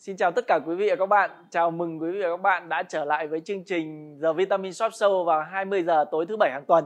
Xin 0.00 0.16
chào 0.16 0.32
tất 0.32 0.46
cả 0.46 0.58
quý 0.66 0.74
vị 0.74 0.88
và 0.90 0.96
các 0.96 1.06
bạn. 1.06 1.30
Chào 1.50 1.70
mừng 1.70 1.98
quý 1.98 2.10
vị 2.10 2.22
và 2.22 2.28
các 2.28 2.42
bạn 2.42 2.68
đã 2.68 2.82
trở 2.82 3.04
lại 3.04 3.26
với 3.26 3.40
chương 3.40 3.64
trình 3.64 4.16
giờ 4.20 4.32
Vitamin 4.32 4.72
Shop 4.72 4.92
Show 4.92 5.24
vào 5.24 5.42
20 5.42 5.82
giờ 5.82 6.04
tối 6.10 6.26
thứ 6.28 6.36
bảy 6.36 6.50
hàng 6.50 6.64
tuần. 6.66 6.84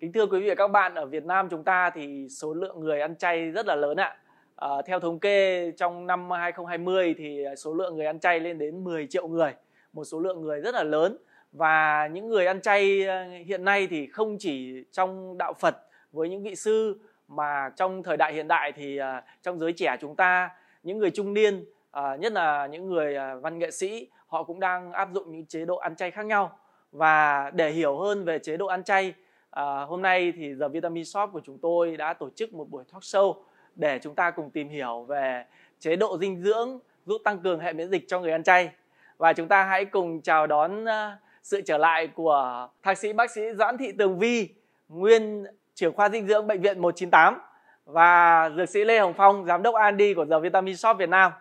Kính 0.00 0.12
thưa 0.12 0.26
quý 0.26 0.40
vị 0.40 0.48
và 0.48 0.54
các 0.54 0.68
bạn, 0.68 0.94
ở 0.94 1.06
Việt 1.06 1.24
Nam 1.24 1.48
chúng 1.50 1.64
ta 1.64 1.90
thì 1.90 2.28
số 2.30 2.54
lượng 2.54 2.80
người 2.80 3.00
ăn 3.00 3.16
chay 3.16 3.50
rất 3.50 3.66
là 3.66 3.74
lớn 3.74 3.96
ạ. 3.96 4.16
À, 4.56 4.68
theo 4.86 5.00
thống 5.00 5.18
kê 5.18 5.70
trong 5.70 6.06
năm 6.06 6.30
2020 6.30 7.14
thì 7.18 7.44
số 7.56 7.74
lượng 7.74 7.96
người 7.96 8.06
ăn 8.06 8.20
chay 8.20 8.40
lên 8.40 8.58
đến 8.58 8.84
10 8.84 9.06
triệu 9.06 9.28
người, 9.28 9.52
một 9.92 10.04
số 10.04 10.20
lượng 10.20 10.42
người 10.42 10.60
rất 10.60 10.74
là 10.74 10.82
lớn 10.82 11.16
và 11.52 12.06
những 12.12 12.28
người 12.28 12.46
ăn 12.46 12.60
chay 12.60 13.06
ờ, 13.06 13.24
hiện 13.46 13.64
nay 13.64 13.86
thì 13.90 14.06
không 14.06 14.36
chỉ 14.38 14.84
trong 14.92 15.38
đạo 15.38 15.52
Phật 15.52 15.76
với 16.12 16.28
những 16.28 16.42
vị 16.42 16.54
sư 16.54 17.00
mà 17.28 17.70
trong 17.76 18.02
thời 18.02 18.16
đại 18.16 18.34
hiện 18.34 18.48
đại 18.48 18.72
thì 18.72 18.96
ờ, 18.96 19.20
trong 19.42 19.58
giới 19.58 19.72
trẻ 19.72 19.96
chúng 20.00 20.16
ta 20.16 20.50
những 20.82 20.98
người 20.98 21.10
trung 21.10 21.34
niên 21.34 21.64
à, 21.90 22.16
nhất 22.16 22.32
là 22.32 22.66
những 22.66 22.88
người 22.88 23.16
à, 23.16 23.34
văn 23.34 23.58
nghệ 23.58 23.70
sĩ 23.70 24.08
họ 24.26 24.42
cũng 24.42 24.60
đang 24.60 24.92
áp 24.92 25.08
dụng 25.12 25.32
những 25.32 25.46
chế 25.46 25.64
độ 25.64 25.76
ăn 25.76 25.96
chay 25.96 26.10
khác 26.10 26.26
nhau. 26.26 26.58
Và 26.92 27.50
để 27.54 27.70
hiểu 27.70 27.98
hơn 27.98 28.24
về 28.24 28.38
chế 28.38 28.56
độ 28.56 28.66
ăn 28.66 28.84
chay 28.84 29.14
à, 29.50 29.84
hôm 29.84 30.02
nay 30.02 30.32
thì 30.36 30.54
giờ 30.54 30.68
vitamin 30.68 31.04
shop 31.04 31.30
của 31.32 31.40
chúng 31.44 31.58
tôi 31.58 31.96
đã 31.96 32.14
tổ 32.14 32.30
chức 32.30 32.54
một 32.54 32.70
buổi 32.70 32.84
talk 32.92 33.02
show 33.02 33.34
để 33.74 33.98
chúng 34.02 34.14
ta 34.14 34.30
cùng 34.30 34.50
tìm 34.50 34.68
hiểu 34.68 35.02
về 35.02 35.44
chế 35.78 35.96
độ 35.96 36.18
dinh 36.18 36.42
dưỡng 36.42 36.78
giúp 37.06 37.20
tăng 37.24 37.38
cường 37.38 37.60
hệ 37.60 37.72
miễn 37.72 37.90
dịch 37.90 38.04
cho 38.08 38.20
người 38.20 38.32
ăn 38.32 38.42
chay. 38.42 38.70
Và 39.18 39.32
chúng 39.32 39.48
ta 39.48 39.64
hãy 39.64 39.84
cùng 39.84 40.20
chào 40.20 40.46
đón 40.46 40.84
à, 40.84 41.18
sự 41.42 41.60
trở 41.60 41.78
lại 41.78 42.06
của 42.06 42.68
thạc 42.82 42.98
sĩ 42.98 43.12
bác 43.12 43.30
sĩ 43.30 43.42
Doãn 43.58 43.78
Thị 43.78 43.92
Tường 43.92 44.18
Vi 44.18 44.48
nguyên 44.88 45.44
trưởng 45.74 45.92
khoa 45.92 46.08
dinh 46.08 46.26
dưỡng 46.26 46.46
bệnh 46.46 46.62
viện 46.62 46.78
198 46.78 47.40
và 47.84 48.50
dược 48.56 48.68
sĩ 48.68 48.84
Lê 48.84 48.98
Hồng 48.98 49.14
Phong 49.16 49.44
giám 49.44 49.62
đốc 49.62 49.74
R&D 49.74 50.02
của 50.16 50.24
giờ 50.24 50.40
Vitamin 50.40 50.76
Shop 50.76 50.96
Việt 50.98 51.08
Nam. 51.08 51.32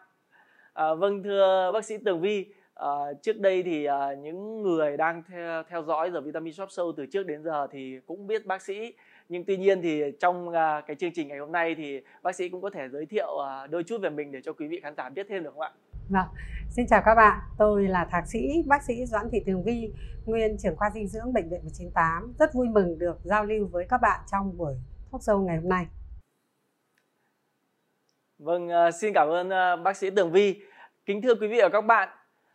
À, 0.77 0.93
vâng 0.93 1.23
thưa 1.23 1.71
bác 1.73 1.85
sĩ 1.85 1.97
Tường 1.97 2.21
Vi, 2.21 2.45
à, 2.73 2.89
trước 3.21 3.39
đây 3.39 3.63
thì 3.63 3.85
à, 3.85 4.13
những 4.13 4.63
người 4.63 4.97
đang 4.97 5.23
theo, 5.27 5.63
theo 5.69 5.83
dõi 5.83 6.11
giờ 6.11 6.21
Vitamin 6.21 6.53
Shop 6.53 6.69
Show 6.69 6.91
từ 6.97 7.05
trước 7.05 7.25
đến 7.25 7.43
giờ 7.43 7.67
thì 7.71 7.99
cũng 8.05 8.27
biết 8.27 8.45
bác 8.45 8.61
sĩ 8.61 8.93
nhưng 9.29 9.45
tuy 9.45 9.57
nhiên 9.57 9.81
thì 9.81 10.03
trong 10.19 10.49
à, 10.49 10.81
cái 10.87 10.95
chương 10.95 11.11
trình 11.13 11.27
ngày 11.27 11.37
hôm 11.37 11.51
nay 11.51 11.75
thì 11.75 12.01
bác 12.23 12.35
sĩ 12.35 12.49
cũng 12.49 12.61
có 12.61 12.69
thể 12.69 12.89
giới 12.89 13.05
thiệu 13.05 13.37
à, 13.39 13.67
đôi 13.67 13.83
chút 13.83 14.01
về 14.01 14.09
mình 14.09 14.31
để 14.31 14.41
cho 14.43 14.53
quý 14.53 14.67
vị 14.67 14.79
khán 14.83 14.93
giả 14.97 15.09
biết 15.09 15.27
thêm 15.29 15.43
được 15.43 15.49
không 15.53 15.61
ạ? 15.61 15.71
Vâng, 16.09 16.27
xin 16.69 16.87
chào 16.87 17.01
các 17.05 17.15
bạn, 17.15 17.39
tôi 17.57 17.87
là 17.87 18.05
thạc 18.11 18.27
sĩ 18.27 18.63
bác 18.65 18.83
sĩ 18.83 19.05
Doãn 19.05 19.29
Thị 19.31 19.39
Tường 19.45 19.63
Vi, 19.63 19.91
nguyên 20.25 20.57
trưởng 20.57 20.75
khoa 20.75 20.89
dinh 20.89 21.07
dưỡng 21.07 21.33
bệnh 21.33 21.49
viện 21.49 21.59
198. 21.63 22.33
Rất 22.39 22.53
vui 22.53 22.67
mừng 22.67 22.99
được 22.99 23.19
giao 23.23 23.45
lưu 23.45 23.67
với 23.67 23.85
các 23.89 24.01
bạn 24.01 24.19
trong 24.31 24.57
buổi 24.57 24.73
talk 25.11 25.21
show 25.21 25.45
ngày 25.45 25.57
hôm 25.57 25.69
nay. 25.69 25.85
Vâng, 28.39 28.69
xin 29.01 29.13
cảm 29.13 29.29
ơn 29.29 29.49
bác 29.83 29.97
sĩ 29.97 30.09
Tường 30.09 30.31
Vi. 30.31 30.61
Kính 31.07 31.21
thưa 31.21 31.35
quý 31.35 31.47
vị 31.47 31.59
và 31.61 31.69
các 31.69 31.81
bạn, 31.81 32.09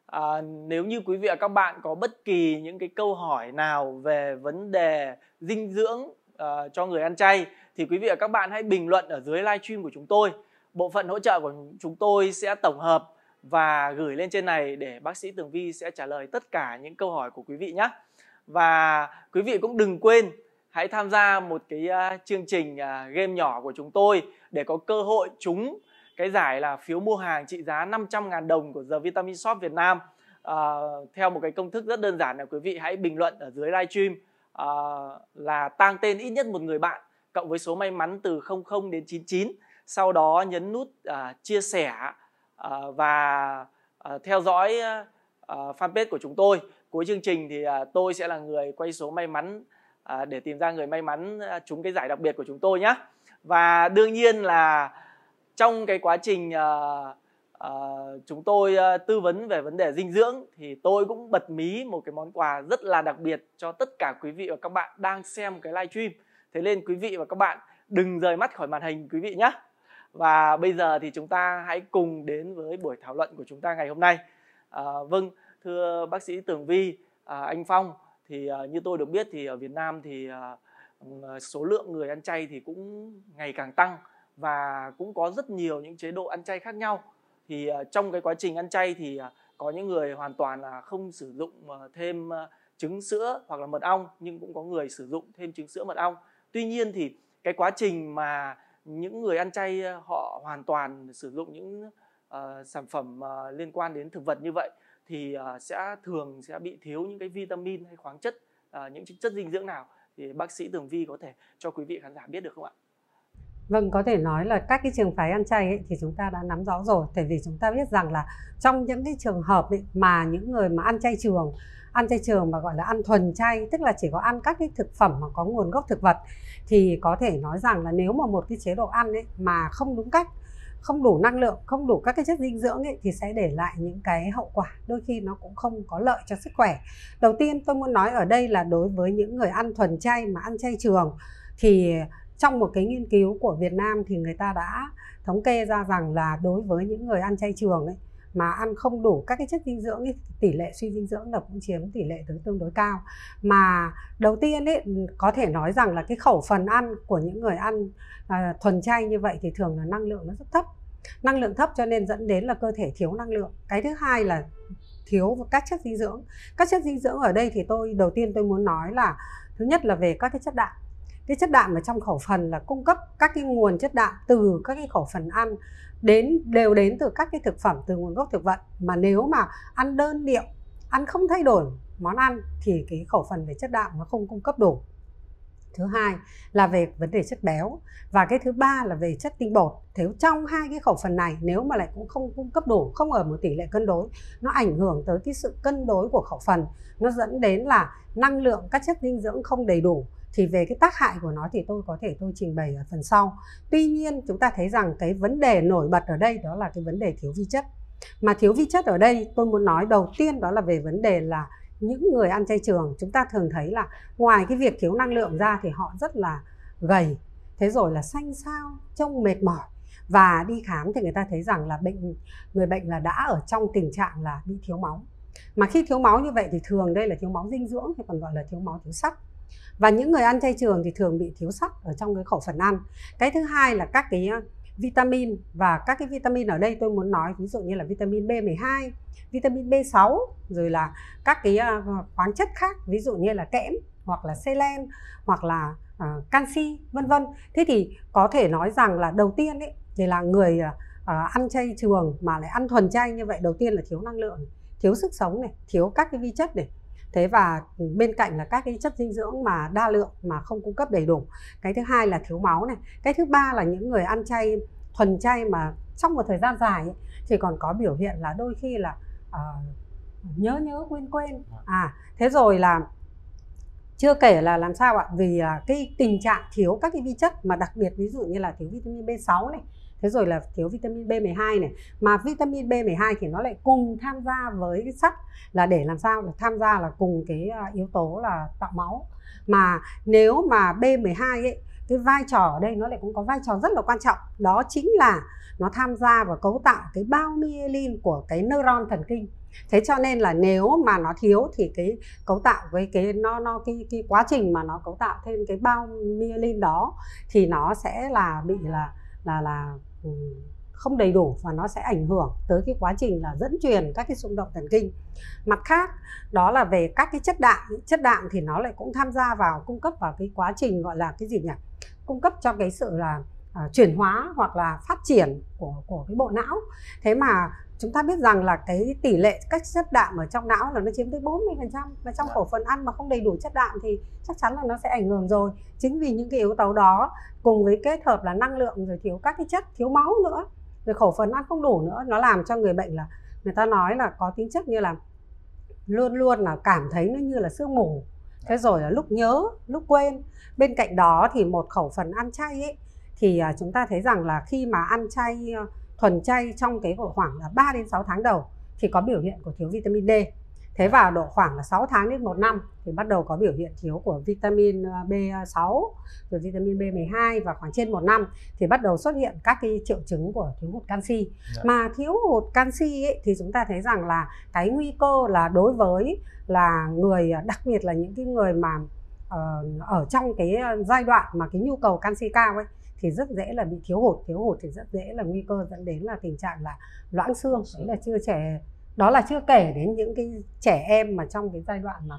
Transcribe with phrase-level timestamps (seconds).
[0.06, 3.52] à, nếu như quý vị và các bạn có bất kỳ những cái câu hỏi
[3.52, 8.14] nào về vấn đề dinh dưỡng à, cho người ăn chay thì quý vị và
[8.14, 10.30] các bạn hãy bình luận ở dưới livestream của chúng tôi.
[10.74, 13.08] Bộ phận hỗ trợ của chúng tôi sẽ tổng hợp
[13.42, 16.78] và gửi lên trên này để bác sĩ Tường Vi sẽ trả lời tất cả
[16.82, 17.88] những câu hỏi của quý vị nhé.
[18.46, 20.30] Và quý vị cũng đừng quên
[20.70, 24.64] hãy tham gia một cái uh, chương trình uh, game nhỏ của chúng tôi để
[24.64, 25.78] có cơ hội trúng
[26.22, 29.72] cái giải là phiếu mua hàng trị giá 500.000 đồng của The Vitamin Shop Việt
[29.72, 30.00] Nam.
[30.42, 30.56] À,
[31.14, 33.50] theo một cái công thức rất đơn giản là quý vị hãy bình luận ở
[33.50, 34.14] dưới livestream.
[34.52, 34.66] À,
[35.34, 37.00] là tang tên ít nhất một người bạn
[37.32, 38.40] cộng với số may mắn từ
[38.70, 39.52] 00 đến 99
[39.86, 41.92] sau đó nhấn nút à, chia sẻ
[42.56, 43.66] à, và
[43.98, 45.04] à, theo dõi à,
[45.78, 46.60] fanpage của chúng tôi.
[46.90, 49.64] Cuối chương trình thì à, tôi sẽ là người quay số may mắn
[50.02, 52.58] à, để tìm ra người may mắn à, trúng cái giải đặc biệt của chúng
[52.58, 52.94] tôi nhé
[53.42, 54.90] và đương nhiên là
[55.56, 57.16] trong cái quá trình uh,
[57.66, 61.50] uh, chúng tôi uh, tư vấn về vấn đề dinh dưỡng thì tôi cũng bật
[61.50, 64.56] mí một cái món quà rất là đặc biệt cho tất cả quý vị và
[64.56, 66.10] các bạn đang xem cái live stream
[66.54, 67.58] thế nên quý vị và các bạn
[67.88, 69.50] đừng rời mắt khỏi màn hình quý vị nhé
[70.12, 73.60] và bây giờ thì chúng ta hãy cùng đến với buổi thảo luận của chúng
[73.60, 74.18] ta ngày hôm nay.
[74.70, 75.30] À, vâng
[75.64, 77.92] thưa bác sĩ tường vi à, anh phong
[78.28, 80.56] thì à, như tôi được biết thì ở việt nam thì à,
[81.40, 83.98] số lượng người ăn chay thì cũng ngày càng tăng
[84.36, 87.02] và cũng có rất nhiều những chế độ ăn chay khác nhau.
[87.48, 90.60] Thì ờ, trong cái quá trình ăn chay thì ờ, có những người hoàn toàn
[90.60, 92.30] là không sử dụng ờ, thêm
[92.76, 95.84] trứng sữa hoặc là mật ong nhưng cũng có người sử dụng thêm trứng sữa
[95.84, 96.16] mật ong.
[96.52, 101.30] Tuy nhiên thì cái quá trình mà những người ăn chay họ hoàn toàn sử
[101.30, 101.90] dụng những
[102.36, 104.70] uh, sản phẩm uh, liên quan đến thực vật như vậy
[105.06, 108.36] thì uh, sẽ thường sẽ bị thiếu những cái vitamin hay khoáng chất
[108.76, 109.86] uh, những chất dinh dưỡng nào.
[110.16, 112.64] Thì bác sĩ Tường Vi có thể cho quý vị khán giả biết được không
[112.64, 112.72] ạ?
[113.68, 116.30] Vâng, có thể nói là các cái trường phái ăn chay ấy, thì chúng ta
[116.30, 117.06] đã nắm rõ rồi.
[117.14, 118.26] Tại vì chúng ta biết rằng là
[118.60, 121.52] trong những cái trường hợp ấy, mà những người mà ăn chay trường,
[121.92, 124.56] ăn chay trường mà gọi là ăn thuần chay, tức là chỉ có ăn các
[124.58, 126.16] cái thực phẩm mà có nguồn gốc thực vật,
[126.68, 129.68] thì có thể nói rằng là nếu mà một cái chế độ ăn ấy mà
[129.68, 130.28] không đúng cách,
[130.80, 133.50] không đủ năng lượng, không đủ các cái chất dinh dưỡng ấy, thì sẽ để
[133.50, 136.78] lại những cái hậu quả đôi khi nó cũng không có lợi cho sức khỏe.
[137.20, 140.26] Đầu tiên tôi muốn nói ở đây là đối với những người ăn thuần chay
[140.26, 141.16] mà ăn chay trường
[141.58, 141.94] thì
[142.38, 144.90] trong một cái nghiên cứu của Việt Nam thì người ta đã
[145.24, 147.96] thống kê ra rằng là đối với những người ăn chay trường ấy
[148.34, 151.32] mà ăn không đủ các cái chất dinh dưỡng ấy, tỷ lệ suy dinh dưỡng
[151.32, 153.00] là cũng chiếm tỷ lệ tương đối cao.
[153.42, 154.84] Mà đầu tiên ấy
[155.18, 157.90] có thể nói rằng là cái khẩu phần ăn của những người ăn
[158.28, 160.64] à, thuần chay như vậy thì thường là năng lượng nó rất thấp.
[161.22, 163.52] Năng lượng thấp cho nên dẫn đến là cơ thể thiếu năng lượng.
[163.68, 164.44] Cái thứ hai là
[165.06, 166.22] thiếu các chất dinh dưỡng.
[166.56, 169.16] Các chất dinh dưỡng ở đây thì tôi đầu tiên tôi muốn nói là
[169.56, 170.72] thứ nhất là về các cái chất đạm
[171.26, 174.14] cái chất đạm ở trong khẩu phần là cung cấp các cái nguồn chất đạm
[174.28, 175.56] từ các cái khẩu phần ăn
[176.02, 178.60] đến, đều đến từ các cái thực phẩm, từ nguồn gốc thực vật.
[178.78, 180.42] Mà nếu mà ăn đơn điệu,
[180.88, 181.64] ăn không thay đổi
[181.98, 184.80] món ăn thì cái khẩu phần về chất đạm nó không cung cấp đủ.
[185.74, 186.14] Thứ hai
[186.52, 187.80] là về vấn đề chất béo
[188.10, 189.72] và cái thứ ba là về chất tinh bột.
[189.94, 192.92] Thế trong hai cái khẩu phần này, nếu mà lại cũng không cung cấp đủ,
[192.94, 194.08] không ở một tỷ lệ cân đối,
[194.40, 196.66] nó ảnh hưởng tới cái sự cân đối của khẩu phần.
[197.00, 200.64] Nó dẫn đến là năng lượng các chất dinh dưỡng không đầy đủ thì về
[200.68, 203.36] cái tác hại của nó thì tôi có thể tôi trình bày ở phần sau.
[203.70, 206.70] Tuy nhiên, chúng ta thấy rằng cái vấn đề nổi bật ở đây đó là
[206.74, 207.64] cái vấn đề thiếu vi chất.
[208.20, 211.02] Mà thiếu vi chất ở đây, tôi muốn nói đầu tiên đó là về vấn
[211.02, 211.48] đề là
[211.80, 213.88] những người ăn chay trường, chúng ta thường thấy là
[214.18, 216.42] ngoài cái việc thiếu năng lượng ra thì họ rất là
[216.80, 217.16] gầy,
[217.58, 219.60] thế rồi là xanh xao, trông mệt mỏi.
[220.08, 222.14] Và đi khám thì người ta thấy rằng là bệnh,
[222.54, 225.02] người bệnh là đã ở trong tình trạng là bị thiếu máu.
[225.56, 228.04] Mà khi thiếu máu như vậy thì thường đây là thiếu máu dinh dưỡng, hay
[228.08, 229.14] còn gọi là thiếu máu thiếu sắt
[229.78, 232.40] và những người ăn chay trường thì thường bị thiếu sắt ở trong cái khẩu
[232.46, 232.78] phần ăn
[233.18, 234.44] cái thứ hai là các cái uh,
[234.76, 238.26] vitamin và các cái vitamin ở đây tôi muốn nói ví dụ như là vitamin
[238.26, 238.90] B12,
[239.30, 240.18] vitamin B6
[240.48, 240.94] rồi là
[241.24, 243.72] các cái uh, khoáng chất khác ví dụ như là kẽm
[244.04, 244.88] hoặc là selen
[245.24, 247.26] hoặc là uh, canxi vân vân.
[247.54, 250.60] Thế thì có thể nói rằng là đầu tiên ấy thì là người
[251.02, 254.00] uh, ăn chay trường mà lại ăn thuần chay như vậy đầu tiên là thiếu
[254.00, 254.46] năng lượng,
[254.80, 256.68] thiếu sức sống này, thiếu các cái vi chất này
[257.12, 257.60] thế và
[257.96, 260.90] bên cạnh là các cái chất dinh dưỡng mà đa lượng mà không cung cấp
[260.90, 261.26] đầy đủ.
[261.62, 262.76] Cái thứ hai là thiếu máu này.
[263.02, 264.56] Cái thứ ba là những người ăn chay
[264.94, 266.94] thuần chay mà trong một thời gian dài ấy,
[267.28, 268.96] thì còn có biểu hiện là đôi khi là
[269.28, 271.42] uh, nhớ nhớ quên quên.
[271.66, 272.80] À thế rồi là
[273.96, 275.08] chưa kể là làm sao ạ?
[275.16, 278.24] Vì uh, cái tình trạng thiếu các cái vi chất mà đặc biệt ví dụ
[278.24, 279.60] như là thiếu vitamin B6 này
[280.02, 281.74] thế rồi là thiếu vitamin B12 này.
[282.00, 285.14] Mà vitamin B12 thì nó lại cùng tham gia với cái sắt
[285.52, 286.22] là để làm sao?
[286.22, 289.06] Là tham gia là cùng cái à, yếu tố là tạo máu.
[289.46, 293.38] Mà nếu mà B12 ấy, cái vai trò ở đây nó lại cũng có vai
[293.46, 294.18] trò rất là quan trọng.
[294.38, 295.20] Đó chính là
[295.58, 299.28] nó tham gia vào cấu tạo cái bao myelin của cái neuron thần kinh.
[299.70, 303.38] Thế cho nên là nếu mà nó thiếu thì cái cấu tạo với cái, nó
[303.38, 305.86] nó, cái cái quá trình mà nó cấu tạo thêm cái bao
[306.18, 306.94] myelin đó
[307.30, 308.92] thì nó sẽ là bị là
[309.24, 310.10] là là Ừ,
[310.72, 313.92] không đầy đủ và nó sẽ ảnh hưởng tới cái quá trình là dẫn truyền
[313.94, 314.92] các cái xung động thần kinh.
[315.46, 315.90] Mặt khác
[316.32, 317.60] đó là về các cái chất đạm.
[317.86, 320.82] Chất đạm thì nó lại cũng tham gia vào cung cấp vào cái quá trình
[320.82, 321.52] gọi là cái gì nhỉ?
[322.06, 326.04] Cung cấp cho cái sự là uh, chuyển hóa hoặc là phát triển của của
[326.08, 326.56] cái bộ não.
[327.02, 327.50] Thế mà
[327.82, 330.80] chúng ta biết rằng là cái tỷ lệ các chất đạm ở trong não là
[330.80, 331.70] nó chiếm tới 40%
[332.04, 332.34] và trong dạ.
[332.34, 334.88] khẩu phần ăn mà không đầy đủ chất đạm thì chắc chắn là nó sẽ
[334.88, 335.50] ảnh hưởng rồi.
[335.78, 337.10] Chính vì những cái yếu tố đó
[337.42, 340.46] cùng với kết hợp là năng lượng rồi thiếu các cái chất thiếu máu nữa
[340.84, 343.08] rồi khẩu phần ăn không đủ nữa nó làm cho người bệnh là
[343.44, 344.96] người ta nói là có tính chất như là
[345.86, 348.04] luôn luôn là cảm thấy nó như là sương mù.
[348.46, 350.22] Thế rồi là lúc nhớ lúc quên.
[350.56, 352.76] Bên cạnh đó thì một khẩu phần ăn chay ấy
[353.16, 355.54] thì à, chúng ta thấy rằng là khi mà ăn chay
[356.02, 358.44] thuần chay trong cái khoảng là 3 đến 6 tháng đầu
[358.78, 360.10] thì có biểu hiện của thiếu vitamin D.
[360.74, 363.52] Thế vào độ khoảng là 6 tháng đến 1 năm thì bắt đầu có biểu
[363.52, 365.92] hiện thiếu của vitamin ờ, B6
[366.30, 368.26] rồi vitamin B12 và khoảng trên 1 năm
[368.58, 371.30] thì bắt đầu xuất hiện các cái triệu chứng của thiếu hụt canxi.
[371.56, 371.62] Dạ.
[371.64, 375.48] Mà thiếu hụt canxi ấy, thì chúng ta thấy rằng là cái nguy cơ là
[375.48, 378.76] đối với là người đặc biệt là những cái người mà
[379.26, 380.56] uh, ở trong cái
[380.86, 382.64] giai đoạn mà cái nhu cầu canxi cao ấy
[383.02, 385.66] thì rất dễ là bị thiếu hụt thiếu hụt thì rất dễ là nguy cơ
[385.70, 386.78] dẫn đến là tình trạng là
[387.10, 387.62] loãng xương.
[387.78, 388.60] Đấy là chưa trẻ
[388.96, 392.16] đó là chưa kể đến những cái trẻ em mà trong cái giai đoạn mà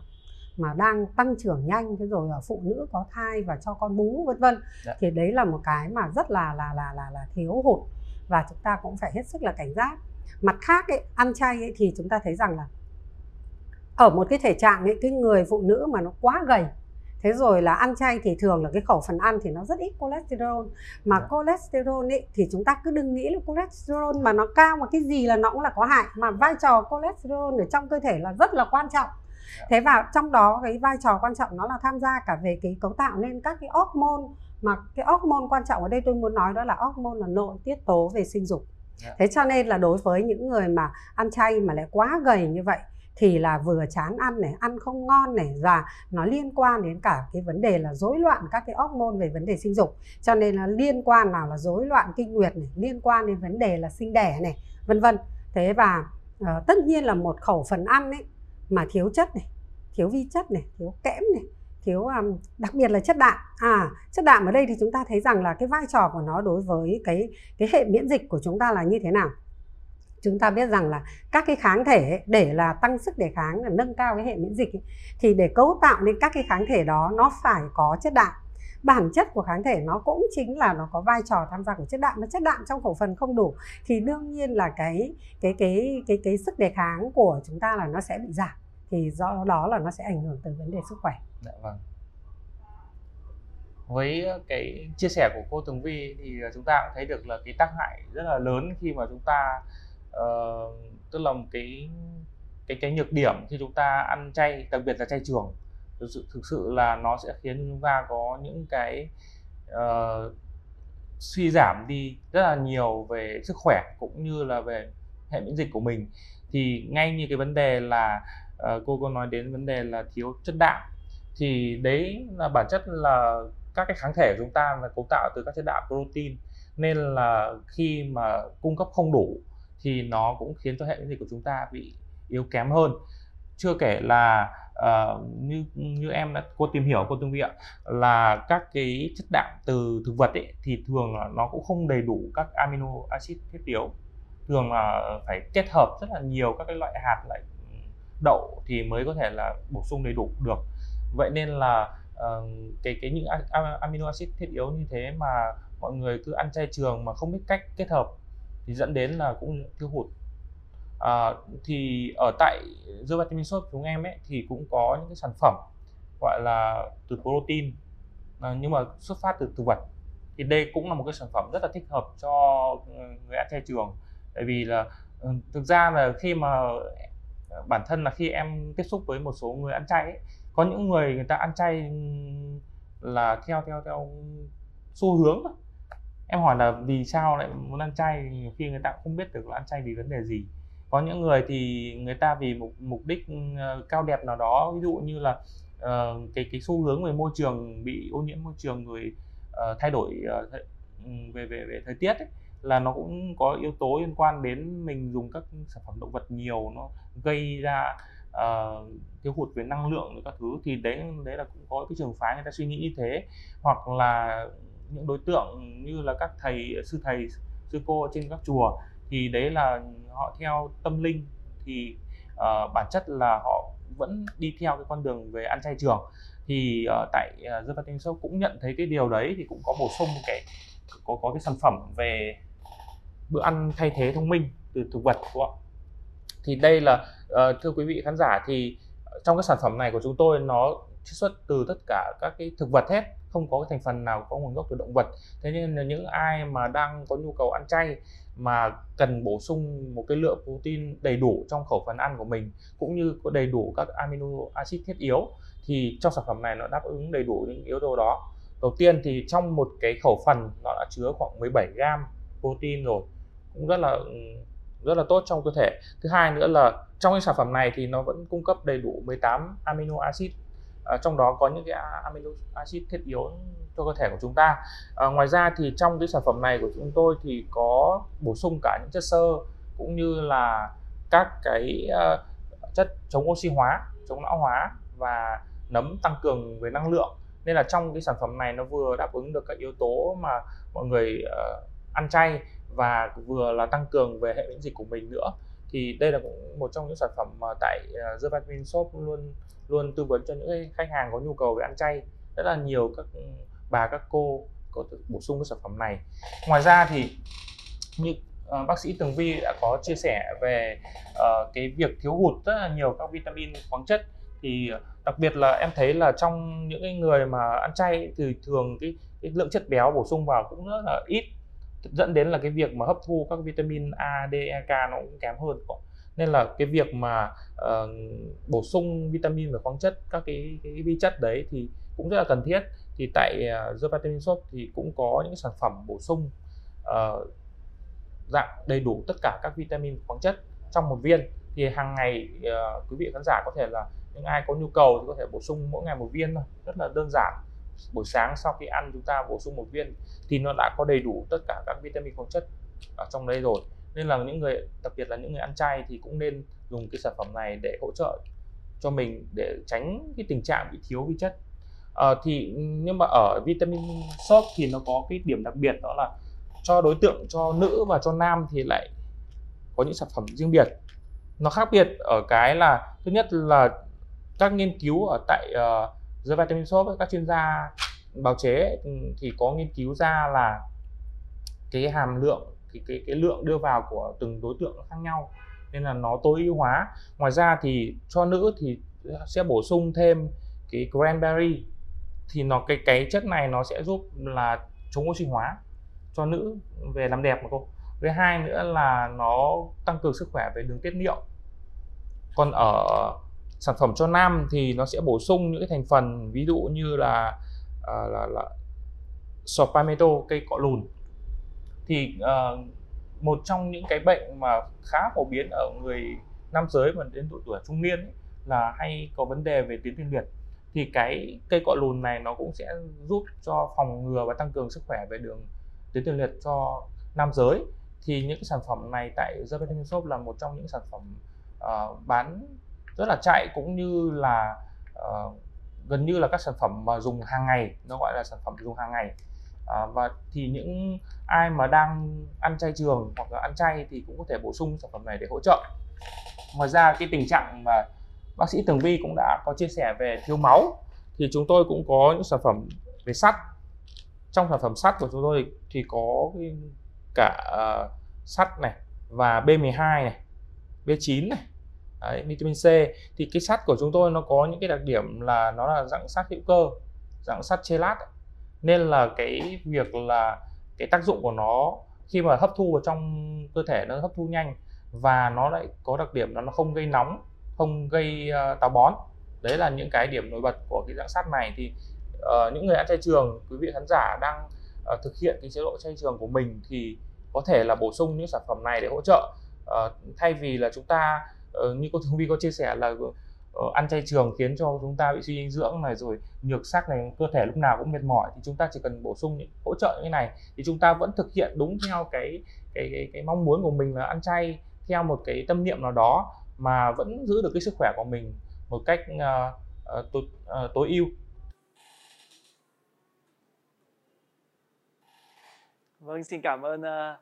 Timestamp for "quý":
237.72-237.86, 342.90-342.98, 483.50-483.58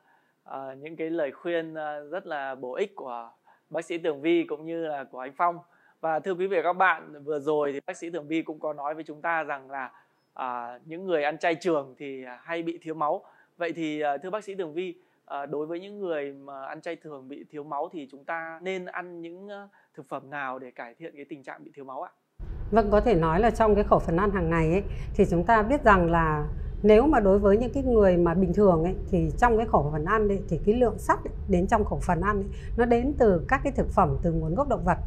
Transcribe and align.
uh, 0.48 0.78
những 0.78 0.96
cái 0.96 1.10
lời 1.10 1.32
khuyên 1.32 1.72
uh, 1.72 2.10
rất 2.10 2.26
là 2.26 2.54
bổ 2.54 2.74
ích 2.74 2.92
của 2.96 3.30
bác 3.70 3.84
sĩ 3.84 3.98
Tường 3.98 4.20
Vi 4.20 4.44
cũng 4.48 4.66
như 4.66 4.86
là 4.86 5.04
của 5.04 5.18
anh 5.18 5.32
Phong. 5.36 5.58
Và 6.02 6.20
thưa 6.20 6.34
quý 6.34 6.46
vị 6.46 6.56
và 6.56 6.62
các 6.62 6.72
bạn, 6.72 7.24
vừa 7.24 7.40
rồi 7.40 7.72
thì 7.72 7.80
bác 7.86 7.96
sĩ 7.96 8.10
Tường 8.10 8.28
Vi 8.28 8.42
cũng 8.42 8.60
có 8.60 8.72
nói 8.72 8.94
với 8.94 9.04
chúng 9.04 9.22
ta 9.22 9.42
rằng 9.42 9.70
là 9.70 9.90
à, 10.34 10.78
những 10.84 11.06
người 11.06 11.22
ăn 11.22 11.38
chay 11.38 11.54
trường 11.54 11.94
thì 11.98 12.24
hay 12.42 12.62
bị 12.62 12.78
thiếu 12.82 12.94
máu. 12.94 13.22
Vậy 13.56 13.72
thì 13.72 14.00
à, 14.00 14.16
thưa 14.18 14.30
bác 14.30 14.44
sĩ 14.44 14.54
Tường 14.54 14.72
Vi, 14.72 14.94
à, 15.24 15.46
đối 15.46 15.66
với 15.66 15.80
những 15.80 16.00
người 16.00 16.32
mà 16.32 16.64
ăn 16.64 16.80
chay 16.80 16.96
thường 16.96 17.28
bị 17.28 17.44
thiếu 17.50 17.64
máu 17.64 17.88
thì 17.92 18.08
chúng 18.10 18.24
ta 18.24 18.58
nên 18.62 18.86
ăn 18.86 19.22
những 19.22 19.48
à, 19.48 19.68
thực 19.94 20.08
phẩm 20.08 20.30
nào 20.30 20.58
để 20.58 20.70
cải 20.70 20.94
thiện 20.94 21.16
cái 21.16 21.24
tình 21.24 21.42
trạng 21.42 21.64
bị 21.64 21.70
thiếu 21.74 21.84
máu 21.84 22.02
ạ? 22.02 22.10
Vâng, 22.70 22.88
có 22.90 23.00
thể 23.00 23.14
nói 23.14 23.40
là 23.40 23.50
trong 23.50 23.74
cái 23.74 23.84
khẩu 23.84 23.98
phần 23.98 24.16
ăn 24.16 24.30
hàng 24.30 24.50
ngày 24.50 24.70
ấy 24.70 24.82
thì 25.14 25.24
chúng 25.30 25.44
ta 25.44 25.62
biết 25.62 25.84
rằng 25.84 26.10
là 26.10 26.46
nếu 26.82 27.06
mà 27.06 27.20
đối 27.20 27.38
với 27.38 27.56
những 27.56 27.72
cái 27.74 27.82
người 27.82 28.16
mà 28.16 28.34
bình 28.34 28.52
thường 28.52 28.84
ấy 28.84 28.94
thì 29.10 29.30
trong 29.38 29.56
cái 29.56 29.66
khẩu 29.66 29.90
phần 29.92 30.04
ăn 30.04 30.28
ấy, 30.28 30.40
thì 30.48 30.60
cái 30.66 30.74
lượng 30.74 30.98
sắt 30.98 31.18
ấy, 31.24 31.34
đến 31.48 31.66
trong 31.66 31.84
khẩu 31.84 31.98
phần 31.98 32.20
ăn 32.20 32.36
ấy, 32.36 32.48
nó 32.76 32.84
đến 32.84 33.14
từ 33.18 33.44
các 33.48 33.60
cái 33.64 33.72
thực 33.76 33.88
phẩm 33.88 34.16
từ 34.22 34.32
nguồn 34.32 34.54
gốc 34.54 34.68
động 34.68 34.84
vật 34.84 34.98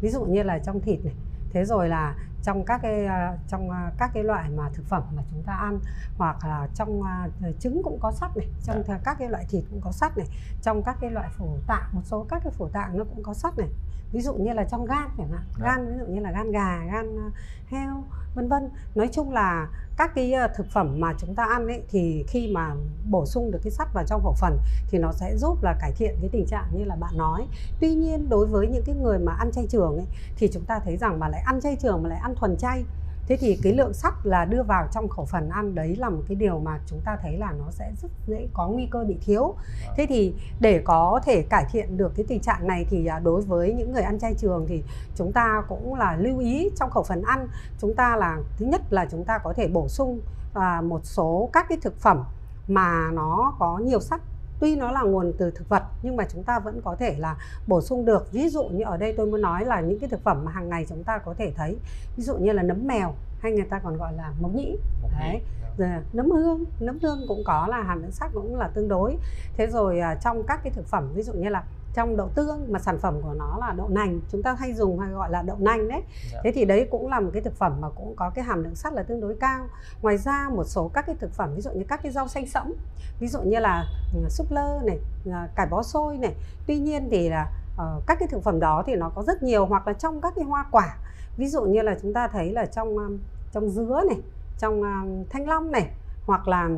ví 0.00 0.10
dụ 0.10 0.24
như 0.24 0.42
là 0.42 0.58
trong 0.58 0.80
thịt 0.80 1.04
này. 1.04 1.14
Thế 1.52 1.64
rồi 1.64 1.88
là 1.88 2.14
trong 2.44 2.64
các 2.64 2.80
cái 2.82 3.06
à, 3.06 3.38
trong 3.48 3.70
à, 3.70 3.92
các 3.98 4.10
cái 4.14 4.24
loại 4.24 4.50
mà 4.50 4.68
thực 4.74 4.86
phẩm 4.86 5.02
mà 5.16 5.22
chúng 5.30 5.42
ta 5.42 5.52
ăn 5.52 5.78
hoặc 6.18 6.36
là 6.44 6.68
trong 6.74 7.00
uh, 7.00 7.60
trứng 7.60 7.82
cũng 7.82 7.98
có 8.00 8.12
sắt 8.12 8.36
này 8.36 8.46
trong 8.64 8.82
à. 8.88 8.98
các 9.04 9.16
cái 9.18 9.28
loại 9.28 9.46
thịt 9.50 9.64
cũng 9.70 9.80
có 9.80 9.92
sắt 9.92 10.18
này 10.18 10.26
trong 10.62 10.82
các 10.82 10.96
cái 11.00 11.10
loại 11.10 11.28
phổ 11.38 11.46
tạng 11.66 11.88
một 11.92 12.02
số 12.04 12.26
các 12.28 12.40
cái 12.44 12.52
phổ 12.52 12.68
tạng 12.68 12.98
nó 12.98 13.04
cũng 13.04 13.22
có 13.22 13.34
sắt 13.34 13.58
này 13.58 13.68
ví 14.12 14.20
dụ 14.20 14.34
như 14.34 14.52
là 14.52 14.64
trong 14.64 14.86
gan 14.86 15.08
chẳng 15.18 15.28
hạn 15.32 15.42
dạ. 15.58 15.64
gan 15.64 15.92
ví 15.92 15.98
dụ 15.98 16.06
như 16.06 16.20
là 16.20 16.30
gan 16.30 16.52
gà 16.52 16.78
gan 16.92 17.30
heo 17.68 18.04
vân 18.34 18.48
vân 18.48 18.70
nói 18.94 19.08
chung 19.12 19.32
là 19.32 19.68
các 19.96 20.14
cái 20.14 20.32
thực 20.56 20.66
phẩm 20.70 21.00
mà 21.00 21.14
chúng 21.18 21.34
ta 21.34 21.44
ăn 21.44 21.66
ấy 21.66 21.82
thì 21.90 22.24
khi 22.28 22.52
mà 22.54 22.74
bổ 23.10 23.26
sung 23.26 23.50
được 23.50 23.58
cái 23.64 23.70
sắt 23.70 23.88
vào 23.94 24.04
trong 24.06 24.22
khẩu 24.22 24.34
phần 24.40 24.58
thì 24.88 24.98
nó 24.98 25.12
sẽ 25.12 25.36
giúp 25.36 25.62
là 25.62 25.76
cải 25.80 25.92
thiện 25.92 26.14
cái 26.20 26.30
tình 26.32 26.46
trạng 26.46 26.64
như 26.72 26.84
là 26.84 26.96
bạn 26.96 27.18
nói 27.18 27.46
tuy 27.80 27.94
nhiên 27.94 28.28
đối 28.28 28.46
với 28.46 28.66
những 28.66 28.82
cái 28.86 28.96
người 29.02 29.18
mà 29.18 29.32
ăn 29.32 29.52
chay 29.52 29.66
trường 29.70 29.96
ấy 29.96 30.06
thì 30.36 30.48
chúng 30.52 30.64
ta 30.64 30.78
thấy 30.78 30.96
rằng 30.96 31.18
mà 31.18 31.28
lại 31.28 31.40
ăn 31.40 31.60
chay 31.60 31.76
trường 31.76 32.02
mà 32.02 32.08
lại 32.08 32.18
ăn 32.18 32.33
thuần 32.34 32.56
chay. 32.56 32.84
Thế 33.26 33.36
thì 33.36 33.58
cái 33.62 33.72
lượng 33.72 33.92
sắt 33.92 34.14
là 34.24 34.44
đưa 34.44 34.62
vào 34.62 34.88
trong 34.92 35.08
khẩu 35.08 35.24
phần 35.24 35.48
ăn 35.48 35.74
đấy 35.74 35.96
là 35.96 36.08
một 36.08 36.22
cái 36.28 36.36
điều 36.36 36.58
mà 36.58 36.78
chúng 36.86 37.00
ta 37.04 37.16
thấy 37.22 37.38
là 37.38 37.52
nó 37.58 37.70
sẽ 37.70 37.92
rất 38.02 38.08
dễ 38.26 38.48
có 38.52 38.68
nguy 38.68 38.86
cơ 38.90 39.04
bị 39.04 39.18
thiếu. 39.20 39.54
Thế 39.96 40.06
thì 40.08 40.34
để 40.60 40.82
có 40.84 41.20
thể 41.24 41.42
cải 41.42 41.64
thiện 41.70 41.96
được 41.96 42.12
cái 42.16 42.26
tình 42.28 42.40
trạng 42.40 42.66
này 42.66 42.86
thì 42.90 43.06
à, 43.06 43.18
đối 43.18 43.42
với 43.42 43.74
những 43.74 43.92
người 43.92 44.02
ăn 44.02 44.18
chay 44.18 44.34
trường 44.34 44.66
thì 44.68 44.82
chúng 45.16 45.32
ta 45.32 45.62
cũng 45.68 45.94
là 45.94 46.16
lưu 46.16 46.38
ý 46.38 46.70
trong 46.76 46.90
khẩu 46.90 47.02
phần 47.02 47.22
ăn. 47.22 47.48
Chúng 47.78 47.94
ta 47.94 48.16
là, 48.16 48.38
thứ 48.58 48.66
nhất 48.66 48.82
là 48.90 49.06
chúng 49.10 49.24
ta 49.24 49.38
có 49.38 49.52
thể 49.52 49.68
bổ 49.68 49.88
sung 49.88 50.20
à, 50.54 50.80
một 50.80 51.00
số 51.04 51.48
các 51.52 51.66
cái 51.68 51.78
thực 51.82 52.00
phẩm 52.00 52.24
mà 52.68 53.10
nó 53.12 53.54
có 53.58 53.78
nhiều 53.78 54.00
sắt 54.00 54.20
tuy 54.60 54.76
nó 54.76 54.90
là 54.90 55.02
nguồn 55.02 55.32
từ 55.38 55.50
thực 55.50 55.68
vật 55.68 55.82
nhưng 56.02 56.16
mà 56.16 56.24
chúng 56.32 56.42
ta 56.42 56.58
vẫn 56.58 56.80
có 56.84 56.96
thể 56.98 57.14
là 57.18 57.36
bổ 57.66 57.80
sung 57.80 58.04
được. 58.04 58.32
Ví 58.32 58.48
dụ 58.48 58.64
như 58.64 58.84
ở 58.84 58.96
đây 58.96 59.14
tôi 59.16 59.26
muốn 59.26 59.40
nói 59.40 59.64
là 59.64 59.80
những 59.80 59.98
cái 59.98 60.08
thực 60.08 60.22
phẩm 60.22 60.44
mà 60.44 60.52
hàng 60.52 60.68
ngày 60.68 60.86
chúng 60.88 61.04
ta 61.04 61.18
có 61.18 61.34
thể 61.38 61.52
thấy 61.56 61.76
ví 62.16 62.22
dụ 62.22 62.36
như 62.36 62.52
là 62.52 62.62
nấm 62.62 62.86
mèo 62.86 63.14
hay 63.40 63.52
người 63.52 63.66
ta 63.70 63.78
còn 63.78 63.96
gọi 63.96 64.12
là 64.16 64.32
mộc 64.40 64.54
nhĩ. 64.54 64.76
Đấy 65.20 65.40
rồi 65.78 65.88
nấm 66.12 66.30
hương 66.30 66.64
nấm 66.80 66.98
hương 67.02 67.24
cũng 67.28 67.42
có 67.44 67.66
là 67.66 67.82
hàm 67.82 68.02
lượng 68.02 68.10
sắt 68.10 68.30
cũng 68.34 68.56
là 68.56 68.68
tương 68.68 68.88
đối. 68.88 69.16
Thế 69.56 69.66
rồi 69.66 70.00
à, 70.00 70.14
trong 70.14 70.42
các 70.42 70.60
cái 70.64 70.72
thực 70.72 70.86
phẩm 70.86 71.08
ví 71.14 71.22
dụ 71.22 71.32
như 71.32 71.48
là 71.48 71.64
trong 71.94 72.16
đậu 72.16 72.28
tương 72.28 72.72
mà 72.72 72.78
sản 72.78 72.98
phẩm 72.98 73.20
của 73.22 73.34
nó 73.34 73.56
là 73.60 73.72
đậu 73.76 73.88
nành 73.88 74.20
chúng 74.32 74.42
ta 74.42 74.54
hay 74.58 74.74
dùng 74.74 74.98
hay 74.98 75.10
gọi 75.10 75.30
là 75.30 75.42
đậu 75.42 75.56
nành 75.60 75.88
đấy. 75.88 76.02
Dạ. 76.32 76.40
thế 76.44 76.52
thì 76.52 76.64
đấy 76.64 76.88
cũng 76.90 77.08
là 77.08 77.20
một 77.20 77.30
cái 77.32 77.42
thực 77.42 77.56
phẩm 77.56 77.80
mà 77.80 77.88
cũng 77.88 78.16
có 78.16 78.30
cái 78.30 78.44
hàm 78.44 78.64
lượng 78.64 78.74
sắt 78.74 78.92
là 78.92 79.02
tương 79.02 79.20
đối 79.20 79.36
cao. 79.40 79.66
Ngoài 80.02 80.18
ra 80.18 80.48
một 80.48 80.64
số 80.64 80.90
các 80.94 81.06
cái 81.06 81.16
thực 81.20 81.32
phẩm 81.32 81.54
ví 81.54 81.60
dụ 81.60 81.70
như 81.70 81.84
các 81.88 82.00
cái 82.02 82.12
rau 82.12 82.28
xanh 82.28 82.46
sẫm 82.46 82.72
ví 83.20 83.28
dụ 83.28 83.40
như 83.40 83.58
là 83.58 83.84
ừ, 84.14 84.20
súp 84.28 84.50
lơ 84.50 84.80
này 84.84 84.98
à, 85.32 85.48
cải 85.54 85.66
bó 85.66 85.82
xôi 85.82 86.18
này. 86.18 86.34
Tuy 86.66 86.78
nhiên 86.78 87.08
thì 87.10 87.28
là 87.28 87.50
uh, 87.74 88.06
các 88.06 88.18
cái 88.18 88.28
thực 88.28 88.42
phẩm 88.42 88.60
đó 88.60 88.82
thì 88.86 88.94
nó 88.94 89.08
có 89.14 89.22
rất 89.22 89.42
nhiều 89.42 89.66
hoặc 89.66 89.86
là 89.86 89.92
trong 89.92 90.20
các 90.20 90.32
cái 90.36 90.44
hoa 90.44 90.64
quả. 90.70 90.96
Ví 91.36 91.48
dụ 91.48 91.62
như 91.62 91.82
là 91.82 91.96
chúng 92.02 92.12
ta 92.12 92.28
thấy 92.28 92.52
là 92.52 92.66
trong 92.66 92.98
um, 92.98 93.18
trong 93.52 93.70
dứa 93.70 94.00
này 94.08 94.18
trong 94.58 94.82
um, 94.82 95.24
thanh 95.30 95.48
long 95.48 95.72
này 95.72 95.90
hoặc 96.26 96.48
là 96.48 96.68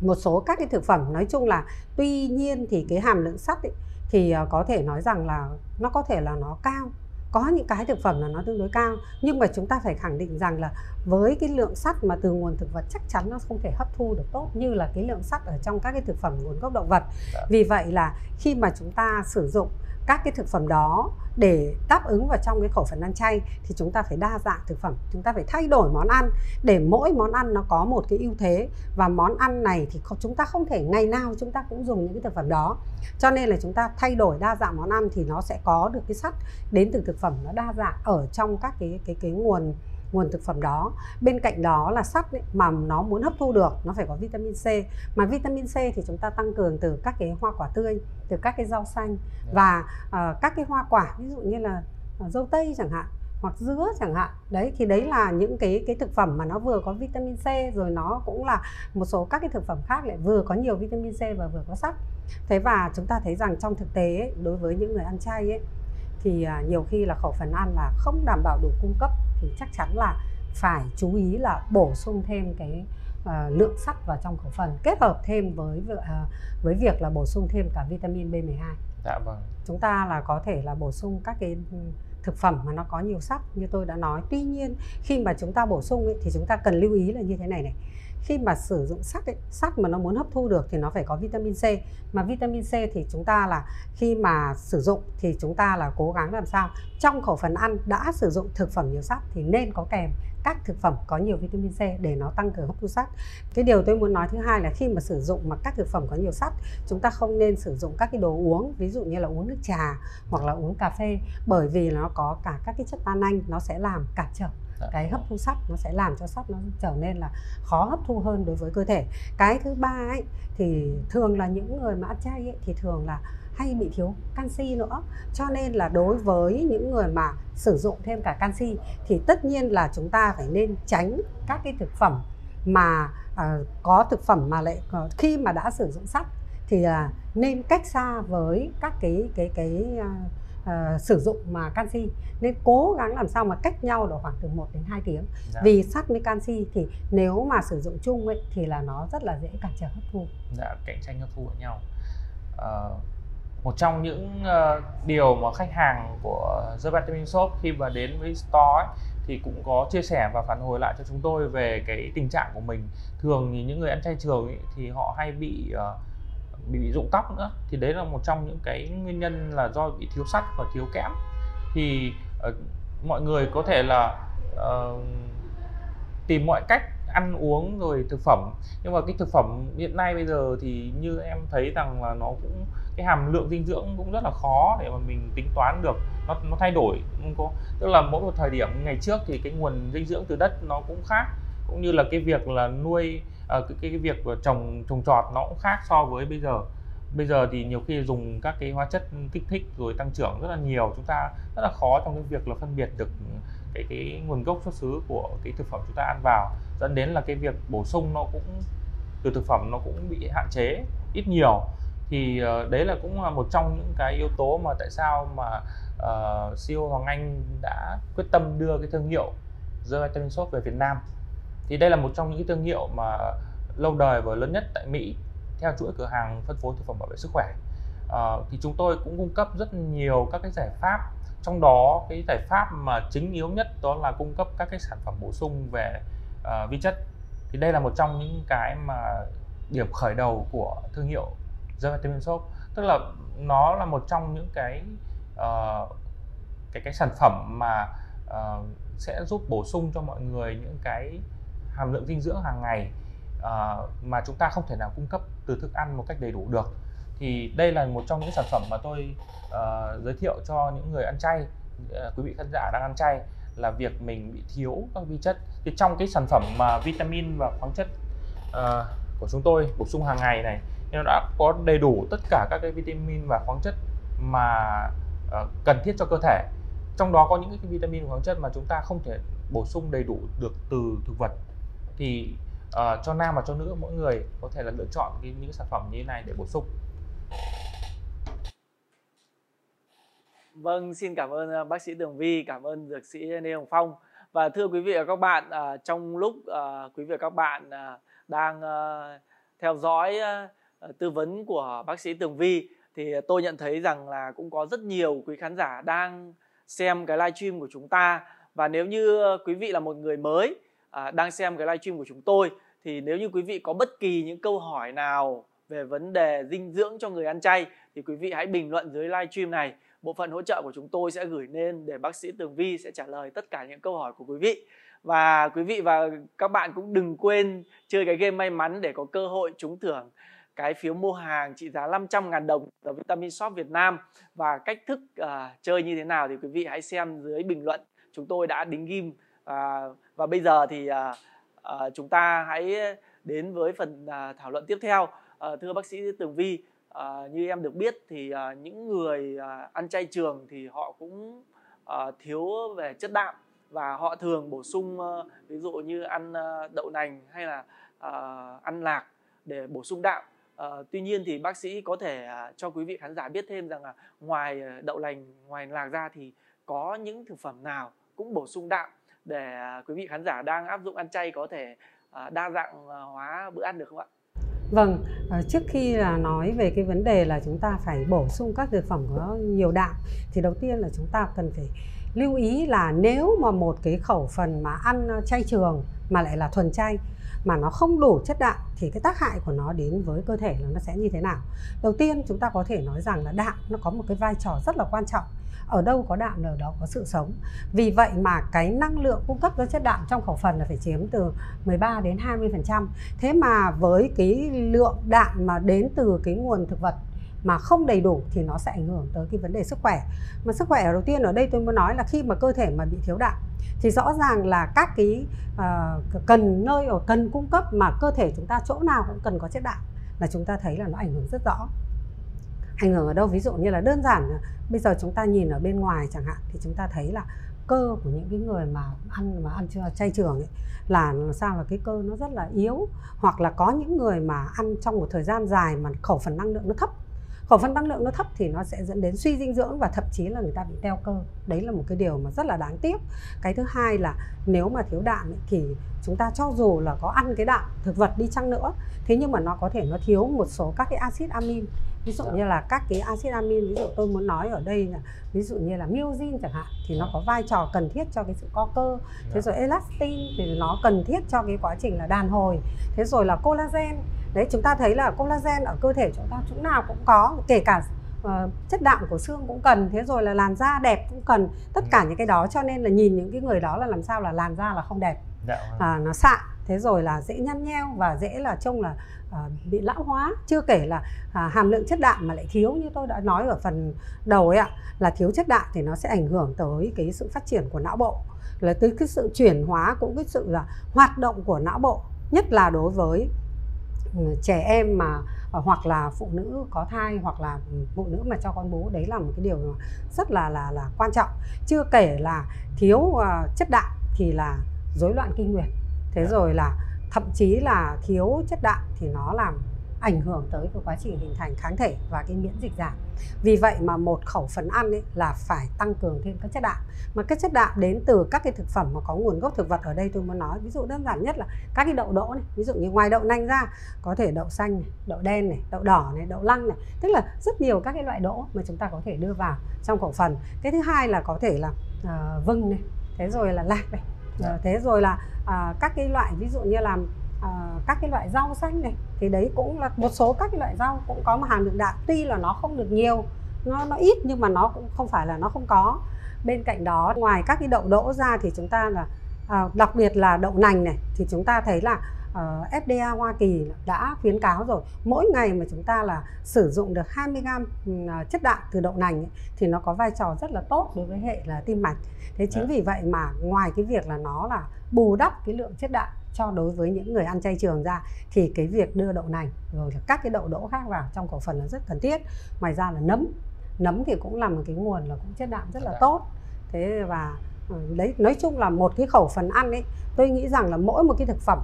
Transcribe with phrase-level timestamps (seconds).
[0.00, 1.64] một số các cái thực phẩm nói chung là
[1.96, 3.72] tuy nhiên thì cái hàm lượng sắt ấy,
[4.10, 6.90] thì ờ, có thể nói rằng là nó có thể là nó cao
[7.32, 9.94] có những cái thực phẩm là nó tương đối cao nhưng mà chúng ta phải
[9.94, 10.72] khẳng định rằng là
[11.04, 13.88] với cái lượng sắt mà từ nguồn thực vật chắc chắn nó không thể hấp
[13.96, 16.60] thu được tốt như là cái lượng sắt ở trong các cái thực phẩm nguồn
[16.60, 17.46] gốc động vật dạ.
[17.48, 19.68] vì vậy là khi mà chúng ta sử dụng
[20.06, 23.40] các cái thực phẩm đó để đáp ứng vào trong cái khẩu phần ăn chay
[23.64, 26.30] thì chúng ta phải đa dạng thực phẩm, chúng ta phải thay đổi món ăn
[26.62, 28.68] để mỗi món ăn nó có một cái ưu thế.
[28.96, 32.04] Và món ăn này thì chúng ta không thể ngày nào chúng ta cũng dùng
[32.04, 32.76] những cái thực phẩm đó.
[33.18, 35.90] Cho nên là chúng ta thay đổi đa dạng món ăn thì nó sẽ có
[35.92, 36.34] được cái sắt
[36.70, 39.74] đến từ thực phẩm nó đa dạng ở trong các cái cái cái nguồn
[40.12, 40.92] nguồn thực phẩm đó.
[41.20, 44.16] Bên cạnh đó là sắt ấy, mà nó muốn hấp thu được nó phải có
[44.16, 44.66] vitamin C.
[45.16, 48.36] Mà vitamin C thì chúng ta tăng cường từ các cái hoa quả tươi từ
[48.42, 49.16] các cái rau xanh
[49.46, 49.52] dạ.
[49.52, 51.82] và uh, các cái hoa quả ví dụ như là
[52.26, 53.06] uh, dâu tây chẳng hạn
[53.42, 54.30] hoặc dứa chẳng hạn.
[54.50, 57.74] Đấy thì đấy là những cái cái thực phẩm mà nó vừa có vitamin C
[57.74, 58.62] rồi nó cũng là
[58.94, 61.62] một số các cái thực phẩm khác lại vừa có nhiều vitamin C và vừa
[61.68, 61.94] có sắt.
[62.48, 65.18] Thế và chúng ta thấy rằng trong thực tế ấy, đối với những người ăn
[65.18, 65.60] chay ấy
[66.22, 69.10] thì à, nhiều khi là khẩu phần ăn là không đảm bảo đủ cung cấp
[69.40, 70.16] thì chắc chắn là
[70.54, 72.84] phải chú ý là bổ sung thêm cái
[73.24, 76.00] uh, lượng sắt vào trong khẩu phần kết hợp thêm với uh,
[76.62, 78.74] với việc là bổ sung thêm cả vitamin B12.
[79.04, 79.40] Dạ vâng.
[79.66, 81.56] Chúng ta là có thể là bổ sung các cái
[82.22, 84.20] thực phẩm mà nó có nhiều sắt như tôi đã nói.
[84.30, 87.12] Tuy nhiên khi mà chúng ta bổ sung ấy, thì chúng ta cần lưu ý
[87.12, 87.74] là như thế này này
[88.26, 90.90] khi mà sử dụng sắt ấy, sắt mà nó muốn hấp thu được thì nó
[90.90, 91.64] phải có vitamin C
[92.12, 95.92] mà vitamin C thì chúng ta là khi mà sử dụng thì chúng ta là
[95.96, 96.68] cố gắng làm sao
[97.00, 100.10] trong khẩu phần ăn đã sử dụng thực phẩm nhiều sắt thì nên có kèm
[100.44, 103.08] các thực phẩm có nhiều vitamin C để nó tăng cường hấp thu sắt.
[103.54, 105.88] Cái điều tôi muốn nói thứ hai là khi mà sử dụng mà các thực
[105.88, 106.52] phẩm có nhiều sắt,
[106.88, 109.48] chúng ta không nên sử dụng các cái đồ uống, ví dụ như là uống
[109.48, 109.98] nước trà
[110.30, 113.60] hoặc là uống cà phê bởi vì nó có cả các cái chất tannin nó
[113.60, 114.46] sẽ làm cản trở
[114.80, 114.86] Dạ.
[114.92, 117.30] cái hấp thu sắt nó sẽ làm cho sắt nó trở nên là
[117.62, 119.04] khó hấp thu hơn đối với cơ thể
[119.36, 120.22] cái thứ ba ấy
[120.56, 123.20] thì thường là những người mà ăn chay ấy, thì thường là
[123.54, 125.02] hay bị thiếu canxi nữa
[125.34, 129.44] cho nên là đối với những người mà sử dụng thêm cả canxi thì tất
[129.44, 132.20] nhiên là chúng ta phải nên tránh các cái thực phẩm
[132.66, 136.26] mà uh, có thực phẩm mà lại uh, khi mà đã sử dụng sắt
[136.68, 140.30] thì là uh, nên cách xa với các cái cái cái uh,
[140.66, 142.08] uh, sử dụng mà canxi.
[142.40, 145.26] Nên cố gắng làm sao mà cách nhau độ khoảng từ 1 đến 2 tiếng.
[145.52, 145.60] Dạ.
[145.64, 149.22] vì sắt với canxi thì nếu mà sử dụng chung ấy thì là nó rất
[149.22, 150.26] là dễ cản trở hấp thu.
[150.56, 151.80] Dạ cạnh tranh hấp thu với nhau.
[152.56, 153.00] Uh,
[153.64, 158.18] một trong những uh, điều mà khách hàng của The Vitamin Shop khi mà đến
[158.20, 158.86] với store ấy,
[159.26, 162.28] thì cũng có chia sẻ và phản hồi lại cho chúng tôi về cái tình
[162.28, 162.88] trạng của mình.
[163.18, 166.00] Thường thì những người ăn chay trường ấy, thì họ hay bị uh,
[166.70, 167.50] bị, bị rụng tóc nữa.
[167.68, 170.64] Thì đấy là một trong những cái nguyên nhân là do bị thiếu sắt và
[170.74, 171.10] thiếu kẽm.
[171.74, 172.12] Thì
[172.48, 172.54] uh,
[173.06, 175.00] mọi người có thể là uh,
[176.26, 178.50] tìm mọi cách ăn uống rồi thực phẩm.
[178.82, 182.14] Nhưng mà cái thực phẩm hiện nay bây giờ thì như em thấy rằng là
[182.14, 182.64] nó cũng
[182.96, 185.96] cái hàm lượng dinh dưỡng cũng rất là khó để mà mình tính toán được.
[186.28, 187.50] Nó nó thay đổi không có.
[187.78, 190.64] Tức là mỗi một thời điểm ngày trước thì cái nguồn dinh dưỡng từ đất
[190.64, 191.26] nó cũng khác.
[191.66, 195.24] Cũng như là cái việc là nuôi Ờ, cái, cái cái việc trồng trồng trọt
[195.34, 196.60] nó cũng khác so với bây giờ.
[197.16, 200.38] Bây giờ thì nhiều khi dùng các cái hóa chất kích thích rồi tăng trưởng
[200.42, 200.92] rất là nhiều.
[200.96, 203.08] Chúng ta rất là khó trong cái việc là phân biệt được
[203.74, 206.50] cái cái nguồn gốc xuất xứ của cái thực phẩm chúng ta ăn vào.
[206.80, 208.62] Dẫn đến là cái việc bổ sung nó cũng
[209.22, 211.62] từ thực phẩm nó cũng bị hạn chế ít nhiều.
[212.08, 215.28] Thì uh, đấy là cũng là một trong những cái yếu tố mà tại sao
[215.36, 215.60] mà
[215.98, 219.32] ờ, uh, CEO Hoàng Anh đã quyết tâm đưa cái thương hiệu
[219.90, 220.96] The Vitamin Shop về Việt Nam
[221.68, 223.18] thì đây là một trong những thương hiệu mà
[223.76, 225.16] lâu đời và lớn nhất tại Mỹ
[225.60, 227.52] theo chuỗi cửa hàng phân phối thực phẩm bảo vệ sức khỏe.
[228.06, 231.10] Uh, thì chúng tôi cũng cung cấp rất nhiều các cái giải pháp.
[231.42, 234.80] Trong đó cái giải pháp mà chính yếu nhất đó là cung cấp các cái
[234.80, 236.00] sản phẩm bổ sung về
[236.42, 236.94] uh, vi chất.
[237.50, 238.96] Thì đây là một trong những cái mà
[239.70, 241.30] điểm khởi đầu của thương hiệu
[241.82, 242.42] The Vitamin Shop
[242.74, 242.98] tức là
[243.38, 244.82] nó là một trong những cái
[245.34, 245.96] uh,
[246.72, 247.88] cái cái sản phẩm mà
[248.26, 248.64] uh,
[248.98, 251.18] sẽ giúp bổ sung cho mọi người những cái
[251.76, 252.90] hàm lượng dinh dưỡng hàng ngày
[253.38, 256.32] uh, mà chúng ta không thể nào cung cấp từ thức ăn một cách đầy
[256.32, 256.74] đủ được.
[257.18, 259.14] Thì đây là một trong những sản phẩm mà tôi
[259.46, 262.94] uh, giới thiệu cho những người ăn chay uh, quý vị khán giả đang ăn
[262.96, 263.20] chay
[263.56, 265.36] là việc mình bị thiếu các vi chất.
[265.64, 267.86] Thì trong cái sản phẩm mà vitamin và khoáng chất
[268.48, 268.86] uh,
[269.20, 270.60] của chúng tôi bổ sung hàng ngày này
[270.92, 273.74] nó đã có đầy đủ tất cả các cái vitamin và khoáng chất
[274.20, 274.86] mà
[275.26, 276.44] uh, cần thiết cho cơ thể.
[276.96, 279.18] Trong đó có những cái vitamin và khoáng chất mà chúng ta không thể
[279.52, 281.30] bổ sung đầy đủ được từ thực vật
[281.96, 282.34] thì
[282.68, 285.52] uh, cho nam và cho nữ mỗi người có thể là lựa chọn cái, những
[285.52, 286.64] sản phẩm như thế này để bổ sung
[290.54, 293.66] Vâng, xin cảm ơn ờ, bác sĩ Tường Vi, cảm ơn dược sĩ Lê Hồng
[293.70, 293.94] Phong.
[294.32, 296.36] Và thưa quý vị và các bạn, ờ, trong lúc
[296.94, 297.70] quý vị và các bạn
[298.28, 298.60] đang
[299.58, 300.16] theo dõi
[300.98, 304.66] tư vấn của bác sĩ Tường Vi thì tôi nhận thấy rằng là cũng có
[304.66, 306.34] rất nhiều quý khán giả đang
[306.66, 308.20] xem cái livestream của chúng ta
[308.54, 310.56] và nếu như quý vị là một người mới
[310.96, 312.50] À, đang xem cái livestream của chúng tôi
[312.84, 316.44] thì nếu như quý vị có bất kỳ những câu hỏi nào về vấn đề
[316.50, 319.74] dinh dưỡng cho người ăn chay thì quý vị hãy bình luận dưới livestream này.
[320.02, 322.78] Bộ phận hỗ trợ của chúng tôi sẽ gửi lên để bác sĩ Tường Vi
[322.78, 324.66] sẽ trả lời tất cả những câu hỏi của quý vị.
[325.02, 328.92] Và quý vị và các bạn cũng đừng quên chơi cái game may mắn để
[328.92, 330.10] có cơ hội trúng thưởng
[330.56, 333.98] cái phiếu mua hàng trị giá 500 ngàn đồng ở Vitamin Shop Việt Nam.
[334.34, 335.28] Và cách thức uh,
[335.62, 337.80] chơi như thế nào thì quý vị hãy xem dưới bình luận.
[338.12, 339.12] Chúng tôi đã đính ghim
[339.50, 341.14] uh, và bây giờ thì à,
[341.62, 342.76] à, chúng ta hãy
[343.24, 345.08] đến với phần à, thảo luận tiếp theo.
[345.38, 349.38] À, thưa bác sĩ Tường Vi à, như em được biết thì à, những người
[349.38, 351.44] à, ăn chay trường thì họ cũng
[351.84, 353.34] à, thiếu về chất đạm
[353.70, 355.12] và họ thường bổ sung à,
[355.48, 357.64] ví dụ như ăn à, đậu nành hay là
[357.98, 358.10] à,
[358.62, 359.04] ăn lạc
[359.44, 360.22] để bổ sung đạm.
[360.62, 363.44] Uh, tuy nhiên thì bác sĩ có thể uh, cho quý vị khán giả biết
[363.48, 366.32] thêm rằng là ngoài đậu lành, ngoài lạc ra thì
[366.66, 368.90] có những thực phẩm nào cũng bổ sung đạm
[369.26, 371.76] để à, quý vị khán giả đang áp dụng ăn chay có thể
[372.10, 374.06] à, đa dạng à, hóa bữa ăn được không ạ?
[374.70, 375.04] Vâng,
[375.48, 378.68] trước khi là nói về cái vấn đề là chúng ta phải bổ sung các
[378.72, 379.94] thực phẩm có nhiều đạm
[380.32, 381.64] thì đầu tiên là chúng ta cần phải
[382.14, 386.36] lưu ý là nếu mà một cái khẩu phần mà ăn chay trường mà lại
[386.36, 386.98] là thuần chay
[387.44, 390.36] mà nó không đủ chất đạm thì cái tác hại của nó đến với cơ
[390.36, 391.36] thể là nó sẽ như thế nào
[391.82, 394.34] đầu tiên chúng ta có thể nói rằng là đạm nó có một cái vai
[394.34, 395.24] trò rất là quan trọng
[395.68, 397.32] ở đâu có đạm ở đó có sự sống.
[397.72, 400.64] Vì vậy mà cái năng lượng cung cấp cho chất đạm trong khẩu phần là
[400.68, 401.32] phải chiếm từ
[401.64, 402.88] 13 đến 20 phần trăm.
[403.18, 406.94] Thế mà với cái lượng đạm mà đến từ cái nguồn thực vật
[407.44, 410.02] mà không đầy đủ thì nó sẽ ảnh hưởng tới cái vấn đề sức khỏe.
[410.44, 412.70] Mà sức khỏe đầu tiên ở đây tôi muốn nói là khi mà cơ thể
[412.76, 413.34] mà bị thiếu đạm
[413.80, 418.10] thì rõ ràng là các cái uh, cần nơi ở cần cung cấp mà cơ
[418.10, 419.78] thể chúng ta chỗ nào cũng cần có chất đạm
[420.18, 421.68] là chúng ta thấy là nó ảnh hưởng rất rõ
[422.76, 423.26] ảnh hưởng ở đâu?
[423.26, 424.38] Ví dụ như là đơn giản
[424.70, 427.24] bây giờ chúng ta nhìn ở bên ngoài chẳng hạn thì chúng ta thấy là
[427.66, 430.48] cơ của những cái người mà ăn mà ăn chay trường ấy
[430.88, 432.88] là sao là cái cơ nó rất là yếu.
[433.16, 436.36] Hoặc là có những người mà ăn trong một thời gian dài mà khẩu phần
[436.36, 436.90] năng lượng nó thấp.
[437.46, 439.90] Khẩu phần năng lượng nó thấp thì nó sẽ dẫn đến suy dinh dưỡng và
[439.94, 441.20] thậm chí là người ta bị teo cơ.
[441.46, 442.96] Đấy là một cái điều mà rất là đáng tiếc.
[443.42, 444.14] Cái thứ hai là
[444.46, 445.64] nếu mà thiếu đạm ấy, thì
[446.02, 448.72] chúng ta cho dù là có ăn cái đạm thực vật đi chăng nữa
[449.06, 451.64] thế nhưng mà nó có thể nó thiếu một số các cái axit amin
[452.06, 454.86] ví dụ như là các cái axit amin ví dụ tôi muốn nói ở đây
[454.86, 454.98] là
[455.32, 458.22] ví dụ như là myosin chẳng hạn thì nó có vai trò cần thiết cho
[458.22, 458.98] cái sự co cơ.
[459.32, 462.58] Thế rồi elastin thì nó cần thiết cho cái quá trình là đàn hồi.
[462.96, 463.96] Thế rồi là collagen.
[464.34, 467.36] Đấy chúng ta thấy là collagen ở cơ thể chúng ta chỗ nào cũng có
[467.48, 467.82] kể cả
[468.24, 468.30] uh,
[468.68, 469.90] chất đạm của xương cũng cần.
[469.92, 471.48] Thế rồi là làn da đẹp cũng cần.
[471.74, 474.02] Tất cả những cái đó cho nên là nhìn những cái người đó là làm
[474.02, 475.16] sao là làn da là không đẹp.
[475.48, 475.80] Dạ vâng.
[475.80, 478.94] à, nó xạ thế rồi là dễ nhăn nheo và dễ là trông là
[479.32, 479.38] à,
[479.70, 480.34] bị lão hóa.
[480.46, 481.02] Chưa kể là
[481.32, 483.94] à, hàm lượng chất đạm mà lại thiếu như tôi đã nói ở phần
[484.26, 487.30] đầu ấy ạ là thiếu chất đạm thì nó sẽ ảnh hưởng tới cái sự
[487.32, 488.16] phát triển của não bộ
[488.60, 492.02] là tới cái sự chuyển hóa cũng cái sự là hoạt động của não bộ
[492.30, 493.28] nhất là đối với
[494.16, 495.18] ừ, trẻ em mà
[495.52, 497.58] ờ, hoặc là phụ nữ có thai hoặc là
[497.94, 498.90] phụ nữ mà cho con bú.
[498.92, 499.58] Đấy là một cái điều
[500.16, 501.28] rất là là là quan trọng.
[501.66, 502.44] Chưa kể là
[502.76, 503.22] thiếu uh,
[503.56, 504.58] chất đạm thì là
[504.96, 505.68] rối loạn kinh nguyệt
[506.16, 506.30] thế yeah.
[506.30, 506.38] Dạ.
[506.38, 506.76] rồi là
[507.10, 509.58] thậm chí là thiếu chất đạm thì nó làm
[510.00, 512.92] ảnh hưởng tới cái quá trình hình thành kháng thể và cái miễn dịch giảm
[513.42, 516.62] vì vậy mà một khẩu phần ăn ấy là phải tăng cường thêm các chất
[516.62, 516.76] đạm
[517.14, 519.68] mà các chất đạm đến từ các cái thực phẩm mà có nguồn gốc thực
[519.68, 522.12] vật ở đây tôi muốn nói ví dụ đơn giản nhất là các cái đậu
[522.12, 525.20] đỗ này ví dụ như ngoài đậu nành ra có thể đậu xanh này, đậu
[525.20, 528.20] đen này đậu đỏ này đậu lăng này tức là rất nhiều các cái loại
[528.20, 531.20] đỗ mà chúng ta có thể đưa vào trong khẩu phần cái thứ hai là
[531.20, 531.68] có thể là
[532.02, 532.80] uh, vừng này
[533.18, 534.00] thế rồi là lạc này
[534.40, 538.10] uh, thế rồi là uh, các cái loại ví dụ như là uh, các cái
[538.10, 541.22] loại rau xanh này thì đấy cũng là một số các cái loại rau cũng
[541.24, 541.94] có một hàm lượng đạm.
[542.06, 543.24] Tuy là nó không được nhiều
[543.64, 545.98] nó nó ít nhưng mà nó cũng không phải là nó không có.
[546.44, 549.06] Bên cạnh đó ngoài các cái đậu đỗ ra thì chúng ta là
[549.48, 552.00] à, đặc biệt là đậu nành này thì chúng ta thấy là
[552.36, 556.22] uh, ờ, FDA Hoa Kỳ đã khuyến cáo rồi mỗi ngày mà chúng ta là
[556.44, 557.92] sử dụng được 20 gram ừ,
[558.30, 561.06] chất đạm từ đậu nành ấy, thì nó có vai trò rất là tốt đối
[561.06, 561.96] với hệ là tim mạch
[562.36, 562.62] thế chính.
[562.62, 562.68] Dạ.
[562.68, 566.08] vì vậy mà ngoài cái việc là nó là bù đắp cái lượng chất đạm
[566.34, 569.50] cho đối với những người ăn chay trường ra thì cái việc đưa đậu nành
[569.72, 572.22] rồi là các cái đậu đỗ khác vào trong khẩu phần là rất cần thiết
[572.60, 573.26] ngoài ra là nấm
[573.78, 575.98] nấm thì cũng là một cái nguồn là cũng chất đạm rất là dạ.
[576.00, 576.26] tốt
[576.72, 577.36] thế và
[577.68, 579.84] ừ, đấy nói chung là một cái khẩu phần ăn ấy
[580.16, 581.58] tôi nghĩ rằng là mỗi một cái thực phẩm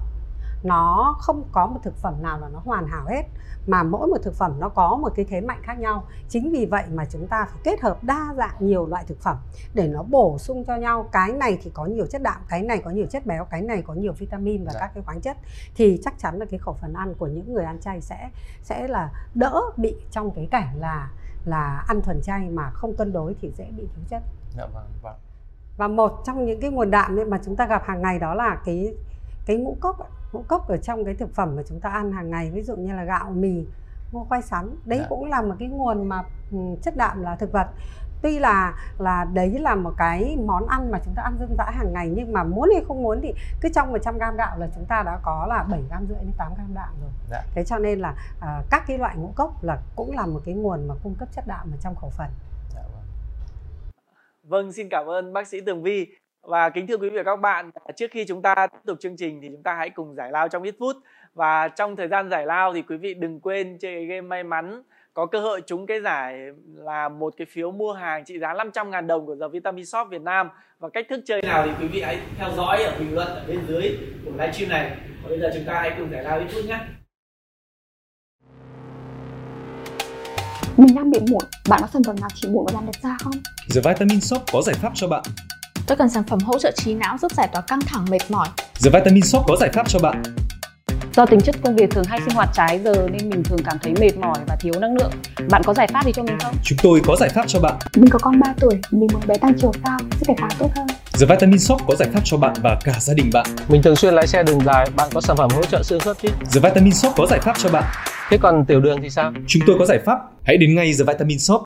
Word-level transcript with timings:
nó 0.62 1.16
không 1.20 1.44
có 1.52 1.66
một 1.66 1.80
thực 1.82 1.96
phẩm 1.96 2.22
nào 2.22 2.40
là 2.40 2.48
nó 2.48 2.60
hoàn 2.64 2.86
hảo 2.86 3.06
hết 3.06 3.22
mà 3.66 3.82
mỗi 3.82 4.06
một 4.06 4.18
thực 4.22 4.34
phẩm 4.34 4.60
nó 4.60 4.68
có 4.68 4.96
một 4.96 5.12
cái 5.16 5.24
thế 5.28 5.40
mạnh 5.40 5.60
khác 5.62 5.78
nhau 5.78 6.04
chính 6.28 6.52
vì 6.52 6.66
vậy 6.66 6.84
mà 6.92 7.04
chúng 7.04 7.26
ta 7.26 7.46
phải 7.50 7.60
kết 7.64 7.80
hợp 7.80 8.04
đa 8.04 8.34
dạng 8.36 8.56
nhiều 8.58 8.86
loại 8.86 9.04
thực 9.08 9.20
phẩm 9.20 9.36
để 9.74 9.88
nó 9.88 10.02
bổ 10.02 10.38
sung 10.38 10.64
cho 10.64 10.76
nhau 10.76 11.08
cái 11.12 11.32
này 11.32 11.58
thì 11.62 11.70
có 11.74 11.86
nhiều 11.86 12.06
chất 12.06 12.22
đạm 12.22 12.40
cái 12.48 12.62
này 12.62 12.78
có 12.84 12.90
nhiều 12.90 13.06
chất 13.06 13.26
béo 13.26 13.44
cái 13.44 13.62
này 13.62 13.82
có 13.82 13.94
nhiều 13.94 14.12
vitamin 14.12 14.64
và 14.64 14.72
dạ. 14.72 14.80
các 14.80 14.90
cái 14.94 15.02
khoáng 15.02 15.20
chất 15.20 15.36
thì 15.74 16.00
chắc 16.04 16.18
chắn 16.18 16.38
là 16.38 16.46
cái 16.50 16.58
khẩu 16.58 16.74
phần 16.80 16.92
ăn 16.94 17.14
của 17.14 17.26
những 17.26 17.52
người 17.52 17.64
ăn 17.64 17.80
chay 17.80 18.00
sẽ 18.00 18.30
sẽ 18.62 18.88
là 18.88 19.10
đỡ 19.34 19.60
bị 19.76 19.96
trong 20.10 20.30
cái 20.30 20.48
cảnh 20.50 20.80
là 20.80 21.10
là 21.44 21.84
ăn 21.88 22.02
thuần 22.02 22.20
chay 22.22 22.50
mà 22.50 22.70
không 22.70 22.96
cân 22.96 23.12
đối 23.12 23.34
thì 23.40 23.52
dễ 23.56 23.64
bị 23.76 23.82
thiếu 23.94 24.04
chất. 24.08 24.22
Dạ 24.56 24.66
vâng, 24.74 24.86
vâng. 25.02 25.16
Và 25.76 25.88
một 25.88 26.22
trong 26.26 26.46
những 26.46 26.60
cái 26.60 26.70
nguồn 26.70 26.90
đạm 26.90 27.18
mà 27.28 27.40
chúng 27.44 27.56
ta 27.56 27.66
gặp 27.66 27.82
hàng 27.84 28.02
ngày 28.02 28.18
đó 28.18 28.34
là 28.34 28.60
cái 28.64 28.94
cái 29.46 29.56
ngũ 29.56 29.76
cốc 29.80 30.10
ngũ 30.32 30.44
cốc 30.48 30.68
ở 30.68 30.76
trong 30.76 31.04
cái 31.04 31.14
thực 31.14 31.34
phẩm 31.34 31.56
mà 31.56 31.62
chúng 31.68 31.80
ta 31.80 31.90
ăn 31.90 32.12
hàng 32.12 32.30
ngày 32.30 32.50
ví 32.50 32.62
dụ 32.62 32.76
như 32.76 32.94
là 32.94 33.04
gạo 33.04 33.30
mì 33.30 33.66
ngô 34.12 34.26
khoai 34.28 34.42
sắn 34.42 34.76
đấy 34.84 34.98
dạ. 34.98 35.06
cũng 35.08 35.30
là 35.30 35.42
một 35.42 35.54
cái 35.58 35.68
nguồn 35.68 36.08
mà 36.08 36.22
ừ, 36.52 36.58
chất 36.82 36.96
đạm 36.96 37.22
là 37.22 37.36
thực 37.36 37.52
vật 37.52 37.66
tuy 38.22 38.38
là 38.38 38.74
là 38.98 39.24
đấy 39.24 39.58
là 39.58 39.74
một 39.74 39.92
cái 39.96 40.36
món 40.46 40.66
ăn 40.66 40.90
mà 40.90 40.98
chúng 41.04 41.14
ta 41.14 41.22
ăn 41.22 41.36
dân 41.40 41.54
dã 41.58 41.64
hàng 41.64 41.92
ngày 41.92 42.12
nhưng 42.16 42.32
mà 42.32 42.44
muốn 42.44 42.70
hay 42.74 42.84
không 42.88 43.02
muốn 43.02 43.20
thì 43.22 43.34
cứ 43.60 43.68
trong 43.74 43.92
100 43.92 44.18
gram 44.18 44.36
gạo 44.36 44.58
là 44.58 44.68
chúng 44.74 44.84
ta 44.84 45.02
đã 45.02 45.18
có 45.22 45.46
là 45.48 45.62
7 45.62 45.82
gram 45.88 46.06
rưỡi 46.08 46.18
đến 46.18 46.32
8 46.38 46.54
gram 46.54 46.74
đạm 46.74 46.88
rồi 47.00 47.10
dạ. 47.30 47.42
thế 47.54 47.64
cho 47.64 47.78
nên 47.78 48.00
là 48.00 48.14
uh, 48.38 48.64
các 48.70 48.84
cái 48.86 48.98
loại 48.98 49.16
ngũ 49.16 49.32
cốc 49.34 49.64
là 49.64 49.78
cũng 49.96 50.16
là 50.16 50.26
một 50.26 50.40
cái 50.44 50.54
nguồn 50.54 50.88
mà 50.88 50.94
cung 51.02 51.14
cấp 51.14 51.28
chất 51.32 51.46
đạm 51.46 51.72
ở 51.72 51.76
trong 51.80 51.94
khẩu 51.96 52.10
phần 52.10 52.30
dạ, 52.74 52.82
vâng. 52.82 53.02
vâng 54.42 54.72
xin 54.72 54.88
cảm 54.90 55.06
ơn 55.06 55.32
bác 55.32 55.48
sĩ 55.48 55.60
Tường 55.60 55.82
Vi 55.82 56.06
và 56.42 56.70
kính 56.70 56.86
thưa 56.86 56.96
quý 56.96 57.10
vị 57.10 57.16
và 57.16 57.22
các 57.22 57.36
bạn, 57.36 57.70
trước 57.96 58.10
khi 58.10 58.24
chúng 58.24 58.42
ta 58.42 58.54
tiếp 58.54 58.78
tục 58.86 58.98
chương 59.00 59.16
trình 59.16 59.40
thì 59.42 59.48
chúng 59.52 59.62
ta 59.62 59.74
hãy 59.74 59.90
cùng 59.90 60.14
giải 60.14 60.30
lao 60.32 60.48
trong 60.48 60.62
ít 60.62 60.74
phút. 60.78 60.96
Và 61.34 61.68
trong 61.68 61.96
thời 61.96 62.08
gian 62.08 62.30
giải 62.30 62.46
lao 62.46 62.72
thì 62.74 62.82
quý 62.82 62.96
vị 62.96 63.14
đừng 63.14 63.40
quên 63.40 63.78
chơi 63.78 64.06
game 64.06 64.20
may 64.20 64.44
mắn 64.44 64.82
có 65.14 65.26
cơ 65.26 65.40
hội 65.40 65.60
trúng 65.66 65.86
cái 65.86 66.00
giải 66.00 66.38
là 66.74 67.08
một 67.08 67.34
cái 67.36 67.46
phiếu 67.50 67.70
mua 67.70 67.92
hàng 67.92 68.24
trị 68.24 68.38
giá 68.38 68.54
500.000 68.54 69.06
đồng 69.06 69.26
của 69.26 69.36
The 69.40 69.46
Vitamin 69.52 69.86
Shop 69.86 70.08
Việt 70.10 70.22
Nam 70.22 70.48
và 70.78 70.88
cách 70.88 71.06
thức 71.10 71.20
chơi 71.26 71.42
nào 71.42 71.66
thì 71.66 71.72
quý 71.80 71.88
vị 71.88 72.00
hãy 72.00 72.18
theo 72.38 72.48
dõi 72.56 72.82
ở 72.82 72.98
bình 72.98 73.14
luận 73.14 73.28
ở 73.28 73.44
bên 73.48 73.60
dưới 73.68 73.98
của 74.24 74.30
livestream 74.30 74.70
này 74.70 74.96
và 75.22 75.28
bây 75.28 75.40
giờ 75.40 75.50
chúng 75.54 75.64
ta 75.66 75.72
hãy 75.72 75.92
cùng 75.98 76.12
giải 76.12 76.24
lao 76.24 76.38
ít 76.38 76.46
phút 76.54 76.64
nhé 76.64 76.78
Mình 80.76 80.94
đang 80.94 81.10
bị 81.10 81.18
mụn, 81.30 81.42
bạn 81.68 81.80
có 81.82 81.88
sản 81.92 82.02
phẩm 82.02 82.16
nào 82.20 82.30
trị 82.34 82.48
mụn 82.52 82.64
và 82.66 82.72
làm 82.74 82.86
đẹp 82.86 82.98
da 83.02 83.16
không? 83.20 83.32
The 83.74 83.80
Vitamin 83.84 84.20
Shop 84.20 84.42
có 84.52 84.62
giải 84.62 84.74
pháp 84.82 84.92
cho 84.94 85.08
bạn. 85.08 85.22
Tôi 85.92 85.96
cần 85.96 86.08
sản 86.08 86.24
phẩm 86.28 86.38
hỗ 86.40 86.58
trợ 86.58 86.70
trí 86.70 86.94
não 86.94 87.18
giúp 87.22 87.32
giải 87.32 87.48
tỏa 87.52 87.62
căng 87.62 87.80
thẳng 87.80 88.06
mệt 88.10 88.30
mỏi. 88.30 88.48
The 88.84 88.90
Vitamin 88.90 89.22
Shop 89.22 89.44
có 89.48 89.56
giải 89.60 89.70
pháp 89.72 89.88
cho 89.88 89.98
bạn. 89.98 90.22
Do 91.16 91.26
tính 91.26 91.40
chất 91.40 91.54
công 91.64 91.76
việc 91.76 91.90
thường 91.90 92.04
hay 92.04 92.20
sinh 92.26 92.34
hoạt 92.34 92.48
trái 92.54 92.80
giờ 92.84 92.94
nên 93.12 93.30
mình 93.30 93.42
thường 93.42 93.58
cảm 93.64 93.78
thấy 93.82 93.92
mệt 94.00 94.16
mỏi 94.16 94.38
và 94.46 94.56
thiếu 94.60 94.74
năng 94.80 94.94
lượng. 94.94 95.10
Bạn 95.50 95.62
có 95.64 95.74
giải 95.74 95.88
pháp 95.92 96.04
gì 96.04 96.12
cho 96.14 96.22
mình 96.22 96.38
không? 96.42 96.54
Chúng 96.64 96.78
tôi 96.82 97.00
có 97.06 97.16
giải 97.16 97.28
pháp 97.28 97.44
cho 97.48 97.60
bạn. 97.60 97.74
Mình 97.96 98.10
có 98.10 98.18
con 98.18 98.40
3 98.40 98.54
tuổi, 98.60 98.74
mình 98.90 99.08
muốn 99.12 99.22
bé 99.26 99.34
tăng 99.38 99.52
chiều 99.60 99.72
cao, 99.84 99.98
sức 100.10 100.28
đề 100.28 100.34
kháng 100.38 100.50
tốt 100.58 100.70
hơn. 100.76 100.86
The 101.20 101.26
Vitamin 101.26 101.58
Shop 101.58 101.80
có 101.86 101.94
giải 101.98 102.08
pháp 102.12 102.20
cho 102.24 102.36
bạn 102.36 102.54
và 102.62 102.78
cả 102.84 102.94
gia 103.00 103.14
đình 103.14 103.30
bạn. 103.32 103.46
Mình 103.68 103.82
thường 103.82 103.96
xuyên 103.96 104.14
lái 104.14 104.26
xe 104.26 104.42
đường 104.42 104.60
dài, 104.64 104.86
bạn 104.96 105.08
có 105.14 105.20
sản 105.20 105.36
phẩm 105.36 105.50
hỗ 105.54 105.64
trợ 105.64 105.82
xương 105.82 106.00
khớp 106.00 106.16
chứ? 106.22 106.28
The 106.54 106.60
Vitamin 106.60 106.94
Shop 106.94 107.12
có 107.16 107.26
giải 107.26 107.40
pháp 107.40 107.58
cho 107.58 107.68
bạn. 107.68 107.84
Thế 108.30 108.38
còn 108.38 108.64
tiểu 108.64 108.80
đường 108.80 108.98
thì 109.02 109.10
sao? 109.10 109.32
Chúng 109.46 109.62
tôi 109.66 109.76
có 109.78 109.86
giải 109.86 109.98
pháp. 110.06 110.18
Hãy 110.44 110.56
đến 110.56 110.74
ngay 110.74 110.92
The 110.98 111.04
Vitamin 111.12 111.38
Shop. 111.38 111.62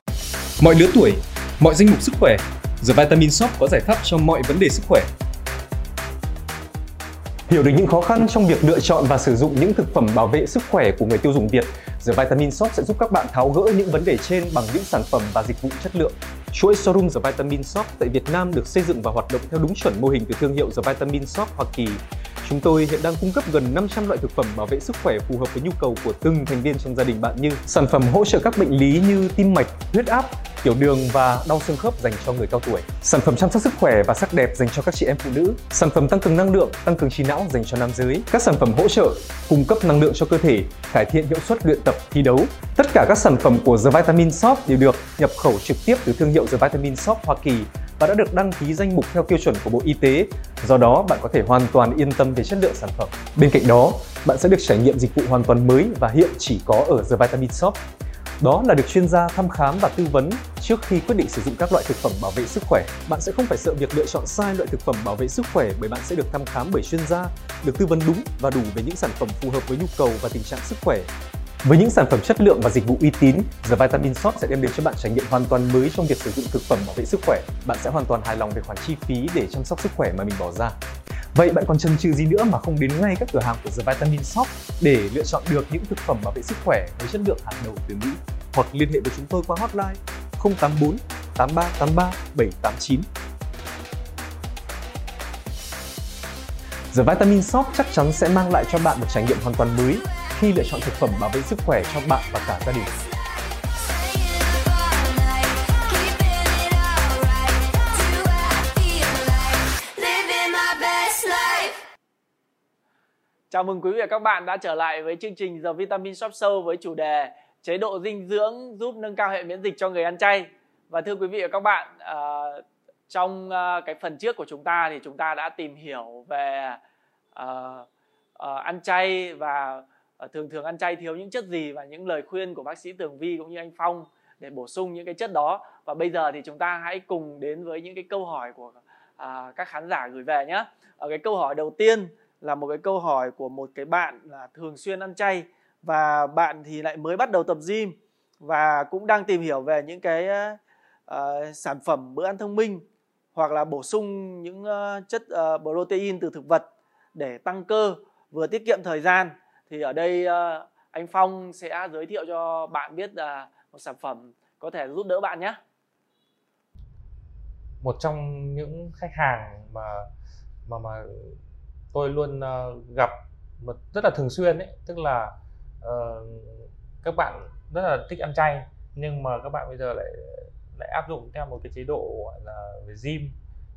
Mọi 0.61 0.75
lứa 0.75 0.87
tuổi, 0.93 1.13
mọi 1.59 1.75
danh 1.75 1.87
mục 1.91 2.01
sức 2.01 2.13
khỏe, 2.19 2.37
The 2.85 2.93
Vitamin 2.93 3.31
Shop 3.31 3.49
có 3.59 3.67
giải 3.67 3.81
pháp 3.81 3.97
cho 4.03 4.17
mọi 4.17 4.41
vấn 4.47 4.59
đề 4.59 4.69
sức 4.69 4.83
khỏe. 4.87 5.01
Hiểu 7.49 7.63
được 7.63 7.71
những 7.77 7.87
khó 7.87 8.01
khăn 8.01 8.27
trong 8.29 8.47
việc 8.47 8.63
lựa 8.63 8.79
chọn 8.79 9.05
và 9.07 9.17
sử 9.17 9.35
dụng 9.35 9.55
những 9.59 9.73
thực 9.73 9.93
phẩm 9.93 10.07
bảo 10.15 10.27
vệ 10.27 10.45
sức 10.45 10.63
khỏe 10.71 10.91
của 10.99 11.05
người 11.05 11.17
tiêu 11.17 11.33
dùng 11.33 11.47
Việt, 11.47 11.65
The 12.05 12.13
Vitamin 12.13 12.51
Shop 12.51 12.71
sẽ 12.73 12.83
giúp 12.83 12.97
các 12.99 13.11
bạn 13.11 13.27
tháo 13.33 13.49
gỡ 13.49 13.71
những 13.73 13.91
vấn 13.91 14.05
đề 14.05 14.17
trên 14.17 14.43
bằng 14.53 14.63
những 14.73 14.83
sản 14.83 15.03
phẩm 15.11 15.21
và 15.33 15.43
dịch 15.43 15.61
vụ 15.61 15.69
chất 15.83 15.95
lượng. 15.95 16.13
Chuỗi 16.51 16.73
showroom 16.73 17.09
The 17.09 17.31
Vitamin 17.31 17.63
Shop 17.63 17.85
tại 17.99 18.09
Việt 18.09 18.29
Nam 18.31 18.53
được 18.53 18.67
xây 18.67 18.83
dựng 18.83 19.01
và 19.01 19.11
hoạt 19.11 19.25
động 19.31 19.41
theo 19.51 19.59
đúng 19.59 19.75
chuẩn 19.75 20.01
mô 20.01 20.07
hình 20.07 20.25
từ 20.25 20.35
thương 20.39 20.53
hiệu 20.53 20.69
The 20.75 20.93
Vitamin 20.93 21.25
Shop 21.25 21.47
Hoa 21.55 21.65
Kỳ. 21.73 21.87
Chúng 22.49 22.59
tôi 22.59 22.87
hiện 22.91 22.99
đang 23.03 23.15
cung 23.21 23.31
cấp 23.31 23.43
gần 23.51 23.73
500 23.73 24.07
loại 24.07 24.17
thực 24.17 24.31
phẩm 24.31 24.45
bảo 24.55 24.65
vệ 24.65 24.79
sức 24.79 24.95
khỏe 25.03 25.17
phù 25.19 25.37
hợp 25.37 25.53
với 25.53 25.63
nhu 25.63 25.71
cầu 25.79 25.95
của 26.03 26.13
từng 26.21 26.45
thành 26.45 26.61
viên 26.61 26.77
trong 26.77 26.95
gia 26.95 27.03
đình 27.03 27.21
bạn 27.21 27.35
như 27.41 27.51
sản 27.65 27.87
phẩm 27.87 28.03
hỗ 28.13 28.25
trợ 28.25 28.39
các 28.39 28.57
bệnh 28.57 28.69
lý 28.69 29.01
như 29.07 29.29
tim 29.35 29.53
mạch, 29.53 29.67
huyết 29.93 30.07
áp, 30.07 30.25
tiểu 30.63 30.75
đường 30.79 30.99
và 31.13 31.43
đau 31.49 31.59
xương 31.59 31.77
khớp 31.77 32.01
dành 32.01 32.13
cho 32.25 32.33
người 32.33 32.47
cao 32.47 32.59
tuổi, 32.59 32.81
sản 33.01 33.21
phẩm 33.21 33.35
chăm 33.35 33.51
sóc 33.51 33.61
sức 33.61 33.73
khỏe 33.79 34.03
và 34.03 34.13
sắc 34.13 34.33
đẹp 34.33 34.49
dành 34.55 34.69
cho 34.69 34.81
các 34.81 34.95
chị 34.95 35.05
em 35.05 35.17
phụ 35.17 35.29
nữ, 35.33 35.53
sản 35.69 35.89
phẩm 35.89 36.07
tăng 36.07 36.19
cường 36.19 36.37
năng 36.37 36.53
lượng, 36.53 36.69
tăng 36.85 36.95
cường 36.95 37.09
trí 37.09 37.23
não 37.23 37.45
dành 37.49 37.65
cho 37.65 37.77
nam 37.77 37.89
giới, 37.95 38.21
các 38.31 38.41
sản 38.41 38.55
phẩm 38.59 38.73
hỗ 38.77 38.87
trợ 38.87 39.13
cung 39.49 39.65
cấp 39.65 39.77
năng 39.85 40.01
lượng 40.01 40.13
cho 40.15 40.25
cơ 40.25 40.37
thể, 40.37 40.63
cải 40.93 41.05
thiện 41.05 41.27
hiệu 41.27 41.39
suất 41.47 41.65
luyện 41.65 41.79
tập 41.83 41.95
thi 42.11 42.21
đấu. 42.21 42.45
Tất 42.75 42.87
cả 42.93 43.05
các 43.07 43.17
sản 43.17 43.37
phẩm 43.37 43.57
của 43.65 43.77
The 43.77 43.99
Vitamin 43.99 44.31
Shop 44.31 44.57
đều 44.67 44.77
được 44.77 44.95
nhập 45.19 45.31
khẩu 45.37 45.59
trực 45.63 45.77
tiếp 45.85 45.95
từ 46.05 46.13
thương 46.13 46.31
hiệu 46.31 46.45
The 46.45 46.57
Vitamin 46.57 46.95
Shop 46.95 47.17
Hoa 47.25 47.35
Kỳ 47.43 47.53
và 47.99 48.07
đã 48.07 48.13
được 48.13 48.33
đăng 48.33 48.51
ký 48.51 48.73
danh 48.73 48.95
mục 48.95 49.05
theo 49.13 49.23
tiêu 49.23 49.37
chuẩn 49.37 49.55
của 49.63 49.69
Bộ 49.69 49.81
Y 49.85 49.93
tế. 49.93 50.25
Do 50.67 50.77
đó, 50.77 51.05
bạn 51.09 51.19
có 51.21 51.29
thể 51.33 51.43
hoàn 51.47 51.67
toàn 51.73 51.97
yên 51.97 52.11
tâm 52.11 52.33
về 52.33 52.43
chất 52.43 52.59
lượng 52.61 52.75
sản 52.75 52.89
phẩm. 52.97 53.09
Bên 53.35 53.49
cạnh 53.49 53.67
đó, 53.67 53.91
bạn 54.25 54.37
sẽ 54.37 54.49
được 54.49 54.59
trải 54.67 54.77
nghiệm 54.77 54.99
dịch 54.99 55.15
vụ 55.15 55.23
hoàn 55.29 55.43
toàn 55.43 55.67
mới 55.67 55.85
và 55.99 56.07
hiện 56.07 56.29
chỉ 56.37 56.59
có 56.65 56.85
ở 56.87 57.03
The 57.09 57.15
Vitamin 57.19 57.51
Shop. 57.51 57.73
Đó 58.41 58.63
là 58.65 58.73
được 58.73 58.87
chuyên 58.87 59.07
gia 59.07 59.27
thăm 59.27 59.49
khám 59.49 59.77
và 59.81 59.89
tư 59.89 60.07
vấn 60.11 60.29
trước 60.61 60.81
khi 60.81 60.99
quyết 60.99 61.15
định 61.15 61.29
sử 61.29 61.41
dụng 61.41 61.55
các 61.59 61.71
loại 61.71 61.83
thực 61.87 61.97
phẩm 61.97 62.11
bảo 62.21 62.31
vệ 62.31 62.45
sức 62.45 62.63
khỏe. 62.67 62.85
Bạn 63.09 63.21
sẽ 63.21 63.31
không 63.31 63.45
phải 63.45 63.57
sợ 63.57 63.73
việc 63.73 63.95
lựa 63.95 64.05
chọn 64.05 64.25
sai 64.25 64.55
loại 64.55 64.67
thực 64.67 64.81
phẩm 64.81 64.95
bảo 65.05 65.15
vệ 65.15 65.27
sức 65.27 65.45
khỏe 65.53 65.71
bởi 65.79 65.89
bạn 65.89 66.01
sẽ 66.03 66.15
được 66.15 66.31
thăm 66.31 66.45
khám 66.45 66.67
bởi 66.71 66.83
chuyên 66.83 67.01
gia, 67.07 67.25
được 67.65 67.77
tư 67.77 67.85
vấn 67.85 67.99
đúng 68.07 68.23
và 68.39 68.49
đủ 68.49 68.61
về 68.75 68.83
những 68.85 68.95
sản 68.95 69.11
phẩm 69.19 69.29
phù 69.41 69.49
hợp 69.49 69.67
với 69.67 69.77
nhu 69.77 69.85
cầu 69.97 70.11
và 70.21 70.29
tình 70.33 70.43
trạng 70.43 70.59
sức 70.63 70.77
khỏe. 70.81 70.99
Với 71.63 71.77
những 71.77 71.89
sản 71.89 72.05
phẩm 72.11 72.19
chất 72.21 72.41
lượng 72.41 72.59
và 72.63 72.69
dịch 72.69 72.87
vụ 72.87 72.97
uy 73.01 73.11
tín, 73.19 73.35
The 73.69 73.75
Vitamin 73.75 74.13
Shop 74.13 74.35
sẽ 74.41 74.47
đem 74.47 74.61
đến 74.61 74.71
cho 74.77 74.83
bạn 74.83 74.93
trải 74.97 75.11
nghiệm 75.11 75.25
hoàn 75.29 75.45
toàn 75.45 75.73
mới 75.73 75.91
trong 75.95 76.07
việc 76.07 76.17
sử 76.17 76.31
dụng 76.31 76.45
thực 76.51 76.61
phẩm 76.61 76.79
bảo 76.87 76.95
vệ 76.95 77.05
sức 77.05 77.19
khỏe. 77.25 77.41
Bạn 77.65 77.77
sẽ 77.83 77.89
hoàn 77.89 78.05
toàn 78.05 78.21
hài 78.25 78.37
lòng 78.37 78.51
về 78.51 78.61
khoản 78.61 78.77
chi 78.87 78.95
phí 79.01 79.27
để 79.33 79.47
chăm 79.51 79.65
sóc 79.65 79.81
sức 79.81 79.91
khỏe 79.95 80.11
mà 80.17 80.23
mình 80.23 80.35
bỏ 80.39 80.51
ra. 80.51 80.71
Vậy 81.35 81.49
bạn 81.49 81.65
còn 81.67 81.77
chần 81.77 81.97
chừ 81.97 82.11
gì 82.13 82.25
nữa 82.25 82.43
mà 82.43 82.59
không 82.59 82.79
đến 82.79 82.91
ngay 83.01 83.15
các 83.19 83.29
cửa 83.33 83.39
hàng 83.39 83.55
của 83.63 83.69
The 83.69 83.93
Vitamin 83.93 84.23
Shop 84.23 84.47
để 84.81 85.09
lựa 85.13 85.23
chọn 85.23 85.43
được 85.49 85.65
những 85.71 85.85
thực 85.85 85.99
phẩm 85.99 86.17
bảo 86.23 86.33
vệ 86.35 86.41
sức 86.41 86.57
khỏe 86.65 86.87
với 86.99 87.07
chất 87.11 87.21
lượng 87.25 87.39
hàng 87.45 87.55
đầu 87.65 87.75
từ 87.87 87.95
Mỹ? 87.95 88.07
Hoặc 88.53 88.67
liên 88.71 88.89
hệ 88.93 88.99
với 88.99 89.13
chúng 89.17 89.25
tôi 89.25 89.41
qua 89.47 89.57
hotline 89.59 89.95
084 90.43 90.97
8383 91.37 92.11
789. 92.35 93.01
The 96.95 97.03
Vitamin 97.03 97.41
Shop 97.41 97.65
chắc 97.77 97.87
chắn 97.91 98.11
sẽ 98.13 98.27
mang 98.27 98.51
lại 98.51 98.65
cho 98.71 98.79
bạn 98.79 98.99
một 98.99 99.05
trải 99.13 99.23
nghiệm 99.23 99.37
hoàn 99.43 99.55
toàn 99.55 99.77
mới 99.77 99.97
khi 100.39 100.53
lựa 100.53 100.63
chọn 100.63 100.79
thực 100.83 100.93
phẩm 100.93 101.09
bảo 101.21 101.29
vệ 101.33 101.41
sức 101.41 101.59
khỏe 101.65 101.81
cho 101.93 101.99
bạn 102.09 102.21
và 102.33 102.39
cả 102.47 102.59
gia 102.65 102.71
đình. 102.71 102.83
Chào 113.49 113.63
mừng 113.63 113.81
quý 113.81 113.91
vị 113.91 113.99
và 113.99 114.05
các 114.05 114.19
bạn 114.19 114.45
đã 114.45 114.57
trở 114.57 114.75
lại 114.75 115.03
với 115.03 115.15
chương 115.15 115.35
trình 115.35 115.63
The 115.63 115.73
Vitamin 115.73 116.15
Shop 116.15 116.31
Show 116.31 116.61
với 116.61 116.77
chủ 116.77 116.95
đề 116.95 117.29
chế 117.61 117.77
độ 117.77 117.99
dinh 117.99 118.27
dưỡng 118.27 118.77
giúp 118.77 118.95
nâng 118.95 119.15
cao 119.15 119.29
hệ 119.29 119.43
miễn 119.43 119.61
dịch 119.61 119.73
cho 119.77 119.89
người 119.89 120.03
ăn 120.03 120.17
chay. 120.17 120.45
Và 120.89 121.01
thưa 121.01 121.15
quý 121.15 121.27
vị 121.27 121.41
và 121.41 121.47
các 121.47 121.59
bạn, 121.59 121.87
uh, 121.97 122.65
trong 123.09 123.49
uh, 123.49 123.85
cái 123.85 123.95
phần 124.01 124.17
trước 124.17 124.35
của 124.35 124.45
chúng 124.47 124.63
ta 124.63 124.89
thì 124.89 124.99
chúng 125.03 125.17
ta 125.17 125.35
đã 125.35 125.49
tìm 125.49 125.75
hiểu 125.75 126.25
về 126.27 126.71
uh, 127.43 127.45
uh, 128.43 128.63
ăn 128.63 128.79
chay 128.83 129.33
và 129.33 129.83
Ờ, 130.17 130.27
thường 130.27 130.49
thường 130.49 130.65
ăn 130.65 130.77
chay 130.77 130.95
thiếu 130.95 131.15
những 131.15 131.29
chất 131.29 131.45
gì 131.45 131.71
và 131.71 131.85
những 131.85 132.07
lời 132.07 132.21
khuyên 132.21 132.53
của 132.53 132.63
bác 132.63 132.77
sĩ 132.77 132.93
Tường 132.93 133.17
Vi 133.17 133.37
cũng 133.37 133.49
như 133.49 133.57
anh 133.57 133.71
Phong 133.77 134.05
để 134.39 134.49
bổ 134.49 134.67
sung 134.67 134.93
những 134.93 135.05
cái 135.05 135.13
chất 135.13 135.33
đó. 135.33 135.65
Và 135.85 135.93
bây 135.93 136.09
giờ 136.09 136.31
thì 136.31 136.41
chúng 136.41 136.57
ta 136.57 136.77
hãy 136.77 136.99
cùng 136.99 137.39
đến 137.39 137.65
với 137.65 137.81
những 137.81 137.95
cái 137.95 138.03
câu 138.09 138.25
hỏi 138.25 138.53
của 138.53 138.71
à, 139.15 139.51
các 139.55 139.67
khán 139.67 139.89
giả 139.89 140.07
gửi 140.07 140.23
về 140.23 140.45
nhé. 140.45 140.53
Ở 140.53 140.65
ờ, 140.97 141.09
cái 141.09 141.17
câu 141.17 141.37
hỏi 141.37 141.55
đầu 141.55 141.69
tiên 141.77 142.07
là 142.41 142.55
một 142.55 142.67
cái 142.67 142.77
câu 142.77 142.99
hỏi 142.99 143.31
của 143.31 143.49
một 143.49 143.69
cái 143.75 143.85
bạn 143.85 144.19
là 144.23 144.47
thường 144.53 144.77
xuyên 144.77 144.99
ăn 144.99 145.15
chay 145.15 145.43
và 145.81 146.27
bạn 146.27 146.63
thì 146.63 146.81
lại 146.81 146.97
mới 146.97 147.17
bắt 147.17 147.31
đầu 147.31 147.43
tập 147.43 147.57
gym 147.67 147.91
và 148.39 148.83
cũng 148.83 149.07
đang 149.07 149.23
tìm 149.23 149.41
hiểu 149.41 149.61
về 149.61 149.83
những 149.83 149.99
cái 149.99 150.27
uh, 151.11 151.17
sản 151.53 151.79
phẩm 151.85 152.15
bữa 152.15 152.25
ăn 152.25 152.37
thông 152.37 152.55
minh 152.55 152.79
hoặc 153.33 153.51
là 153.51 153.65
bổ 153.65 153.83
sung 153.83 154.41
những 154.43 154.63
uh, 154.63 155.07
chất 155.07 155.21
uh, 155.21 155.61
protein 155.61 156.19
từ 156.19 156.29
thực 156.33 156.47
vật 156.47 156.73
để 157.13 157.37
tăng 157.37 157.63
cơ 157.63 157.95
vừa 158.31 158.47
tiết 158.47 158.65
kiệm 158.65 158.79
thời 158.83 159.01
gian 159.01 159.29
thì 159.69 159.81
ở 159.81 159.93
đây 159.93 160.25
uh, 160.27 160.69
anh 160.91 161.07
Phong 161.07 161.53
sẽ 161.53 161.87
giới 161.91 162.05
thiệu 162.05 162.25
cho 162.27 162.67
bạn 162.67 162.95
biết 162.95 163.11
uh, 163.11 163.51
một 163.71 163.79
sản 163.79 163.95
phẩm 164.01 164.33
có 164.59 164.69
thể 164.69 164.87
giúp 164.87 165.07
đỡ 165.07 165.19
bạn 165.21 165.39
nhé. 165.39 165.55
Một 167.83 167.95
trong 167.99 168.53
những 168.55 168.91
khách 168.95 169.11
hàng 169.13 169.67
mà 169.73 169.85
mà 170.69 170.77
mà 170.79 171.03
tôi 171.93 172.09
luôn 172.09 172.39
uh, 172.39 172.95
gặp 172.95 173.09
một 173.65 173.75
rất 173.93 174.03
là 174.03 174.09
thường 174.15 174.29
xuyên 174.29 174.59
ấy 174.59 174.67
tức 174.85 174.97
là 174.97 175.31
uh, 175.79 176.27
các 177.03 177.13
bạn 177.17 177.49
rất 177.73 177.81
là 177.81 177.97
thích 178.09 178.19
ăn 178.19 178.33
chay 178.35 178.65
nhưng 178.95 179.23
mà 179.23 179.31
các 179.43 179.49
bạn 179.49 179.67
bây 179.67 179.77
giờ 179.77 179.93
lại 179.93 180.05
lại 180.79 180.89
áp 180.93 181.05
dụng 181.09 181.31
theo 181.33 181.45
một 181.45 181.59
cái 181.63 181.71
chế 181.75 181.83
độ 181.83 182.23
gọi 182.25 182.39
là 182.43 182.71
về 182.87 182.93
gym 183.03 183.31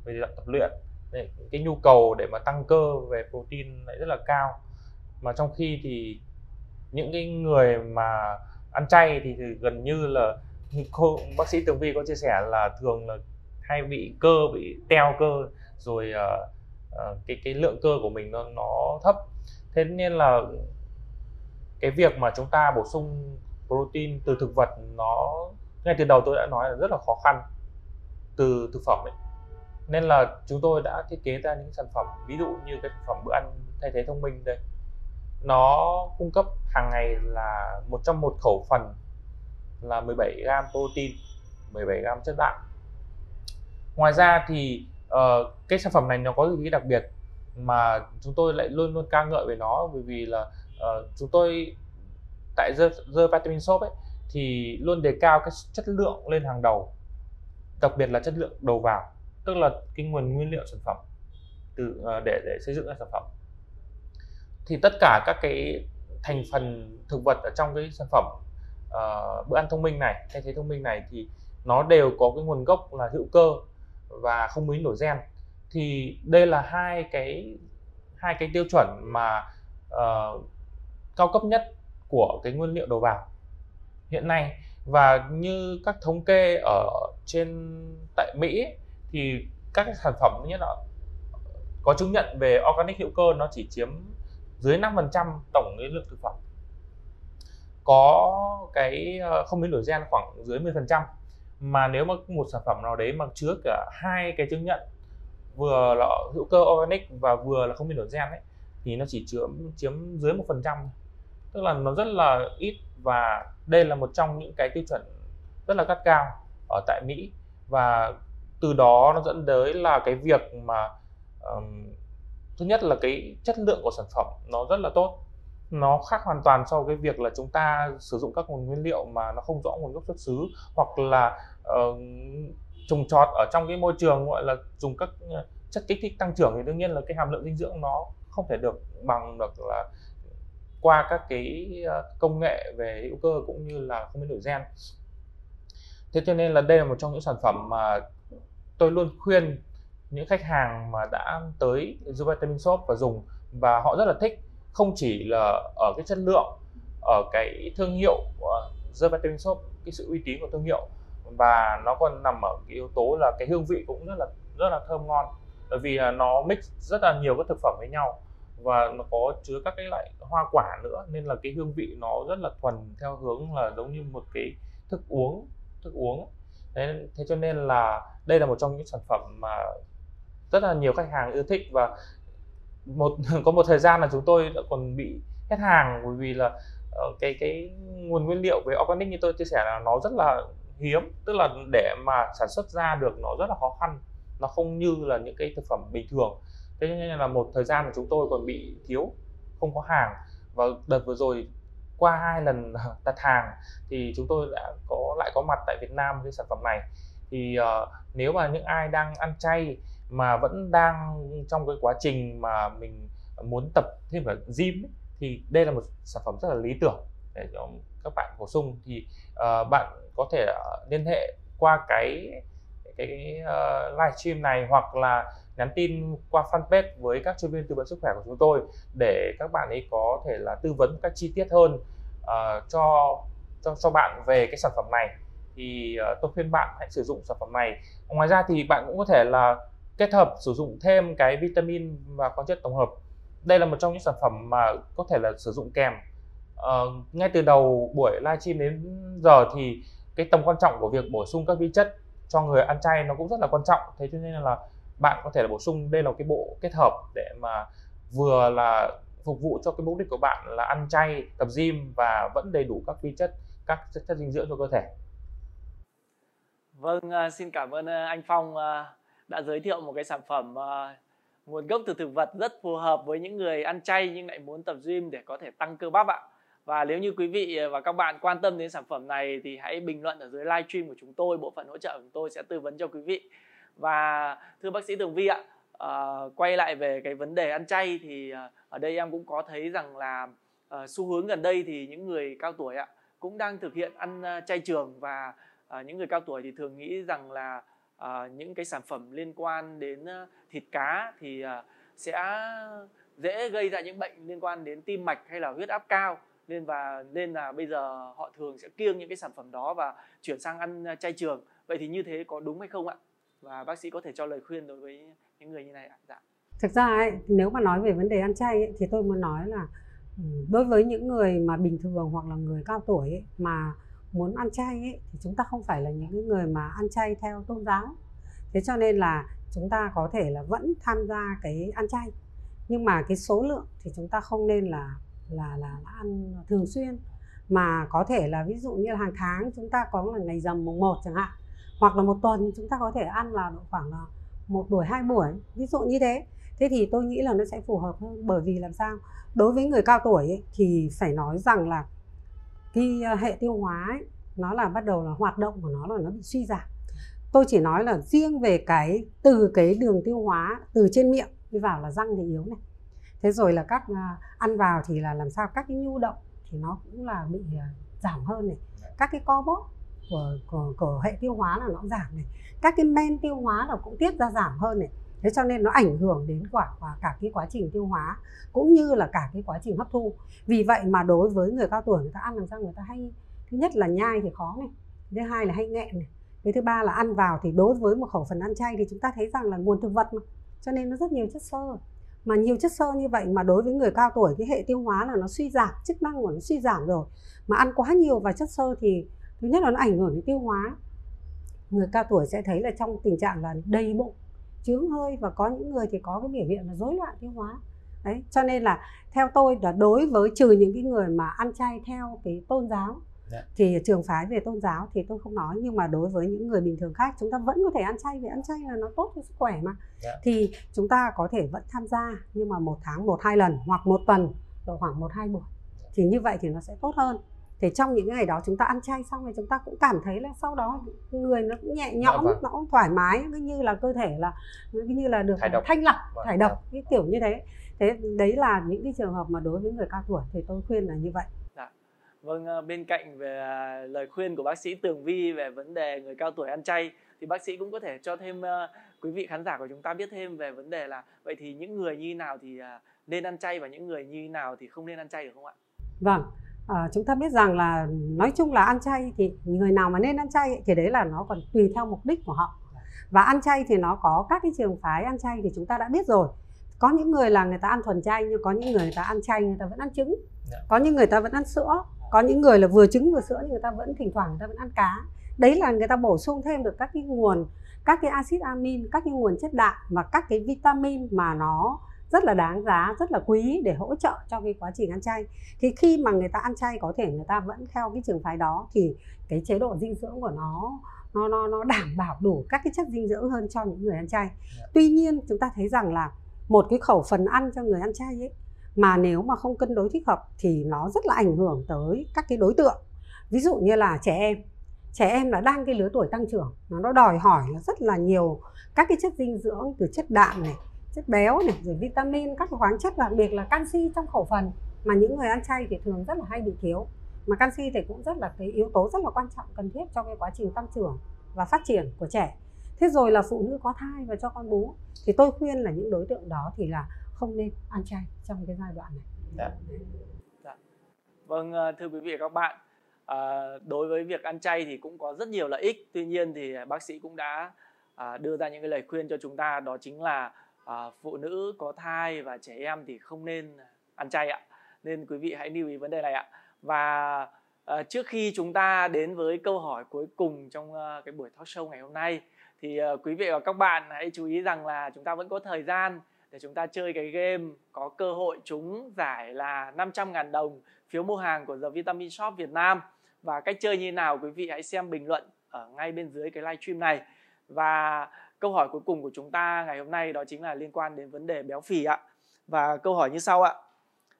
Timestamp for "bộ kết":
256.27-256.73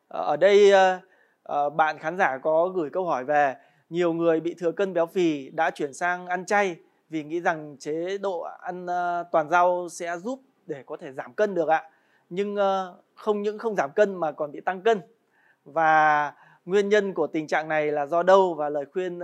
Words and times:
Ờ, 0.07 0.22
ở 0.22 0.38
đây 0.38 0.72
ờ, 0.72 0.99
ờ, 1.43 1.69
bạn 1.69 1.97
khán 1.97 2.17
giả 2.17 2.38
có 2.38 2.67
gửi 2.67 2.89
câu 2.89 3.05
hỏi 3.05 3.26
về 3.26 3.55
nhiều 3.89 4.13
người 4.13 4.39
bị 4.39 4.55
thừa 4.59 4.72
cân 4.72 4.93
béo 4.93 5.05
phì 5.05 5.49
đã 5.49 5.72
chuyển 5.72 5.93
sang 5.93 6.28
ăn 6.28 6.45
chay 6.45 6.76
vì 7.09 7.24
nghĩ 7.24 7.41
rằng 7.41 7.76
chế 7.80 8.17
độ 8.17 8.47
ăn 8.61 8.86
toàn 9.32 9.49
rau 9.49 9.88
sẽ 9.89 10.17
giúp 10.17 10.41
để 10.65 10.84
có 10.86 10.97
thể 10.97 11.11
giảm 11.11 11.34
cân 11.34 11.55
được 11.55 11.69
ạ. 11.69 11.89
Nhưng 12.30 12.55
không 13.15 13.41
những 13.41 13.57
không 13.57 13.76
giảm 13.76 13.91
cân 13.91 14.15
mà 14.15 14.32
còn 14.32 14.51
bị 14.51 14.61
tăng 14.61 14.82
cân. 14.82 15.01
Và 15.65 16.34
nguyên 16.65 16.89
nhân 16.89 17.13
của 17.13 17.28
tình 17.28 17.47
trạng 17.47 17.67
này 17.67 17.91
là 17.91 18.05
do 18.05 18.24
đâu? 18.24 18.53
Và 18.53 18.69
lời 18.69 18.86
khuyên 18.93 19.19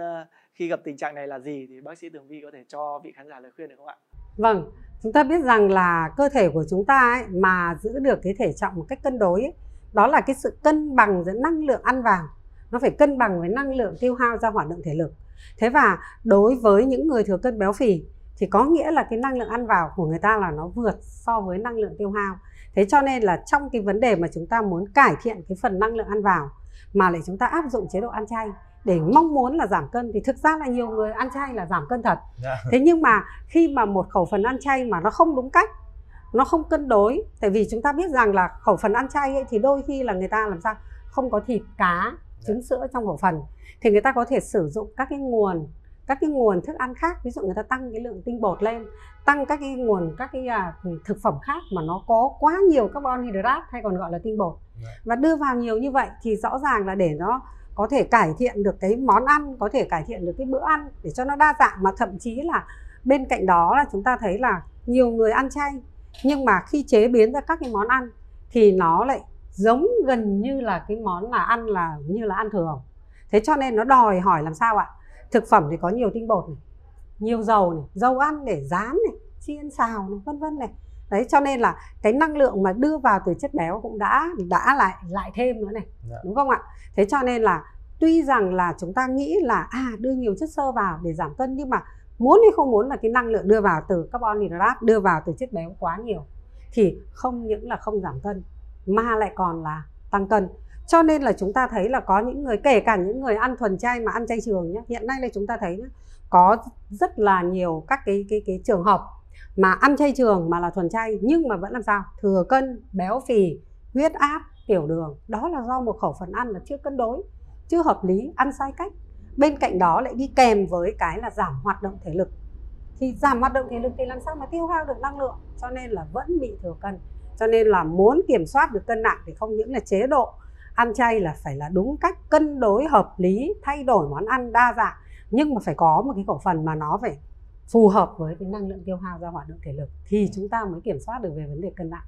khi 0.53 0.67
gặp 0.67 0.79
tình 0.83 0.97
trạng 0.97 1.15
này 1.15 1.27
là 1.27 1.39
gì? 1.39 1.67
Thì 1.69 1.81
bác 1.81 1.97
sĩ 1.97 2.09
Tường 2.09 2.27
Vi 2.27 2.41
có 2.43 2.51
thể 2.53 2.63
cho 2.67 2.99
vị 3.03 3.11
khán 3.15 3.27
giả 3.29 3.39
lời 3.39 3.51
khuyên 3.55 3.69
được 3.69 3.75
không 3.77 3.87
ạ? 3.87 3.95
Vâng, 4.37 4.71
chúng 5.03 5.13
ta 5.13 5.23
biết 5.23 5.43
rằng 5.43 5.71
là 5.71 6.09
cơ 6.17 6.29
thể 6.29 6.49
của 6.49 6.63
chúng 6.69 6.85
ta 6.85 7.13
ấy, 7.13 7.27
mà 7.27 7.77
giữ 7.81 7.99
được 7.99 8.19
cái 8.23 8.35
thể 8.39 8.53
trọng 8.53 8.75
một 8.75 8.85
cách 8.89 9.03
cân 9.03 9.19
đối 9.19 9.41
ấy, 9.41 9.53
đó 9.93 10.07
là 10.07 10.21
cái 10.21 10.35
sự 10.35 10.57
cân 10.63 10.95
bằng 10.95 11.23
giữa 11.23 11.33
năng 11.33 11.65
lượng 11.65 11.81
ăn 11.83 12.03
vào. 12.03 12.23
Nó 12.71 12.79
phải 12.79 12.91
cân 12.91 13.17
bằng 13.17 13.39
với 13.39 13.49
năng 13.49 13.75
lượng 13.75 13.95
tiêu 13.99 14.15
hao 14.15 14.37
ra 14.37 14.49
hoạt 14.49 14.69
động 14.69 14.79
thể 14.83 14.93
lực. 14.93 15.13
Thế 15.57 15.69
và 15.69 15.97
đối 16.23 16.55
với 16.55 16.85
những 16.85 17.07
người 17.07 17.23
thừa 17.23 17.37
cân 17.37 17.59
béo 17.59 17.73
phì 17.73 18.03
thì 18.37 18.47
có 18.47 18.63
nghĩa 18.65 18.91
là 18.91 19.07
cái 19.09 19.19
năng 19.19 19.37
lượng 19.37 19.49
ăn 19.49 19.67
vào 19.67 19.91
của 19.95 20.05
người 20.05 20.19
ta 20.19 20.37
là 20.37 20.51
nó 20.51 20.67
vượt 20.67 20.97
so 21.01 21.41
với 21.41 21.57
năng 21.57 21.77
lượng 21.77 21.95
tiêu 21.97 22.11
hao. 22.11 22.35
Thế 22.75 22.85
cho 22.85 23.01
nên 23.01 23.23
là 23.23 23.43
trong 23.45 23.69
cái 23.69 23.81
vấn 23.81 23.99
đề 23.99 24.15
mà 24.15 24.27
chúng 24.33 24.47
ta 24.47 24.61
muốn 24.61 24.85
cải 24.93 25.15
thiện 25.21 25.41
cái 25.49 25.57
phần 25.61 25.79
năng 25.79 25.95
lượng 25.95 26.07
ăn 26.07 26.21
vào 26.21 26.49
mà 26.93 27.09
lại 27.09 27.21
chúng 27.25 27.37
ta 27.37 27.45
áp 27.45 27.63
dụng 27.71 27.87
chế 27.91 28.01
độ 28.01 28.09
ăn 28.09 28.27
chay 28.27 28.47
để 28.88 28.99
mong 28.99 29.33
muốn 29.33 29.57
là 29.57 29.67
giảm 29.67 29.88
cân 29.91 30.11
thì 30.13 30.19
thực 30.19 30.38
ra 30.38 30.57
là 30.57 30.67
nhiều 30.67 30.89
người 30.89 31.11
ăn 31.11 31.29
chay 31.33 31.53
là 31.53 31.65
giảm 31.65 31.85
cân 31.89 32.03
thật. 32.03 32.19
Dạ. 32.43 32.55
thế 32.71 32.79
nhưng 32.79 33.01
mà 33.01 33.23
khi 33.47 33.73
mà 33.75 33.85
một 33.85 34.09
khẩu 34.09 34.25
phần 34.25 34.43
ăn 34.43 34.57
chay 34.59 34.83
mà 34.83 34.99
nó 34.99 35.09
không 35.09 35.35
đúng 35.35 35.49
cách 35.49 35.69
nó 36.33 36.45
không 36.45 36.63
cân 36.63 36.88
đối 36.88 37.23
tại 37.41 37.49
vì 37.49 37.67
chúng 37.71 37.81
ta 37.81 37.93
biết 37.93 38.09
rằng 38.11 38.35
là 38.35 38.49
khẩu 38.59 38.77
phần 38.77 38.93
ăn 38.93 39.07
chay 39.09 39.33
ấy, 39.33 39.45
thì 39.49 39.59
đôi 39.59 39.81
khi 39.88 40.03
là 40.03 40.13
người 40.13 40.27
ta 40.27 40.47
làm 40.47 40.61
sao? 40.61 40.75
Không 41.05 41.29
có 41.29 41.39
thịt 41.47 41.61
cá 41.77 42.13
trứng 42.47 42.61
sữa 42.61 42.88
trong 42.93 43.05
khẩu 43.05 43.17
phần. 43.17 43.41
Thì 43.81 43.91
người 43.91 44.01
ta 44.01 44.11
có 44.11 44.25
thể 44.25 44.39
sử 44.39 44.69
dụng 44.69 44.91
các 44.97 45.07
cái 45.09 45.19
nguồn 45.19 45.67
các 46.07 46.17
cái 46.21 46.29
nguồn 46.29 46.61
thức 46.61 46.75
ăn 46.77 46.95
khác. 46.95 47.17
Ví 47.23 47.31
dụ 47.31 47.41
người 47.41 47.55
ta 47.55 47.63
tăng 47.63 47.91
cái 47.91 48.01
lượng 48.01 48.21
tinh 48.25 48.41
bột 48.41 48.63
lên 48.63 48.85
tăng 49.25 49.45
các 49.45 49.59
cái 49.59 49.75
nguồn 49.75 50.15
các 50.17 50.29
cái 50.33 50.47
à, 50.47 50.73
thực 51.05 51.17
phẩm 51.23 51.33
khác 51.41 51.61
mà 51.75 51.81
nó 51.88 52.03
có 52.07 52.29
quá 52.39 52.57
nhiều 52.69 52.88
carbon 52.88 53.23
hydrate 53.23 53.65
hay 53.69 53.81
còn 53.83 53.97
gọi 53.97 54.11
là 54.11 54.19
tinh 54.23 54.38
bột. 54.38 54.57
Và 55.05 55.15
đưa 55.15 55.35
vào 55.35 55.55
nhiều 55.55 55.77
như 55.77 55.91
vậy 55.91 56.07
thì 56.21 56.35
rõ 56.35 56.59
ràng 56.59 56.85
là 56.85 56.95
để 56.95 57.15
nó 57.19 57.41
có 57.78 57.88
thể 57.91 58.03
cải 58.03 58.34
thiện 58.38 58.63
được 58.63 58.80
cái 58.80 58.95
món 58.95 59.25
ăn, 59.25 59.55
có 59.59 59.69
thể 59.73 59.84
cải 59.84 60.03
thiện 60.07 60.25
được 60.25 60.34
cái 60.38 60.45
bữa 60.45 60.63
ăn 60.65 60.89
để 61.03 61.11
cho 61.11 61.25
nó 61.25 61.36
đa 61.36 61.53
dạng. 61.59 61.84
Mà 61.84 61.91
thậm 61.97 62.19
chí 62.19 62.41
là 62.41 62.65
bên 63.03 63.25
cạnh 63.25 63.45
đó 63.45 63.75
là 63.78 63.86
chúng 63.91 64.03
ta 64.03 64.17
thấy 64.19 64.39
là 64.39 64.61
nhiều 64.86 65.09
người 65.09 65.32
ăn 65.32 65.49
chay, 65.49 65.71
nhưng 66.23 66.45
mà 66.45 66.61
khi 66.67 66.84
chế 66.84 67.07
biến 67.07 67.34
ra 67.34 67.41
các 67.41 67.59
cái 67.61 67.71
món 67.71 67.88
ăn 67.88 68.09
thì 68.51 68.71
nó 68.71 69.05
lại 69.05 69.21
giống 69.51 69.88
gần 70.05 70.41
như 70.41 70.61
là 70.61 70.86
cái 70.88 70.97
món 70.97 71.32
là 71.32 71.38
ăn 71.38 71.65
là 71.65 71.97
như 72.07 72.25
là 72.25 72.36
ăn 72.36 72.49
thường. 72.49 72.82
Thế 73.32 73.39
cho 73.39 73.55
nên 73.55 73.75
nó 73.75 73.84
đòi 73.84 74.19
hỏi 74.19 74.43
làm 74.43 74.53
sao 74.53 74.78
ạ? 74.78 74.88
Thực 75.32 75.47
phẩm 75.49 75.67
thì 75.71 75.78
có 75.78 75.89
nhiều 75.89 76.09
tinh 76.13 76.28
bột 76.28 76.47
này, 76.47 76.57
nhiều 77.19 77.41
dầu 77.41 77.73
này, 77.73 77.84
dầu 77.93 78.19
ăn 78.19 78.45
để 78.45 78.63
rán 78.63 78.97
này, 79.09 79.19
chiên 79.39 79.71
xào 79.71 80.09
này, 80.09 80.19
vân 80.25 80.39
vân 80.39 80.59
này 80.59 80.69
đấy 81.10 81.26
cho 81.30 81.39
nên 81.39 81.60
là 81.60 81.76
cái 82.01 82.14
năng 82.14 82.38
lượng 82.38 82.64
mà 82.64 82.74
đưa 82.74 82.97
vào 82.97 83.20
từ 83.26 83.34
chất 83.39 83.53
béo 83.53 83.80
cũng 83.84 83.97
đã 83.97 84.30
đã 84.49 84.76
lại 84.78 84.93
lại 85.10 85.32
thêm 85.36 85.60
nữa 85.62 85.72
này 85.72 85.86
Dạ. 86.10 86.18
đúng 86.24 86.36
không 86.36 86.49
ạ 86.49 86.60
thế 86.95 87.05
cho 87.05 87.22
nên 87.24 87.41
là 87.41 87.64
tuy 87.99 88.24
rằng 88.24 88.53
là 88.53 88.76
chúng 88.80 88.93
ta 88.93 89.08
nghĩ 89.08 89.36
là 89.41 89.68
à 89.70 89.91
đưa 89.99 90.12
nhiều 90.12 90.36
chất 90.39 90.49
xơ 90.49 90.72
vào 90.72 90.99
để 91.03 91.14
giảm 91.14 91.36
cân 91.36 91.55
nhưng 91.55 91.70
mà 91.70 91.84
muốn 92.20 92.39
hay 92.43 92.51
không 92.55 92.72
muốn 92.72 92.88
là 92.88 92.95
cái 92.95 93.12
năng 93.12 93.28
lượng 93.28 93.47
đưa 93.47 93.62
vào 93.62 93.82
từ 93.89 94.10
carbon 94.12 94.39
hydrate 94.41 94.80
đưa 94.82 94.99
vào 94.99 95.22
từ 95.26 95.34
chất 95.39 95.53
béo 95.53 95.76
quá 95.80 95.97
nhiều 96.03 96.26
thì 96.74 96.99
không 97.12 97.45
những 97.47 97.70
là 97.70 97.76
không 97.76 98.01
giảm 98.01 98.20
cân 98.24 98.43
mà 98.86 99.16
lại 99.16 99.32
còn 99.36 99.64
là 99.64 99.84
tăng 100.12 100.28
cân 100.28 100.49
cho 100.88 101.03
nên 101.03 101.22
là 101.22 101.34
chúng 101.34 101.53
ta 101.53 101.68
thấy 101.68 101.89
là 101.89 101.99
có 101.99 102.20
những 102.20 102.43
người 102.43 102.58
kể 102.58 102.80
cả 102.80 102.95
những 102.95 103.22
người 103.22 103.36
ăn 103.36 103.58
thuần 103.58 103.78
chay 103.78 103.99
mà 103.99 104.12
ăn 104.12 104.28
chay 104.28 104.38
trường 104.41 104.72
nhé 104.72 104.82
hiện 104.88 105.08
nay 105.08 105.18
là 105.22 105.28
chúng 105.34 105.47
ta 105.47 105.58
thấy 105.60 105.82
có 106.30 106.58
rất 106.89 107.20
là 107.20 107.41
nhiều 107.41 107.84
các 107.88 107.99
cái 108.05 108.26
cái 108.30 108.41
cái 108.45 108.62
trường 108.66 108.84
hợp 108.84 109.01
mà 109.58 109.72
ăn 109.72 109.97
chay 109.97 110.14
trường 110.18 110.49
mà 110.49 110.60
là 110.60 110.70
thuần 110.70 110.89
chay, 110.89 111.20
nhưng 111.22 111.47
mà 111.47 111.58
vẫn 111.58 111.72
làm 111.72 111.84
sao? 111.84 112.03
Thừa 112.22 112.43
cân, 112.49 112.84
béo 112.93 113.22
phì, 113.28 113.60
huyết 113.93 114.14
áp, 114.14 114.41
tiểu 114.68 114.88
đường. 114.88 115.20
Đó 115.28 115.49
là 115.49 115.62
do 115.68 115.82
một 115.82 115.97
khẩu 116.01 116.16
phần 116.20 116.32
ăn 116.32 116.49
là 116.49 116.60
chưa 116.66 116.78
cân 116.78 116.97
đối, 116.97 117.24
chưa 117.68 117.84
hợp 117.84 118.03
lý, 118.03 118.32
ăn 118.36 118.51
sai 118.60 118.72
cách. 118.78 118.93
Bên 119.38 119.58
cạnh 119.58 119.80
đó 119.80 120.01
lại 120.01 120.14
đi 120.14 120.32
kèm 120.36 120.68
với 120.68 120.95
cái 120.99 121.18
là 121.22 121.30
giảm 121.30 121.53
hoạt 121.64 121.84
động 121.84 121.97
thể 122.03 122.14
lực. 122.14 122.30
Thì 122.99 123.14
giảm 123.14 123.39
hoạt 123.39 123.53
động 123.53 123.68
thể 123.70 123.80
lực 123.80 123.91
thì 123.97 124.05
làm 124.05 124.20
sao 124.26 124.36
mà 124.36 124.45
tiêu 124.45 124.68
hao 124.68 124.86
được 124.86 124.99
năng 125.01 125.20
lượng? 125.20 125.36
Cho 125.62 125.70
nên 125.70 125.91
là 125.91 126.05
vẫn 126.14 126.39
bị 126.39 126.58
thừa 126.64 126.76
cân. 126.82 126.99
Cho 127.39 127.47
nên 127.47 127.68
là 127.68 127.84
muốn 127.84 128.22
kiểm 128.28 128.45
soát 128.45 128.74
được 128.74 128.88
cân 128.88 129.01
nặng 129.01 129.18
thì 129.26 129.34
không 129.34 129.55
những 129.55 129.72
là 129.72 129.80
chế 129.80 130.08
độ 130.08 130.34
ăn 130.76 130.93
chay 130.93 131.20
là 131.20 131.36
phải 131.43 131.55
là 131.55 131.70
đúng 131.70 131.97
cách 131.97 132.18
cân 132.30 132.60
đối 132.60 132.86
hợp 132.86 133.14
lý, 133.18 133.53
thay 133.64 133.84
đổi 133.84 134.10
món 134.10 134.26
ăn 134.26 134.51
đa 134.51 134.74
dạng, 134.78 134.95
nhưng 135.32 135.53
mà 135.53 135.62
phải 135.66 135.76
có 135.76 136.01
một 136.05 136.14
cái 136.16 136.24
khẩu 136.28 136.39
phần 136.43 136.66
mà 136.66 136.76
nó 136.76 136.99
phải 137.01 137.18
phù 137.72 137.88
hợp 137.88 138.13
với 138.18 138.36
cái 138.39 138.49
năng 138.49 138.68
lượng 138.68 138.84
tiêu 138.86 138.97
hao 138.97 139.20
ra 139.20 139.28
hoạt 139.28 139.49
động 139.49 139.59
thể 139.63 139.74
lực 139.74 139.89
thì 140.07 140.30
chúng 140.36 140.49
ta 140.49 140.65
mới 140.72 140.82
kiểm 140.82 140.99
soát 140.99 141.20
được 141.24 141.32
về 141.38 141.45
vấn 141.45 141.61
đề 141.61 141.72
cân 141.76 141.89
nặng 141.89 142.05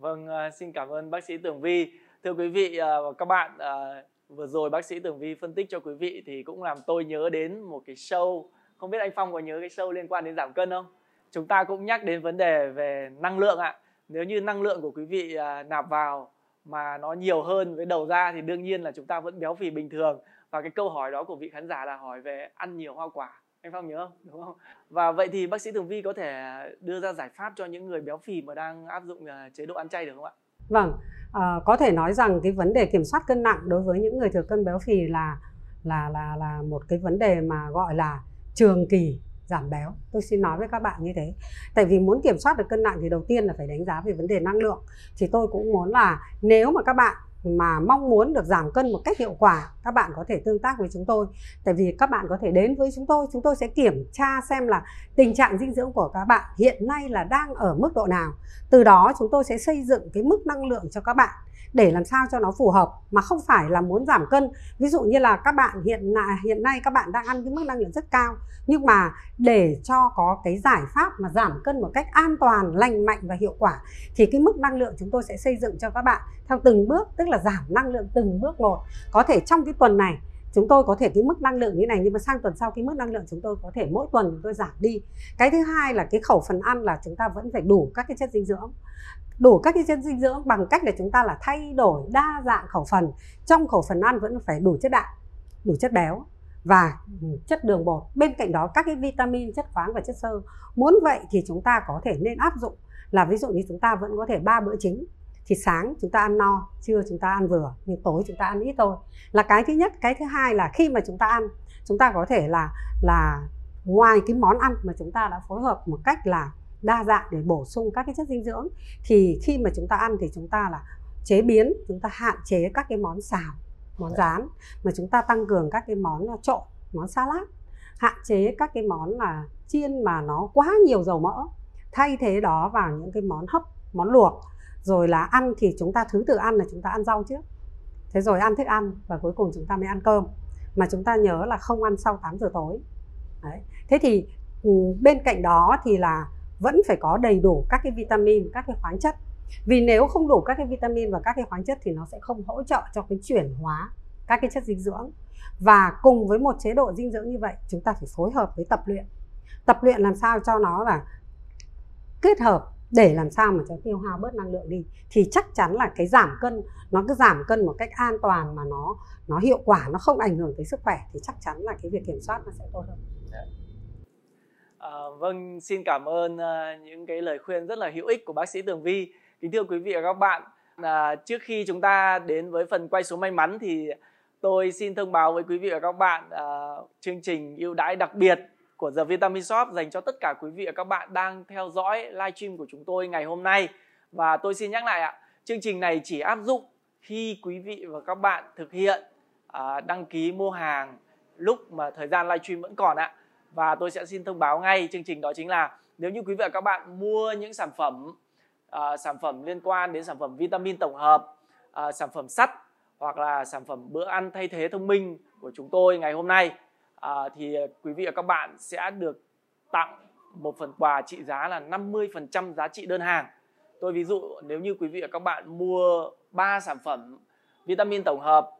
Vâng, 0.00 0.26
à, 0.26 0.50
xin 0.50 0.72
cảm 0.72 0.88
ơn 0.88 1.10
bác 1.10 1.24
sĩ 1.24 1.38
Tường 1.38 1.60
Vi. 1.60 1.92
Thưa 2.24 2.34
quý 2.34 2.48
vị 2.48 2.78
và 2.78 3.12
các 3.18 3.24
bạn, 3.24 3.58
à, 3.58 4.02
vừa 4.28 4.46
rồi 4.46 4.70
bác 4.70 4.84
sĩ 4.84 5.00
Tường 5.00 5.18
Vi 5.18 5.34
phân 5.34 5.54
tích 5.54 5.66
cho 5.68 5.80
quý 5.80 5.94
vị 5.94 6.22
thì 6.26 6.42
cũng 6.42 6.62
làm 6.62 6.78
tôi 6.86 7.04
nhớ 7.04 7.28
đến 7.30 7.60
một 7.60 7.82
cái 7.86 7.96
show. 7.96 8.44
Không 8.76 8.90
biết 8.90 8.98
anh 8.98 9.10
Phong 9.14 9.32
có 9.32 9.38
nhớ 9.38 9.60
cái 9.60 9.68
show 9.68 9.90
liên 9.90 10.08
quan 10.08 10.24
đến 10.24 10.36
giảm 10.36 10.52
cân 10.52 10.70
không? 10.70 10.86
Chúng 11.30 11.46
ta 11.46 11.64
cũng 11.64 11.84
nhắc 11.84 12.04
đến 12.04 12.22
vấn 12.22 12.36
đề 12.36 12.68
về 12.68 13.10
năng 13.18 13.38
lượng 13.38 13.58
ạ. 13.58 13.78
Nếu 14.08 14.24
như 14.24 14.40
năng 14.40 14.62
lượng 14.62 14.82
của 14.82 14.90
quý 14.90 15.04
vị 15.04 15.34
à, 15.34 15.62
nạp 15.62 15.90
vào 15.90 16.32
mà 16.64 16.98
nó 16.98 17.12
nhiều 17.12 17.42
hơn 17.42 17.76
với 17.76 17.86
đầu 17.86 18.06
ra 18.06 18.32
thì 18.32 18.40
đương 18.40 18.62
nhiên 18.64 18.82
là 18.82 18.92
chúng 18.92 19.06
ta 19.06 19.20
vẫn 19.20 19.40
béo 19.40 19.54
phì 19.54 19.70
bình 19.70 19.90
thường. 19.90 20.20
Và 20.50 20.62
cái 20.62 20.70
câu 20.70 20.90
hỏi 20.90 21.10
đó 21.10 21.24
của 21.24 21.36
vị 21.36 21.48
khán 21.48 21.68
giả 21.68 21.84
là 21.84 21.96
hỏi 21.96 22.20
về 22.20 22.48
ăn 22.54 22.76
nhiều 22.76 22.94
hoa 22.94 23.08
quả. 23.08 23.39
Anh 23.62 23.72
Phong 23.72 23.88
nhớ 23.88 24.06
không? 24.06 24.16
Đúng 24.24 24.42
không? 24.42 24.56
Và 24.90 25.12
vậy 25.12 25.28
thì 25.32 25.46
bác 25.46 25.60
sĩ 25.60 25.72
Tường 25.72 25.88
Vi 25.88 26.02
có 26.02 26.12
thể 26.16 26.42
đưa 26.80 27.00
ra 27.00 27.12
giải 27.12 27.30
pháp 27.36 27.52
cho 27.56 27.64
những 27.64 27.86
người 27.86 28.00
béo 28.00 28.18
phì 28.18 28.42
mà 28.42 28.54
đang 28.54 28.86
áp 28.86 29.02
dụng 29.04 29.26
à, 29.26 29.48
chế 29.54 29.66
độ 29.66 29.74
ăn 29.74 29.88
chay 29.88 30.06
được 30.06 30.12
không 30.14 30.24
ạ? 30.24 30.32
Vâng, 30.68 30.92
à, 31.32 31.60
có 31.64 31.76
thể 31.76 31.92
nói 31.92 32.12
rằng 32.12 32.40
cái 32.42 32.52
vấn 32.52 32.72
đề 32.72 32.86
kiểm 32.86 33.04
soát 33.04 33.22
cân 33.26 33.42
nặng 33.42 33.58
đối 33.64 33.82
với 33.82 34.00
những 34.00 34.18
người 34.18 34.28
thừa 34.30 34.42
cân 34.42 34.64
béo 34.64 34.78
phì 34.78 35.00
là 35.08 35.38
là 35.84 36.08
là 36.08 36.36
là 36.36 36.62
một 36.62 36.82
cái 36.88 36.98
vấn 36.98 37.18
đề 37.18 37.40
mà 37.40 37.70
gọi 37.70 37.94
là 37.94 38.20
trường 38.54 38.88
kỳ 38.88 39.20
giảm 39.46 39.70
béo. 39.70 39.92
Tôi 40.12 40.22
xin 40.22 40.40
nói 40.40 40.58
với 40.58 40.68
các 40.68 40.82
bạn 40.82 41.04
như 41.04 41.12
thế. 41.16 41.34
Tại 41.74 41.84
vì 41.84 41.98
muốn 41.98 42.20
kiểm 42.22 42.38
soát 42.38 42.58
được 42.58 42.68
cân 42.68 42.82
nặng 42.82 42.98
thì 43.02 43.08
đầu 43.08 43.24
tiên 43.28 43.44
là 43.44 43.54
phải 43.58 43.66
đánh 43.66 43.84
giá 43.84 44.02
về 44.04 44.12
vấn 44.12 44.26
đề 44.26 44.40
năng 44.40 44.56
lượng. 44.56 44.82
Thì 45.18 45.26
tôi 45.32 45.46
cũng 45.46 45.72
muốn 45.72 45.90
là 45.90 46.20
nếu 46.42 46.70
mà 46.70 46.82
các 46.82 46.92
bạn 46.96 47.16
mà 47.44 47.80
mong 47.80 48.10
muốn 48.10 48.32
được 48.32 48.44
giảm 48.44 48.72
cân 48.72 48.92
một 48.92 49.00
cách 49.04 49.18
hiệu 49.18 49.36
quả 49.38 49.72
các 49.84 49.94
bạn 49.94 50.10
có 50.16 50.24
thể 50.28 50.42
tương 50.44 50.58
tác 50.58 50.78
với 50.78 50.88
chúng 50.92 51.04
tôi. 51.06 51.26
Tại 51.64 51.74
vì 51.74 51.96
các 51.98 52.10
bạn 52.10 52.26
có 52.28 52.38
thể 52.40 52.50
đến 52.50 52.76
với 52.78 52.90
chúng 52.94 53.06
tôi 53.06 53.26
chúng 53.32 53.42
tôi 53.42 53.56
sẽ 53.56 53.66
kiểm 53.66 54.04
tra 54.12 54.40
xem 54.48 54.66
là 54.66 54.82
tình 55.16 55.34
trạng 55.34 55.58
dinh 55.58 55.74
dưỡng 55.74 55.92
của 55.92 56.08
các 56.08 56.24
bạn 56.24 56.44
hiện 56.58 56.86
nay 56.86 57.08
là 57.08 57.24
đang 57.24 57.54
ở 57.54 57.74
mức 57.74 57.90
độ 57.94 58.06
nào. 58.06 58.32
Từ 58.70 58.84
đó 58.84 59.12
chúng 59.18 59.28
tôi 59.32 59.44
sẽ 59.44 59.58
xây 59.58 59.82
dựng 59.82 60.02
cái 60.12 60.22
mức 60.22 60.46
năng 60.46 60.64
lượng 60.64 60.84
cho 60.90 61.00
các 61.00 61.14
bạn 61.16 61.34
để 61.72 61.90
làm 61.90 62.04
sao 62.04 62.26
cho 62.30 62.38
nó 62.38 62.52
phù 62.58 62.70
hợp, 62.70 62.92
mà 63.10 63.20
không 63.20 63.38
phải 63.46 63.70
là 63.70 63.80
muốn 63.80 64.06
giảm 64.06 64.24
cân. 64.30 64.50
Ví 64.78 64.88
dụ 64.88 65.02
như 65.02 65.18
là 65.18 65.36
các 65.44 65.52
bạn 65.52 65.82
hiện 65.84 66.14
nay 66.14 66.36
hiện 66.44 66.62
nay 66.62 66.80
các 66.84 66.92
bạn 66.92 67.12
đang 67.12 67.26
ăn 67.26 67.44
cái 67.44 67.52
mức 67.54 67.64
năng 67.66 67.78
lượng 67.78 67.92
rất 67.92 68.10
cao, 68.10 68.34
nhưng 68.66 68.86
mà 68.86 69.10
để 69.38 69.80
cho 69.84 70.12
có 70.16 70.40
cái 70.44 70.58
giải 70.58 70.82
pháp 70.94 71.12
mà 71.18 71.28
giảm 71.34 71.60
cân 71.64 71.80
một 71.80 71.90
cách 71.94 72.06
an 72.12 72.36
toàn, 72.40 72.76
lành 72.76 73.06
mạnh 73.06 73.18
và 73.22 73.34
hiệu 73.40 73.54
quả, 73.58 73.80
thì 74.16 74.26
cái 74.26 74.40
mức 74.40 74.58
năng 74.58 74.76
lượng 74.76 74.94
chúng 74.98 75.10
tôi 75.10 75.22
sẽ 75.22 75.36
xây 75.36 75.56
dựng 75.56 75.78
cho 75.78 75.90
các 75.90 76.02
bạn 76.02 76.20
theo 76.48 76.60
từng 76.64 76.88
bước, 76.88 77.08
tức 77.16 77.28
là 77.28 77.38
giảm 77.44 77.64
năng 77.68 77.86
lượng 77.86 78.08
từng 78.14 78.40
bước 78.40 78.60
một. 78.60 78.78
Có 79.10 79.22
thể 79.22 79.40
trong 79.40 79.64
cái 79.64 79.69
tuần 79.78 79.96
này, 79.96 80.18
chúng 80.52 80.68
tôi 80.68 80.84
có 80.84 80.96
thể 81.00 81.08
cái 81.08 81.22
mức 81.22 81.42
năng 81.42 81.54
lượng 81.54 81.78
như 81.78 81.86
này, 81.86 82.00
nhưng 82.02 82.12
mà 82.12 82.18
sang 82.18 82.40
tuần 82.42 82.56
sau 82.56 82.70
cái 82.70 82.84
mức 82.84 82.96
năng 82.96 83.10
lượng 83.10 83.24
chúng 83.30 83.40
tôi 83.40 83.56
có 83.62 83.70
thể 83.74 83.88
mỗi 83.90 84.06
tuần 84.12 84.30
chúng 84.30 84.40
tôi 84.42 84.54
giảm 84.54 84.70
đi. 84.80 85.02
Cái 85.38 85.50
thứ 85.50 85.58
hai 85.62 85.94
là 85.94 86.04
cái 86.04 86.20
khẩu 86.20 86.42
phần 86.48 86.60
ăn 86.60 86.82
là 86.82 87.00
chúng 87.04 87.16
ta 87.16 87.28
vẫn 87.28 87.50
phải 87.52 87.62
đủ 87.62 87.90
các 87.94 88.04
cái 88.08 88.16
chất 88.16 88.30
dinh 88.32 88.44
dưỡng. 88.44 88.72
Đủ 89.38 89.58
các 89.58 89.74
cái 89.74 89.84
chất 89.86 89.98
dinh 90.02 90.20
dưỡng 90.20 90.42
bằng 90.44 90.66
cách 90.70 90.84
là 90.84 90.92
chúng 90.98 91.10
ta 91.10 91.24
là 91.24 91.38
thay 91.40 91.72
đổi 91.72 92.02
đa 92.12 92.42
dạng 92.44 92.66
khẩu 92.68 92.84
phần. 92.90 93.12
Trong 93.46 93.68
khẩu 93.68 93.82
phần 93.88 94.00
ăn 94.00 94.18
vẫn 94.18 94.38
phải 94.46 94.60
đủ 94.60 94.76
chất 94.80 94.92
đạm, 94.92 95.04
đủ 95.64 95.74
chất 95.80 95.92
béo 95.92 96.24
và 96.64 96.98
ừ, 97.22 97.28
chất 97.46 97.64
đường 97.64 97.84
bột. 97.84 98.02
Bên 98.14 98.34
cạnh 98.38 98.52
đó, 98.52 98.70
các 98.74 98.86
cái 98.86 98.96
vitamin, 98.96 99.52
chất 99.52 99.66
khoáng 99.72 99.92
và 99.94 100.00
chất 100.00 100.16
xơ. 100.16 100.40
Muốn 100.76 100.94
vậy 101.02 101.20
thì 101.30 101.42
chúng 101.46 101.62
ta 101.62 101.82
có 101.86 102.00
thể 102.04 102.18
nên 102.20 102.38
áp 102.38 102.52
dụng 102.60 102.74
là 103.10 103.24
ví 103.24 103.36
dụ 103.36 103.48
như 103.48 103.62
chúng 103.68 103.80
ta 103.80 103.96
vẫn 104.00 104.10
có 104.16 104.26
thể 104.28 104.38
ba 104.38 104.60
bữa 104.60 104.74
chính 104.78 105.04
thì 105.50 105.56
sáng 105.56 105.94
chúng 106.00 106.10
ta 106.10 106.20
ăn 106.20 106.38
no 106.38 106.68
trưa 106.80 107.02
chúng 107.08 107.18
ta 107.18 107.28
ăn 107.28 107.48
vừa 107.48 107.74
nhưng 107.86 108.02
tối 108.02 108.22
chúng 108.26 108.36
ta 108.36 108.44
ăn 108.44 108.60
ít 108.60 108.74
thôi 108.78 108.96
là 109.32 109.42
cái 109.42 109.64
thứ 109.66 109.72
nhất 109.72 109.92
cái 110.00 110.14
thứ 110.18 110.24
hai 110.24 110.54
là 110.54 110.70
khi 110.74 110.88
mà 110.88 111.00
chúng 111.06 111.18
ta 111.18 111.26
ăn 111.26 111.42
chúng 111.84 111.98
ta 111.98 112.12
có 112.14 112.26
thể 112.28 112.48
là 112.48 112.72
là 113.02 113.48
ngoài 113.84 114.18
cái 114.26 114.36
món 114.36 114.58
ăn 114.58 114.74
mà 114.82 114.92
chúng 114.98 115.12
ta 115.12 115.28
đã 115.30 115.40
phối 115.48 115.62
hợp 115.62 115.88
một 115.88 116.00
cách 116.04 116.26
là 116.26 116.52
đa 116.82 117.04
dạng 117.04 117.26
để 117.30 117.38
bổ 117.42 117.64
sung 117.64 117.90
các 117.94 118.06
cái 118.06 118.14
chất 118.14 118.28
dinh 118.28 118.44
dưỡng 118.44 118.68
thì 119.04 119.38
khi 119.42 119.58
mà 119.58 119.70
chúng 119.76 119.86
ta 119.88 119.96
ăn 119.96 120.16
thì 120.20 120.30
chúng 120.34 120.48
ta 120.48 120.68
là 120.72 120.82
chế 121.24 121.42
biến 121.42 121.72
chúng 121.88 122.00
ta 122.00 122.08
hạn 122.12 122.36
chế 122.44 122.70
các 122.74 122.86
cái 122.88 122.98
món 122.98 123.20
xào 123.20 123.52
món 123.98 124.12
rán 124.16 124.48
mà 124.84 124.90
chúng 124.96 125.08
ta 125.08 125.22
tăng 125.22 125.46
cường 125.46 125.70
các 125.70 125.84
cái 125.86 125.96
món 125.96 126.26
trộn 126.42 126.60
món 126.92 127.08
salad 127.08 127.42
hạn 127.98 128.14
chế 128.24 128.54
các 128.58 128.70
cái 128.74 128.82
món 128.82 129.10
là 129.10 129.44
chiên 129.66 130.04
mà 130.04 130.20
nó 130.20 130.48
quá 130.54 130.72
nhiều 130.86 131.04
dầu 131.04 131.20
mỡ 131.20 131.34
thay 131.92 132.16
thế 132.20 132.40
đó 132.40 132.70
vào 132.74 132.90
những 132.90 133.12
cái 133.12 133.22
món 133.22 133.46
hấp 133.48 133.62
món 133.92 134.08
luộc 134.08 134.40
rồi 134.82 135.08
là 135.08 135.24
ăn 135.24 135.52
thì 135.58 135.74
chúng 135.78 135.92
ta 135.92 136.04
thứ 136.10 136.24
tự 136.26 136.36
ăn 136.36 136.54
là 136.54 136.64
chúng 136.70 136.82
ta 136.82 136.90
ăn 136.90 137.04
rau 137.04 137.22
trước 137.28 137.40
thế 138.12 138.20
rồi 138.20 138.40
ăn 138.40 138.56
thức 138.56 138.66
ăn 138.66 138.92
và 139.06 139.16
cuối 139.16 139.32
cùng 139.32 139.50
chúng 139.54 139.66
ta 139.66 139.76
mới 139.76 139.86
ăn 139.86 140.00
cơm. 140.04 140.26
Mà 140.76 140.86
chúng 140.90 141.04
ta 141.04 141.16
nhớ 141.16 141.44
là 141.48 141.56
không 141.56 141.82
ăn 141.82 141.96
sau 141.96 142.18
8 142.22 142.38
giờ 142.38 142.50
tối. 142.54 142.78
Đấy. 143.42 143.60
thế 143.88 143.98
thì 144.02 144.26
ừ, 144.62 144.70
bên 145.00 145.18
cạnh 145.24 145.42
đó 145.42 145.76
thì 145.84 145.96
là 145.96 146.28
vẫn 146.58 146.80
phải 146.88 146.96
có 147.00 147.16
đầy 147.16 147.40
đủ 147.40 147.66
các 147.68 147.80
cái 147.82 147.92
vitamin, 147.96 148.50
các 148.52 148.64
cái 148.66 148.76
khoáng 148.80 148.98
chất. 148.98 149.14
Vì 149.66 149.80
nếu 149.80 150.06
không 150.06 150.28
đủ 150.28 150.40
các 150.40 150.54
cái 150.56 150.66
vitamin 150.66 151.12
và 151.12 151.20
các 151.24 151.32
cái 151.36 151.44
khoáng 151.44 151.64
chất 151.64 151.78
thì 151.82 151.90
nó 151.90 152.06
sẽ 152.12 152.18
không 152.20 152.42
hỗ 152.46 152.62
trợ 152.62 152.82
cho 152.94 153.02
cái 153.02 153.18
chuyển 153.22 153.54
hóa 153.60 153.90
các 154.26 154.38
cái 154.40 154.50
chất 154.54 154.64
dinh 154.64 154.80
dưỡng. 154.80 155.10
Và 155.60 155.92
cùng 156.02 156.28
với 156.28 156.38
một 156.38 156.56
chế 156.58 156.74
độ 156.74 156.92
dinh 156.92 157.12
dưỡng 157.12 157.30
như 157.30 157.38
vậy, 157.40 157.54
chúng 157.68 157.80
ta 157.80 157.92
phải 157.92 158.08
phối 158.16 158.30
hợp 158.34 158.52
với 158.56 158.66
tập 158.68 158.80
luyện. 158.86 159.06
Tập 159.66 159.78
luyện 159.82 160.00
làm 160.00 160.16
sao 160.16 160.38
cho 160.46 160.58
nó 160.58 160.84
là 160.84 161.04
kết 162.22 162.40
hợp 162.40 162.72
để 162.90 163.14
làm 163.14 163.30
sao 163.30 163.52
mà 163.52 163.64
cho 163.68 163.74
tiêu 163.84 163.98
hao 163.98 164.18
bớt 164.18 164.34
năng 164.34 164.52
lượng 164.52 164.68
đi. 164.68 164.84
Thì 165.10 165.28
chắc 165.30 165.46
chắn 165.54 165.74
là 165.74 165.92
cái 165.96 166.06
giảm 166.06 166.30
cân 166.40 166.62
nó 166.90 167.04
cứ 167.08 167.14
giảm 167.14 167.42
cân 167.48 167.66
một 167.66 167.74
cách 167.78 167.90
an 167.96 168.16
toàn 168.22 168.54
mà 168.56 168.62
nó 168.70 168.96
nó 169.28 169.38
hiệu 169.38 169.58
quả 169.64 169.88
nó 169.92 169.98
không 169.98 170.18
ảnh 170.18 170.36
hưởng 170.36 170.54
tới 170.56 170.66
sức 170.66 170.80
khỏe 170.82 170.98
thì 171.12 171.20
chắc 171.22 171.36
chắn 171.40 171.56
là 171.58 171.72
cái 171.82 171.90
việc 171.90 172.02
kiểm 172.06 172.20
soát 172.20 172.40
nó 172.46 172.52
sẽ 172.58 172.64
tốt 172.72 172.84
hơn. 172.88 172.98
Dạ. 173.30 173.44
À, 174.78 174.90
vâng, 175.18 175.60
xin 175.60 175.82
cảm 175.84 176.08
ơn 176.08 176.34
uh, 176.34 176.80
những 176.84 177.06
cái 177.06 177.22
lời 177.22 177.38
khuyên 177.38 177.66
rất 177.66 177.78
là 177.78 177.90
hữu 177.94 178.06
ích 178.06 178.24
của 178.24 178.32
bác 178.32 178.48
sĩ 178.48 178.62
Tường 178.62 178.82
Vi. 178.82 179.12
Kính 179.40 179.50
thưa 179.50 179.64
quý 179.64 179.78
vị 179.78 179.92
và 179.94 180.02
các 180.02 180.12
bạn, 180.12 180.42
à, 180.76 181.14
trước 181.16 181.42
khi 181.42 181.64
chúng 181.66 181.80
ta 181.80 182.18
đến 182.18 182.50
với 182.50 182.66
phần 182.70 182.88
quay 182.88 183.02
số 183.02 183.16
may 183.16 183.30
mắn 183.30 183.58
thì 183.60 183.88
tôi 184.40 184.72
xin 184.72 184.94
thông 184.94 185.12
báo 185.12 185.32
với 185.32 185.42
quý 185.42 185.58
vị 185.58 185.70
và 185.70 185.80
các 185.80 185.92
bạn 185.92 186.30
à, 186.30 186.44
chương 187.00 187.22
trình 187.22 187.56
ưu 187.56 187.74
đãi 187.74 187.96
đặc 187.96 188.14
biệt 188.14 188.40
của 188.80 188.90
The 188.90 189.04
Vitamin 189.04 189.42
Shop 189.42 189.68
dành 189.72 189.90
cho 189.90 190.00
tất 190.00 190.14
cả 190.20 190.34
quý 190.40 190.50
vị 190.50 190.66
và 190.66 190.72
các 190.72 190.84
bạn 190.84 191.12
đang 191.12 191.44
theo 191.48 191.70
dõi 191.70 192.06
livestream 192.10 192.56
của 192.56 192.66
chúng 192.68 192.84
tôi 192.84 193.08
ngày 193.08 193.24
hôm 193.24 193.42
nay. 193.42 193.68
Và 194.12 194.36
tôi 194.36 194.54
xin 194.54 194.70
nhắc 194.70 194.84
lại 194.84 195.00
ạ, 195.00 195.18
chương 195.44 195.60
trình 195.60 195.80
này 195.80 196.00
chỉ 196.04 196.20
áp 196.20 196.38
dụng 196.42 196.64
khi 197.00 197.38
quý 197.42 197.58
vị 197.58 197.84
và 197.88 198.00
các 198.00 198.14
bạn 198.14 198.44
thực 198.56 198.72
hiện 198.72 199.02
à, 199.46 199.80
đăng 199.80 200.06
ký 200.06 200.32
mua 200.32 200.50
hàng 200.50 200.98
lúc 201.36 201.72
mà 201.72 201.90
thời 201.90 202.08
gian 202.08 202.28
livestream 202.28 202.60
vẫn 202.60 202.74
còn 202.76 202.96
ạ 202.96 203.14
và 203.54 203.74
tôi 203.74 203.90
sẽ 203.90 204.06
xin 204.06 204.24
thông 204.24 204.38
báo 204.38 204.60
ngay 204.60 204.88
chương 204.92 205.04
trình 205.04 205.20
đó 205.20 205.32
chính 205.32 205.48
là 205.48 205.78
nếu 205.98 206.10
như 206.10 206.20
quý 206.20 206.34
vị 206.34 206.36
và 206.38 206.48
các 206.48 206.60
bạn 206.60 207.00
mua 207.00 207.32
những 207.32 207.54
sản 207.54 207.70
phẩm 207.76 208.12
à, 208.70 208.96
sản 208.96 209.16
phẩm 209.22 209.42
liên 209.42 209.60
quan 209.60 209.92
đến 209.92 210.04
sản 210.04 210.18
phẩm 210.18 210.36
vitamin 210.36 210.76
tổng 210.76 210.94
hợp 210.94 211.36
à, 211.72 211.92
sản 211.92 212.08
phẩm 212.14 212.28
sắt 212.28 212.50
hoặc 212.98 213.18
là 213.18 213.44
sản 213.44 213.64
phẩm 213.64 213.92
bữa 213.92 214.04
ăn 214.04 214.30
thay 214.34 214.48
thế 214.48 214.68
thông 214.68 214.86
minh 214.86 215.18
của 215.40 215.50
chúng 215.54 215.68
tôi 215.72 215.98
ngày 215.98 216.12
hôm 216.12 216.26
nay 216.28 216.50
à, 217.00 217.28
thì 217.36 217.54
à, 217.54 217.62
quý 217.82 217.92
vị 217.92 218.04
và 218.06 218.10
các 218.10 218.22
bạn 218.22 218.56
sẽ 218.58 218.90
được 218.90 219.22
tặng 219.72 219.98
một 220.34 220.58
phần 220.58 220.72
quà 220.78 221.02
trị 221.02 221.22
giá 221.22 221.48
là 221.48 221.60
50% 221.60 222.54
giá 222.54 222.68
trị 222.68 222.86
đơn 222.86 223.00
hàng 223.00 223.26
tôi 223.80 223.92
ví 223.92 224.04
dụ 224.04 224.22
nếu 224.42 224.60
như 224.60 224.74
quý 224.74 224.88
vị 224.88 225.00
và 225.00 225.06
các 225.12 225.18
bạn 225.18 225.58
mua 225.58 226.10
3 226.30 226.60
sản 226.60 226.78
phẩm 226.84 227.18
vitamin 227.66 228.02
tổng 228.04 228.20
hợp 228.20 228.50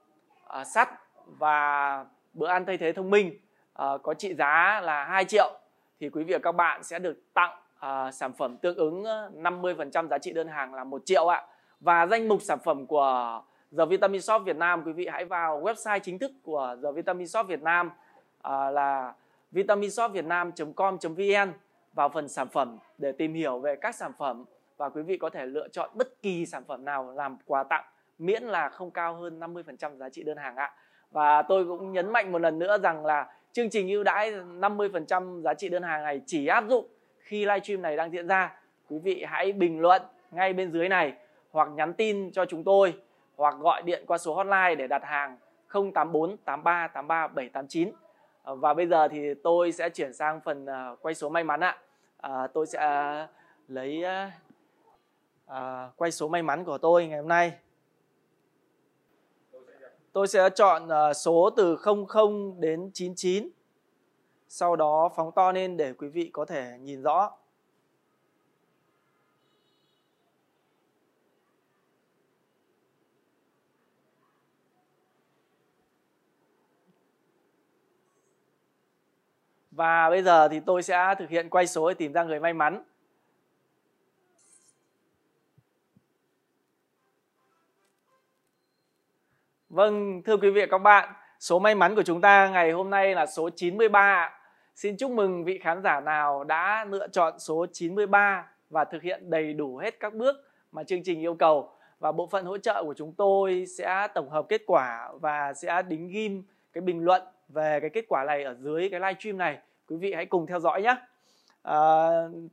à, 0.48 0.64
sắt 0.64 0.88
và 1.26 2.04
bữa 2.32 2.46
ăn 2.46 2.64
thay 2.66 2.78
thế 2.78 2.92
thông 2.92 3.10
minh 3.10 3.38
à, 3.72 3.86
có 4.02 4.14
trị 4.14 4.34
giá 4.34 4.80
là 4.84 5.04
2 5.04 5.24
triệu 5.24 5.60
thì 6.00 6.08
quý 6.08 6.24
vị 6.24 6.32
và 6.32 6.38
các 6.38 6.52
bạn 6.52 6.84
sẽ 6.84 6.98
được 6.98 7.22
tặng 7.34 7.58
à, 7.78 8.12
sản 8.12 8.32
phẩm 8.32 8.56
tương 8.56 8.76
ứng 8.76 9.04
50% 9.42 10.08
giá 10.08 10.18
trị 10.18 10.32
đơn 10.32 10.48
hàng 10.48 10.74
là 10.74 10.84
1 10.84 11.02
triệu 11.04 11.26
ạ. 11.26 11.42
Và 11.80 12.06
danh 12.06 12.28
mục 12.28 12.42
sản 12.42 12.58
phẩm 12.64 12.86
của 12.86 13.42
The 13.78 13.84
Vitamin 13.86 14.20
Shop 14.20 14.42
Việt 14.44 14.56
Nam 14.56 14.82
quý 14.86 14.92
vị 14.92 15.06
hãy 15.12 15.24
vào 15.24 15.62
website 15.62 15.98
chính 15.98 16.18
thức 16.18 16.32
của 16.42 16.76
The 16.82 16.92
Vitamin 16.92 17.28
Shop 17.28 17.46
Việt 17.46 17.62
Nam 17.62 17.90
uh, 18.48 18.52
là 18.72 19.14
vitaminshopvietnam.com.vn 19.50 21.52
vào 21.92 22.08
phần 22.08 22.28
sản 22.28 22.48
phẩm 22.48 22.78
để 22.98 23.12
tìm 23.12 23.34
hiểu 23.34 23.58
về 23.58 23.76
các 23.76 23.94
sản 23.94 24.12
phẩm 24.18 24.44
và 24.76 24.88
quý 24.88 25.02
vị 25.02 25.18
có 25.18 25.30
thể 25.30 25.46
lựa 25.46 25.68
chọn 25.68 25.90
bất 25.94 26.22
kỳ 26.22 26.46
sản 26.46 26.64
phẩm 26.64 26.84
nào 26.84 27.12
làm 27.16 27.36
quà 27.46 27.64
tặng 27.64 27.84
miễn 28.20 28.42
là 28.42 28.68
không 28.68 28.90
cao 28.90 29.14
hơn 29.14 29.40
50% 29.40 29.96
giá 29.96 30.08
trị 30.08 30.22
đơn 30.22 30.36
hàng 30.36 30.56
ạ. 30.56 30.72
Và 31.10 31.42
tôi 31.42 31.64
cũng 31.64 31.92
nhấn 31.92 32.12
mạnh 32.12 32.32
một 32.32 32.38
lần 32.38 32.58
nữa 32.58 32.78
rằng 32.78 33.06
là 33.06 33.26
chương 33.52 33.70
trình 33.70 33.88
ưu 33.88 34.04
đãi 34.04 34.32
50% 34.32 35.40
giá 35.40 35.54
trị 35.54 35.68
đơn 35.68 35.82
hàng 35.82 36.04
này 36.04 36.20
chỉ 36.26 36.46
áp 36.46 36.64
dụng 36.68 36.86
khi 37.18 37.44
livestream 37.44 37.82
này 37.82 37.96
đang 37.96 38.12
diễn 38.12 38.28
ra. 38.28 38.56
Quý 38.88 38.98
vị 38.98 39.24
hãy 39.28 39.52
bình 39.52 39.80
luận 39.80 40.02
ngay 40.30 40.52
bên 40.52 40.72
dưới 40.72 40.88
này 40.88 41.12
hoặc 41.50 41.68
nhắn 41.68 41.92
tin 41.92 42.32
cho 42.32 42.44
chúng 42.44 42.64
tôi 42.64 42.94
hoặc 43.36 43.54
gọi 43.58 43.82
điện 43.82 44.04
qua 44.06 44.18
số 44.18 44.34
hotline 44.34 44.74
để 44.74 44.86
đặt 44.86 45.02
hàng 45.04 45.38
084 45.68 46.36
83 46.36 46.88
83 46.88 47.26
789. 47.26 47.92
Ờ, 48.42 48.54
và 48.54 48.74
bây 48.74 48.86
giờ 48.86 49.08
thì 49.08 49.34
tôi 49.34 49.72
sẽ 49.72 49.90
chuyển 49.90 50.12
sang 50.12 50.40
phần 50.40 50.66
ờ, 50.66 50.96
quay 51.00 51.14
số 51.14 51.28
may 51.28 51.44
mắn 51.44 51.60
ạ. 51.60 51.78
À, 52.16 52.46
tôi 52.46 52.66
sẽ 52.66 52.80
lấy 53.68 54.04
à, 55.46 55.90
quay 55.96 56.10
số 56.10 56.28
may 56.28 56.42
mắn 56.42 56.64
của 56.64 56.78
tôi 56.78 57.06
ngày 57.06 57.18
hôm 57.18 57.28
nay. 57.28 57.52
Tôi 60.12 60.28
sẽ 60.28 60.50
chọn 60.50 60.88
uh, 60.88 61.16
số 61.16 61.50
từ 61.56 61.76
00 61.76 62.54
đến 62.58 62.90
99. 62.94 63.50
Sau 64.48 64.76
đó 64.76 65.10
phóng 65.16 65.32
to 65.32 65.52
lên 65.52 65.76
để 65.76 65.92
quý 65.92 66.08
vị 66.08 66.30
có 66.32 66.44
thể 66.44 66.78
nhìn 66.80 67.02
rõ. 67.02 67.30
Và 79.80 80.10
bây 80.10 80.22
giờ 80.22 80.48
thì 80.48 80.60
tôi 80.60 80.82
sẽ 80.82 81.14
thực 81.18 81.30
hiện 81.30 81.48
quay 81.50 81.66
số 81.66 81.88
để 81.88 81.94
tìm 81.94 82.12
ra 82.12 82.24
người 82.24 82.40
may 82.40 82.52
mắn. 82.52 82.82
Vâng, 89.68 90.22
thưa 90.22 90.36
quý 90.36 90.50
vị 90.50 90.60
và 90.60 90.66
các 90.70 90.78
bạn, 90.78 91.12
số 91.38 91.58
may 91.58 91.74
mắn 91.74 91.94
của 91.94 92.02
chúng 92.02 92.20
ta 92.20 92.48
ngày 92.48 92.70
hôm 92.70 92.90
nay 92.90 93.14
là 93.14 93.26
số 93.26 93.50
93. 93.56 94.30
Xin 94.74 94.96
chúc 94.96 95.10
mừng 95.10 95.44
vị 95.44 95.58
khán 95.58 95.82
giả 95.82 96.00
nào 96.00 96.44
đã 96.44 96.84
lựa 96.84 97.08
chọn 97.08 97.38
số 97.38 97.66
93 97.72 98.46
và 98.70 98.84
thực 98.84 99.02
hiện 99.02 99.30
đầy 99.30 99.52
đủ 99.52 99.76
hết 99.76 100.00
các 100.00 100.14
bước 100.14 100.36
mà 100.72 100.84
chương 100.84 101.02
trình 101.04 101.20
yêu 101.20 101.34
cầu. 101.34 101.72
Và 101.98 102.12
bộ 102.12 102.26
phận 102.26 102.44
hỗ 102.44 102.58
trợ 102.58 102.82
của 102.84 102.94
chúng 102.96 103.12
tôi 103.12 103.66
sẽ 103.78 104.08
tổng 104.14 104.30
hợp 104.30 104.46
kết 104.48 104.62
quả 104.66 105.12
và 105.20 105.54
sẽ 105.54 105.82
đính 105.82 106.08
ghim 106.08 106.42
cái 106.72 106.82
bình 106.82 107.04
luận 107.04 107.22
về 107.52 107.80
cái 107.80 107.90
kết 107.90 108.04
quả 108.08 108.24
này 108.24 108.44
ở 108.44 108.54
dưới 108.54 108.88
cái 108.90 109.00
live 109.00 109.14
stream 109.20 109.38
này. 109.38 109.58
Quý 109.88 109.96
vị 109.96 110.12
hãy 110.12 110.26
cùng 110.26 110.46
theo 110.46 110.60
dõi 110.60 110.82
nhé. 110.82 110.96
À, 111.62 111.76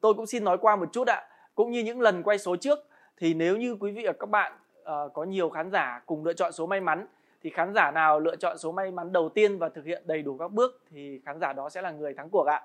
tôi 0.02 0.14
cũng 0.14 0.26
xin 0.26 0.43
nói 0.43 0.58
qua 0.58 0.76
một 0.76 0.89
chút 0.93 1.08
ạ. 1.08 1.24
Cũng 1.56 1.72
như 1.72 1.84
những 1.84 2.02
lần 2.02 2.24
quay 2.24 2.38
số 2.38 2.56
trước 2.56 2.80
thì 3.18 3.34
nếu 3.34 3.58
như 3.58 3.78
quý 3.80 3.91
vị 3.91 4.04
và 4.06 4.14
các 4.20 4.30
bạn 4.30 4.54
à, 4.84 4.95
có 5.14 5.24
nhiều 5.24 5.50
khán 5.50 5.72
giả 5.72 6.02
cùng 6.06 6.26
lựa 6.26 6.34
chọn 6.34 6.52
số 6.52 6.66
may 6.66 6.82
mắn 6.82 7.08
thì 7.43 7.50
khán 7.50 7.74
giả 7.74 7.91
nào 7.91 8.20
lựa 8.20 8.36
chọn 8.36 8.58
số 8.58 8.72
may 8.72 8.91
mắn 8.91 9.12
đầu 9.12 9.30
tiên 9.30 9.58
và 9.58 9.70
thực 9.70 9.86
hiện 9.86 10.04
đầy 10.06 10.22
đủ 10.22 10.38
các 10.38 10.52
bước 10.52 10.82
thì 10.91 11.22
khán 11.26 11.39
giả 11.39 11.54
đó 11.54 11.70
sẽ 11.70 11.82
là 11.82 11.91
người 11.91 12.14
thắng 12.14 12.30
cuộc 12.30 12.48
ạ. 12.48 12.62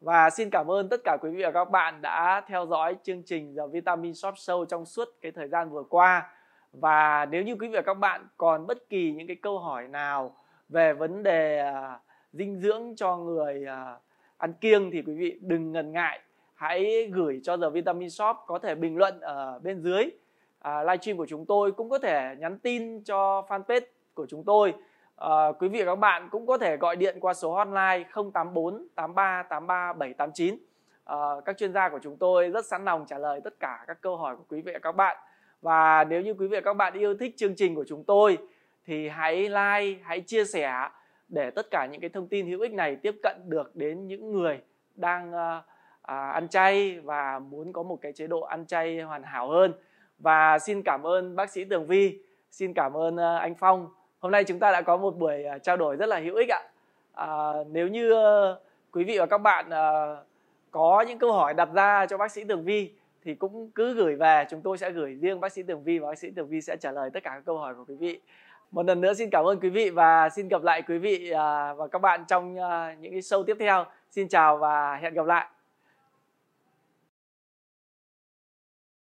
Và 0.00 0.30
xin 0.30 0.50
cảm 0.50 0.70
ơn 0.70 0.88
tất 0.88 1.00
cả 1.04 1.16
quý 1.20 1.30
vị 1.30 1.42
và 1.42 1.50
các 1.50 1.70
bạn 1.70 2.02
đã 2.02 2.42
theo 2.46 2.66
dõi 2.66 2.96
chương 3.02 3.22
trình 3.22 3.56
The 3.56 3.62
Vitamin 3.72 4.14
Shop 4.14 4.34
Show 4.34 4.64
trong 4.64 4.84
suốt 4.84 5.08
cái 5.20 5.32
thời 5.32 5.48
gian 5.48 5.70
vừa 5.70 5.82
qua. 5.82 6.30
Và 6.72 7.26
nếu 7.30 7.42
như 7.42 7.56
quý 7.60 7.68
vị 7.68 7.74
và 7.76 7.82
các 7.82 7.94
bạn 7.94 8.28
còn 8.36 8.66
bất 8.66 8.88
kỳ 8.88 9.12
những 9.12 9.26
cái 9.26 9.36
câu 9.36 9.58
hỏi 9.58 9.88
nào 9.88 10.36
về 10.68 10.92
vấn 10.92 11.22
đề 11.22 11.58
à, 11.58 12.00
dinh 12.32 12.60
dưỡng 12.60 12.96
cho 12.96 13.16
người 13.16 13.64
à, 13.66 13.96
ăn 14.36 14.52
kiêng 14.52 14.90
thì 14.90 15.02
quý 15.02 15.14
vị 15.14 15.38
đừng 15.40 15.72
ngần 15.72 15.92
ngại. 15.92 16.20
Hãy 16.54 17.10
gửi 17.12 17.40
cho 17.42 17.56
The 17.56 17.70
Vitamin 17.70 18.10
Shop 18.10 18.36
có 18.46 18.58
thể 18.58 18.74
bình 18.74 18.96
luận 18.96 19.20
ở 19.20 19.58
bên 19.62 19.80
dưới. 19.80 20.10
À, 20.58 20.82
livestream 20.82 21.16
của 21.16 21.26
chúng 21.26 21.46
tôi 21.46 21.72
cũng 21.72 21.90
có 21.90 21.98
thể 21.98 22.34
nhắn 22.38 22.58
tin 22.58 23.02
cho 23.02 23.46
fanpage 23.48 23.80
của 24.14 24.26
chúng 24.26 24.44
tôi. 24.44 24.74
À, 25.16 25.52
quý 25.58 25.68
vị 25.68 25.82
và 25.82 25.92
các 25.92 25.98
bạn 25.98 26.28
cũng 26.30 26.46
có 26.46 26.58
thể 26.58 26.76
gọi 26.76 26.96
điện 26.96 27.16
qua 27.20 27.34
số 27.34 27.54
hotline 27.54 28.04
084 28.14 28.88
83 28.94 29.42
83 29.42 29.92
789 29.92 30.58
à, 31.04 31.16
các 31.44 31.58
chuyên 31.58 31.72
gia 31.72 31.88
của 31.88 31.98
chúng 32.02 32.16
tôi 32.16 32.48
rất 32.48 32.66
sẵn 32.66 32.84
lòng 32.84 33.04
trả 33.08 33.18
lời 33.18 33.40
tất 33.44 33.60
cả 33.60 33.84
các 33.86 34.00
câu 34.00 34.16
hỏi 34.16 34.36
của 34.36 34.44
quý 34.48 34.60
vị 34.60 34.72
và 34.72 34.78
các 34.78 34.92
bạn. 34.92 35.16
Và 35.62 36.04
nếu 36.04 36.20
như 36.20 36.34
quý 36.34 36.46
vị 36.46 36.56
và 36.56 36.60
các 36.60 36.74
bạn 36.74 36.94
yêu 36.94 37.14
thích 37.14 37.34
chương 37.36 37.54
trình 37.56 37.74
của 37.74 37.84
chúng 37.88 38.04
tôi 38.04 38.38
thì 38.86 39.08
hãy 39.08 39.36
like 39.42 40.02
hãy 40.02 40.20
chia 40.20 40.44
sẻ 40.44 40.88
để 41.28 41.50
tất 41.50 41.70
cả 41.70 41.86
những 41.86 42.00
cái 42.00 42.10
thông 42.10 42.28
tin 42.28 42.46
hữu 42.46 42.60
ích 42.60 42.72
này 42.72 42.96
tiếp 42.96 43.14
cận 43.22 43.36
được 43.44 43.76
đến 43.76 44.06
những 44.06 44.32
người 44.32 44.60
đang 44.94 45.30
uh, 45.30 45.64
à, 46.02 46.30
ăn 46.30 46.48
chay 46.48 47.00
và 47.00 47.38
muốn 47.38 47.72
có 47.72 47.82
một 47.82 47.98
cái 48.00 48.12
chế 48.12 48.26
độ 48.26 48.40
ăn 48.40 48.66
chay 48.66 49.00
hoàn 49.00 49.22
hảo 49.22 49.50
hơn. 49.50 49.72
Và 50.18 50.58
xin 50.58 50.82
cảm 50.82 51.06
ơn 51.06 51.36
bác 51.36 51.50
sĩ 51.50 51.64
Tường 51.64 51.86
Vi 51.86 52.18
xin 52.50 52.74
cảm 52.74 52.96
ơn 52.96 53.14
uh, 53.14 53.40
anh 53.40 53.54
Phong. 53.54 53.88
Hôm 54.18 54.32
nay 54.32 54.44
chúng 54.44 54.58
ta 54.58 54.72
đã 54.72 54.82
có 54.82 54.96
một 54.96 55.18
buổi 55.18 55.44
uh, 55.56 55.62
trao 55.62 55.76
đổi 55.76 55.96
rất 55.96 56.06
là 56.06 56.18
hữu 56.18 56.34
ích 56.34 56.48
ạ. 56.48 56.62
À, 57.14 57.52
nếu 57.70 57.88
như 57.88 58.12
uh, 58.12 58.58
quý 58.92 59.04
vị 59.04 59.18
và 59.18 59.26
các 59.26 59.38
bạn 59.38 59.66
uh, 59.68 60.26
có 60.70 61.04
những 61.08 61.18
câu 61.18 61.32
hỏi 61.32 61.54
đặt 61.54 61.68
ra 61.74 62.06
cho 62.06 62.18
bác 62.18 62.30
sĩ 62.30 62.44
Tường 62.44 62.64
Vi 62.64 62.92
thì 63.24 63.34
cũng 63.34 63.70
cứ 63.70 63.94
gửi 63.94 64.16
về 64.16 64.44
chúng 64.50 64.62
tôi 64.62 64.78
sẽ 64.78 64.90
gửi 64.90 65.14
riêng 65.14 65.40
bác 65.40 65.52
sĩ 65.52 65.62
Tường 65.62 65.82
Vi 65.82 65.98
và 65.98 66.08
bác 66.08 66.18
sĩ 66.18 66.30
Tường 66.30 66.48
Vi 66.48 66.60
sẽ 66.60 66.76
trả 66.80 66.92
lời 66.92 67.10
tất 67.10 67.22
cả 67.22 67.30
các 67.34 67.42
câu 67.46 67.58
hỏi 67.58 67.74
của 67.74 67.84
quý 67.84 67.94
vị 67.94 68.20
một 68.76 68.86
lần 68.86 69.00
nữa 69.00 69.14
xin 69.14 69.30
cảm 69.30 69.44
ơn 69.44 69.60
quý 69.60 69.68
vị 69.68 69.90
và 69.90 70.28
xin 70.28 70.48
gặp 70.48 70.62
lại 70.62 70.82
quý 70.82 70.98
vị 70.98 71.30
à, 71.30 71.74
và 71.74 71.86
các 71.86 71.98
bạn 71.98 72.24
trong 72.28 72.56
à, 72.56 72.96
những 73.00 73.12
cái 73.12 73.20
show 73.20 73.44
tiếp 73.44 73.56
theo. 73.60 73.84
Xin 74.10 74.28
chào 74.28 74.58
và 74.58 74.96
hẹn 74.96 75.14
gặp 75.14 75.26
lại. 75.26 75.46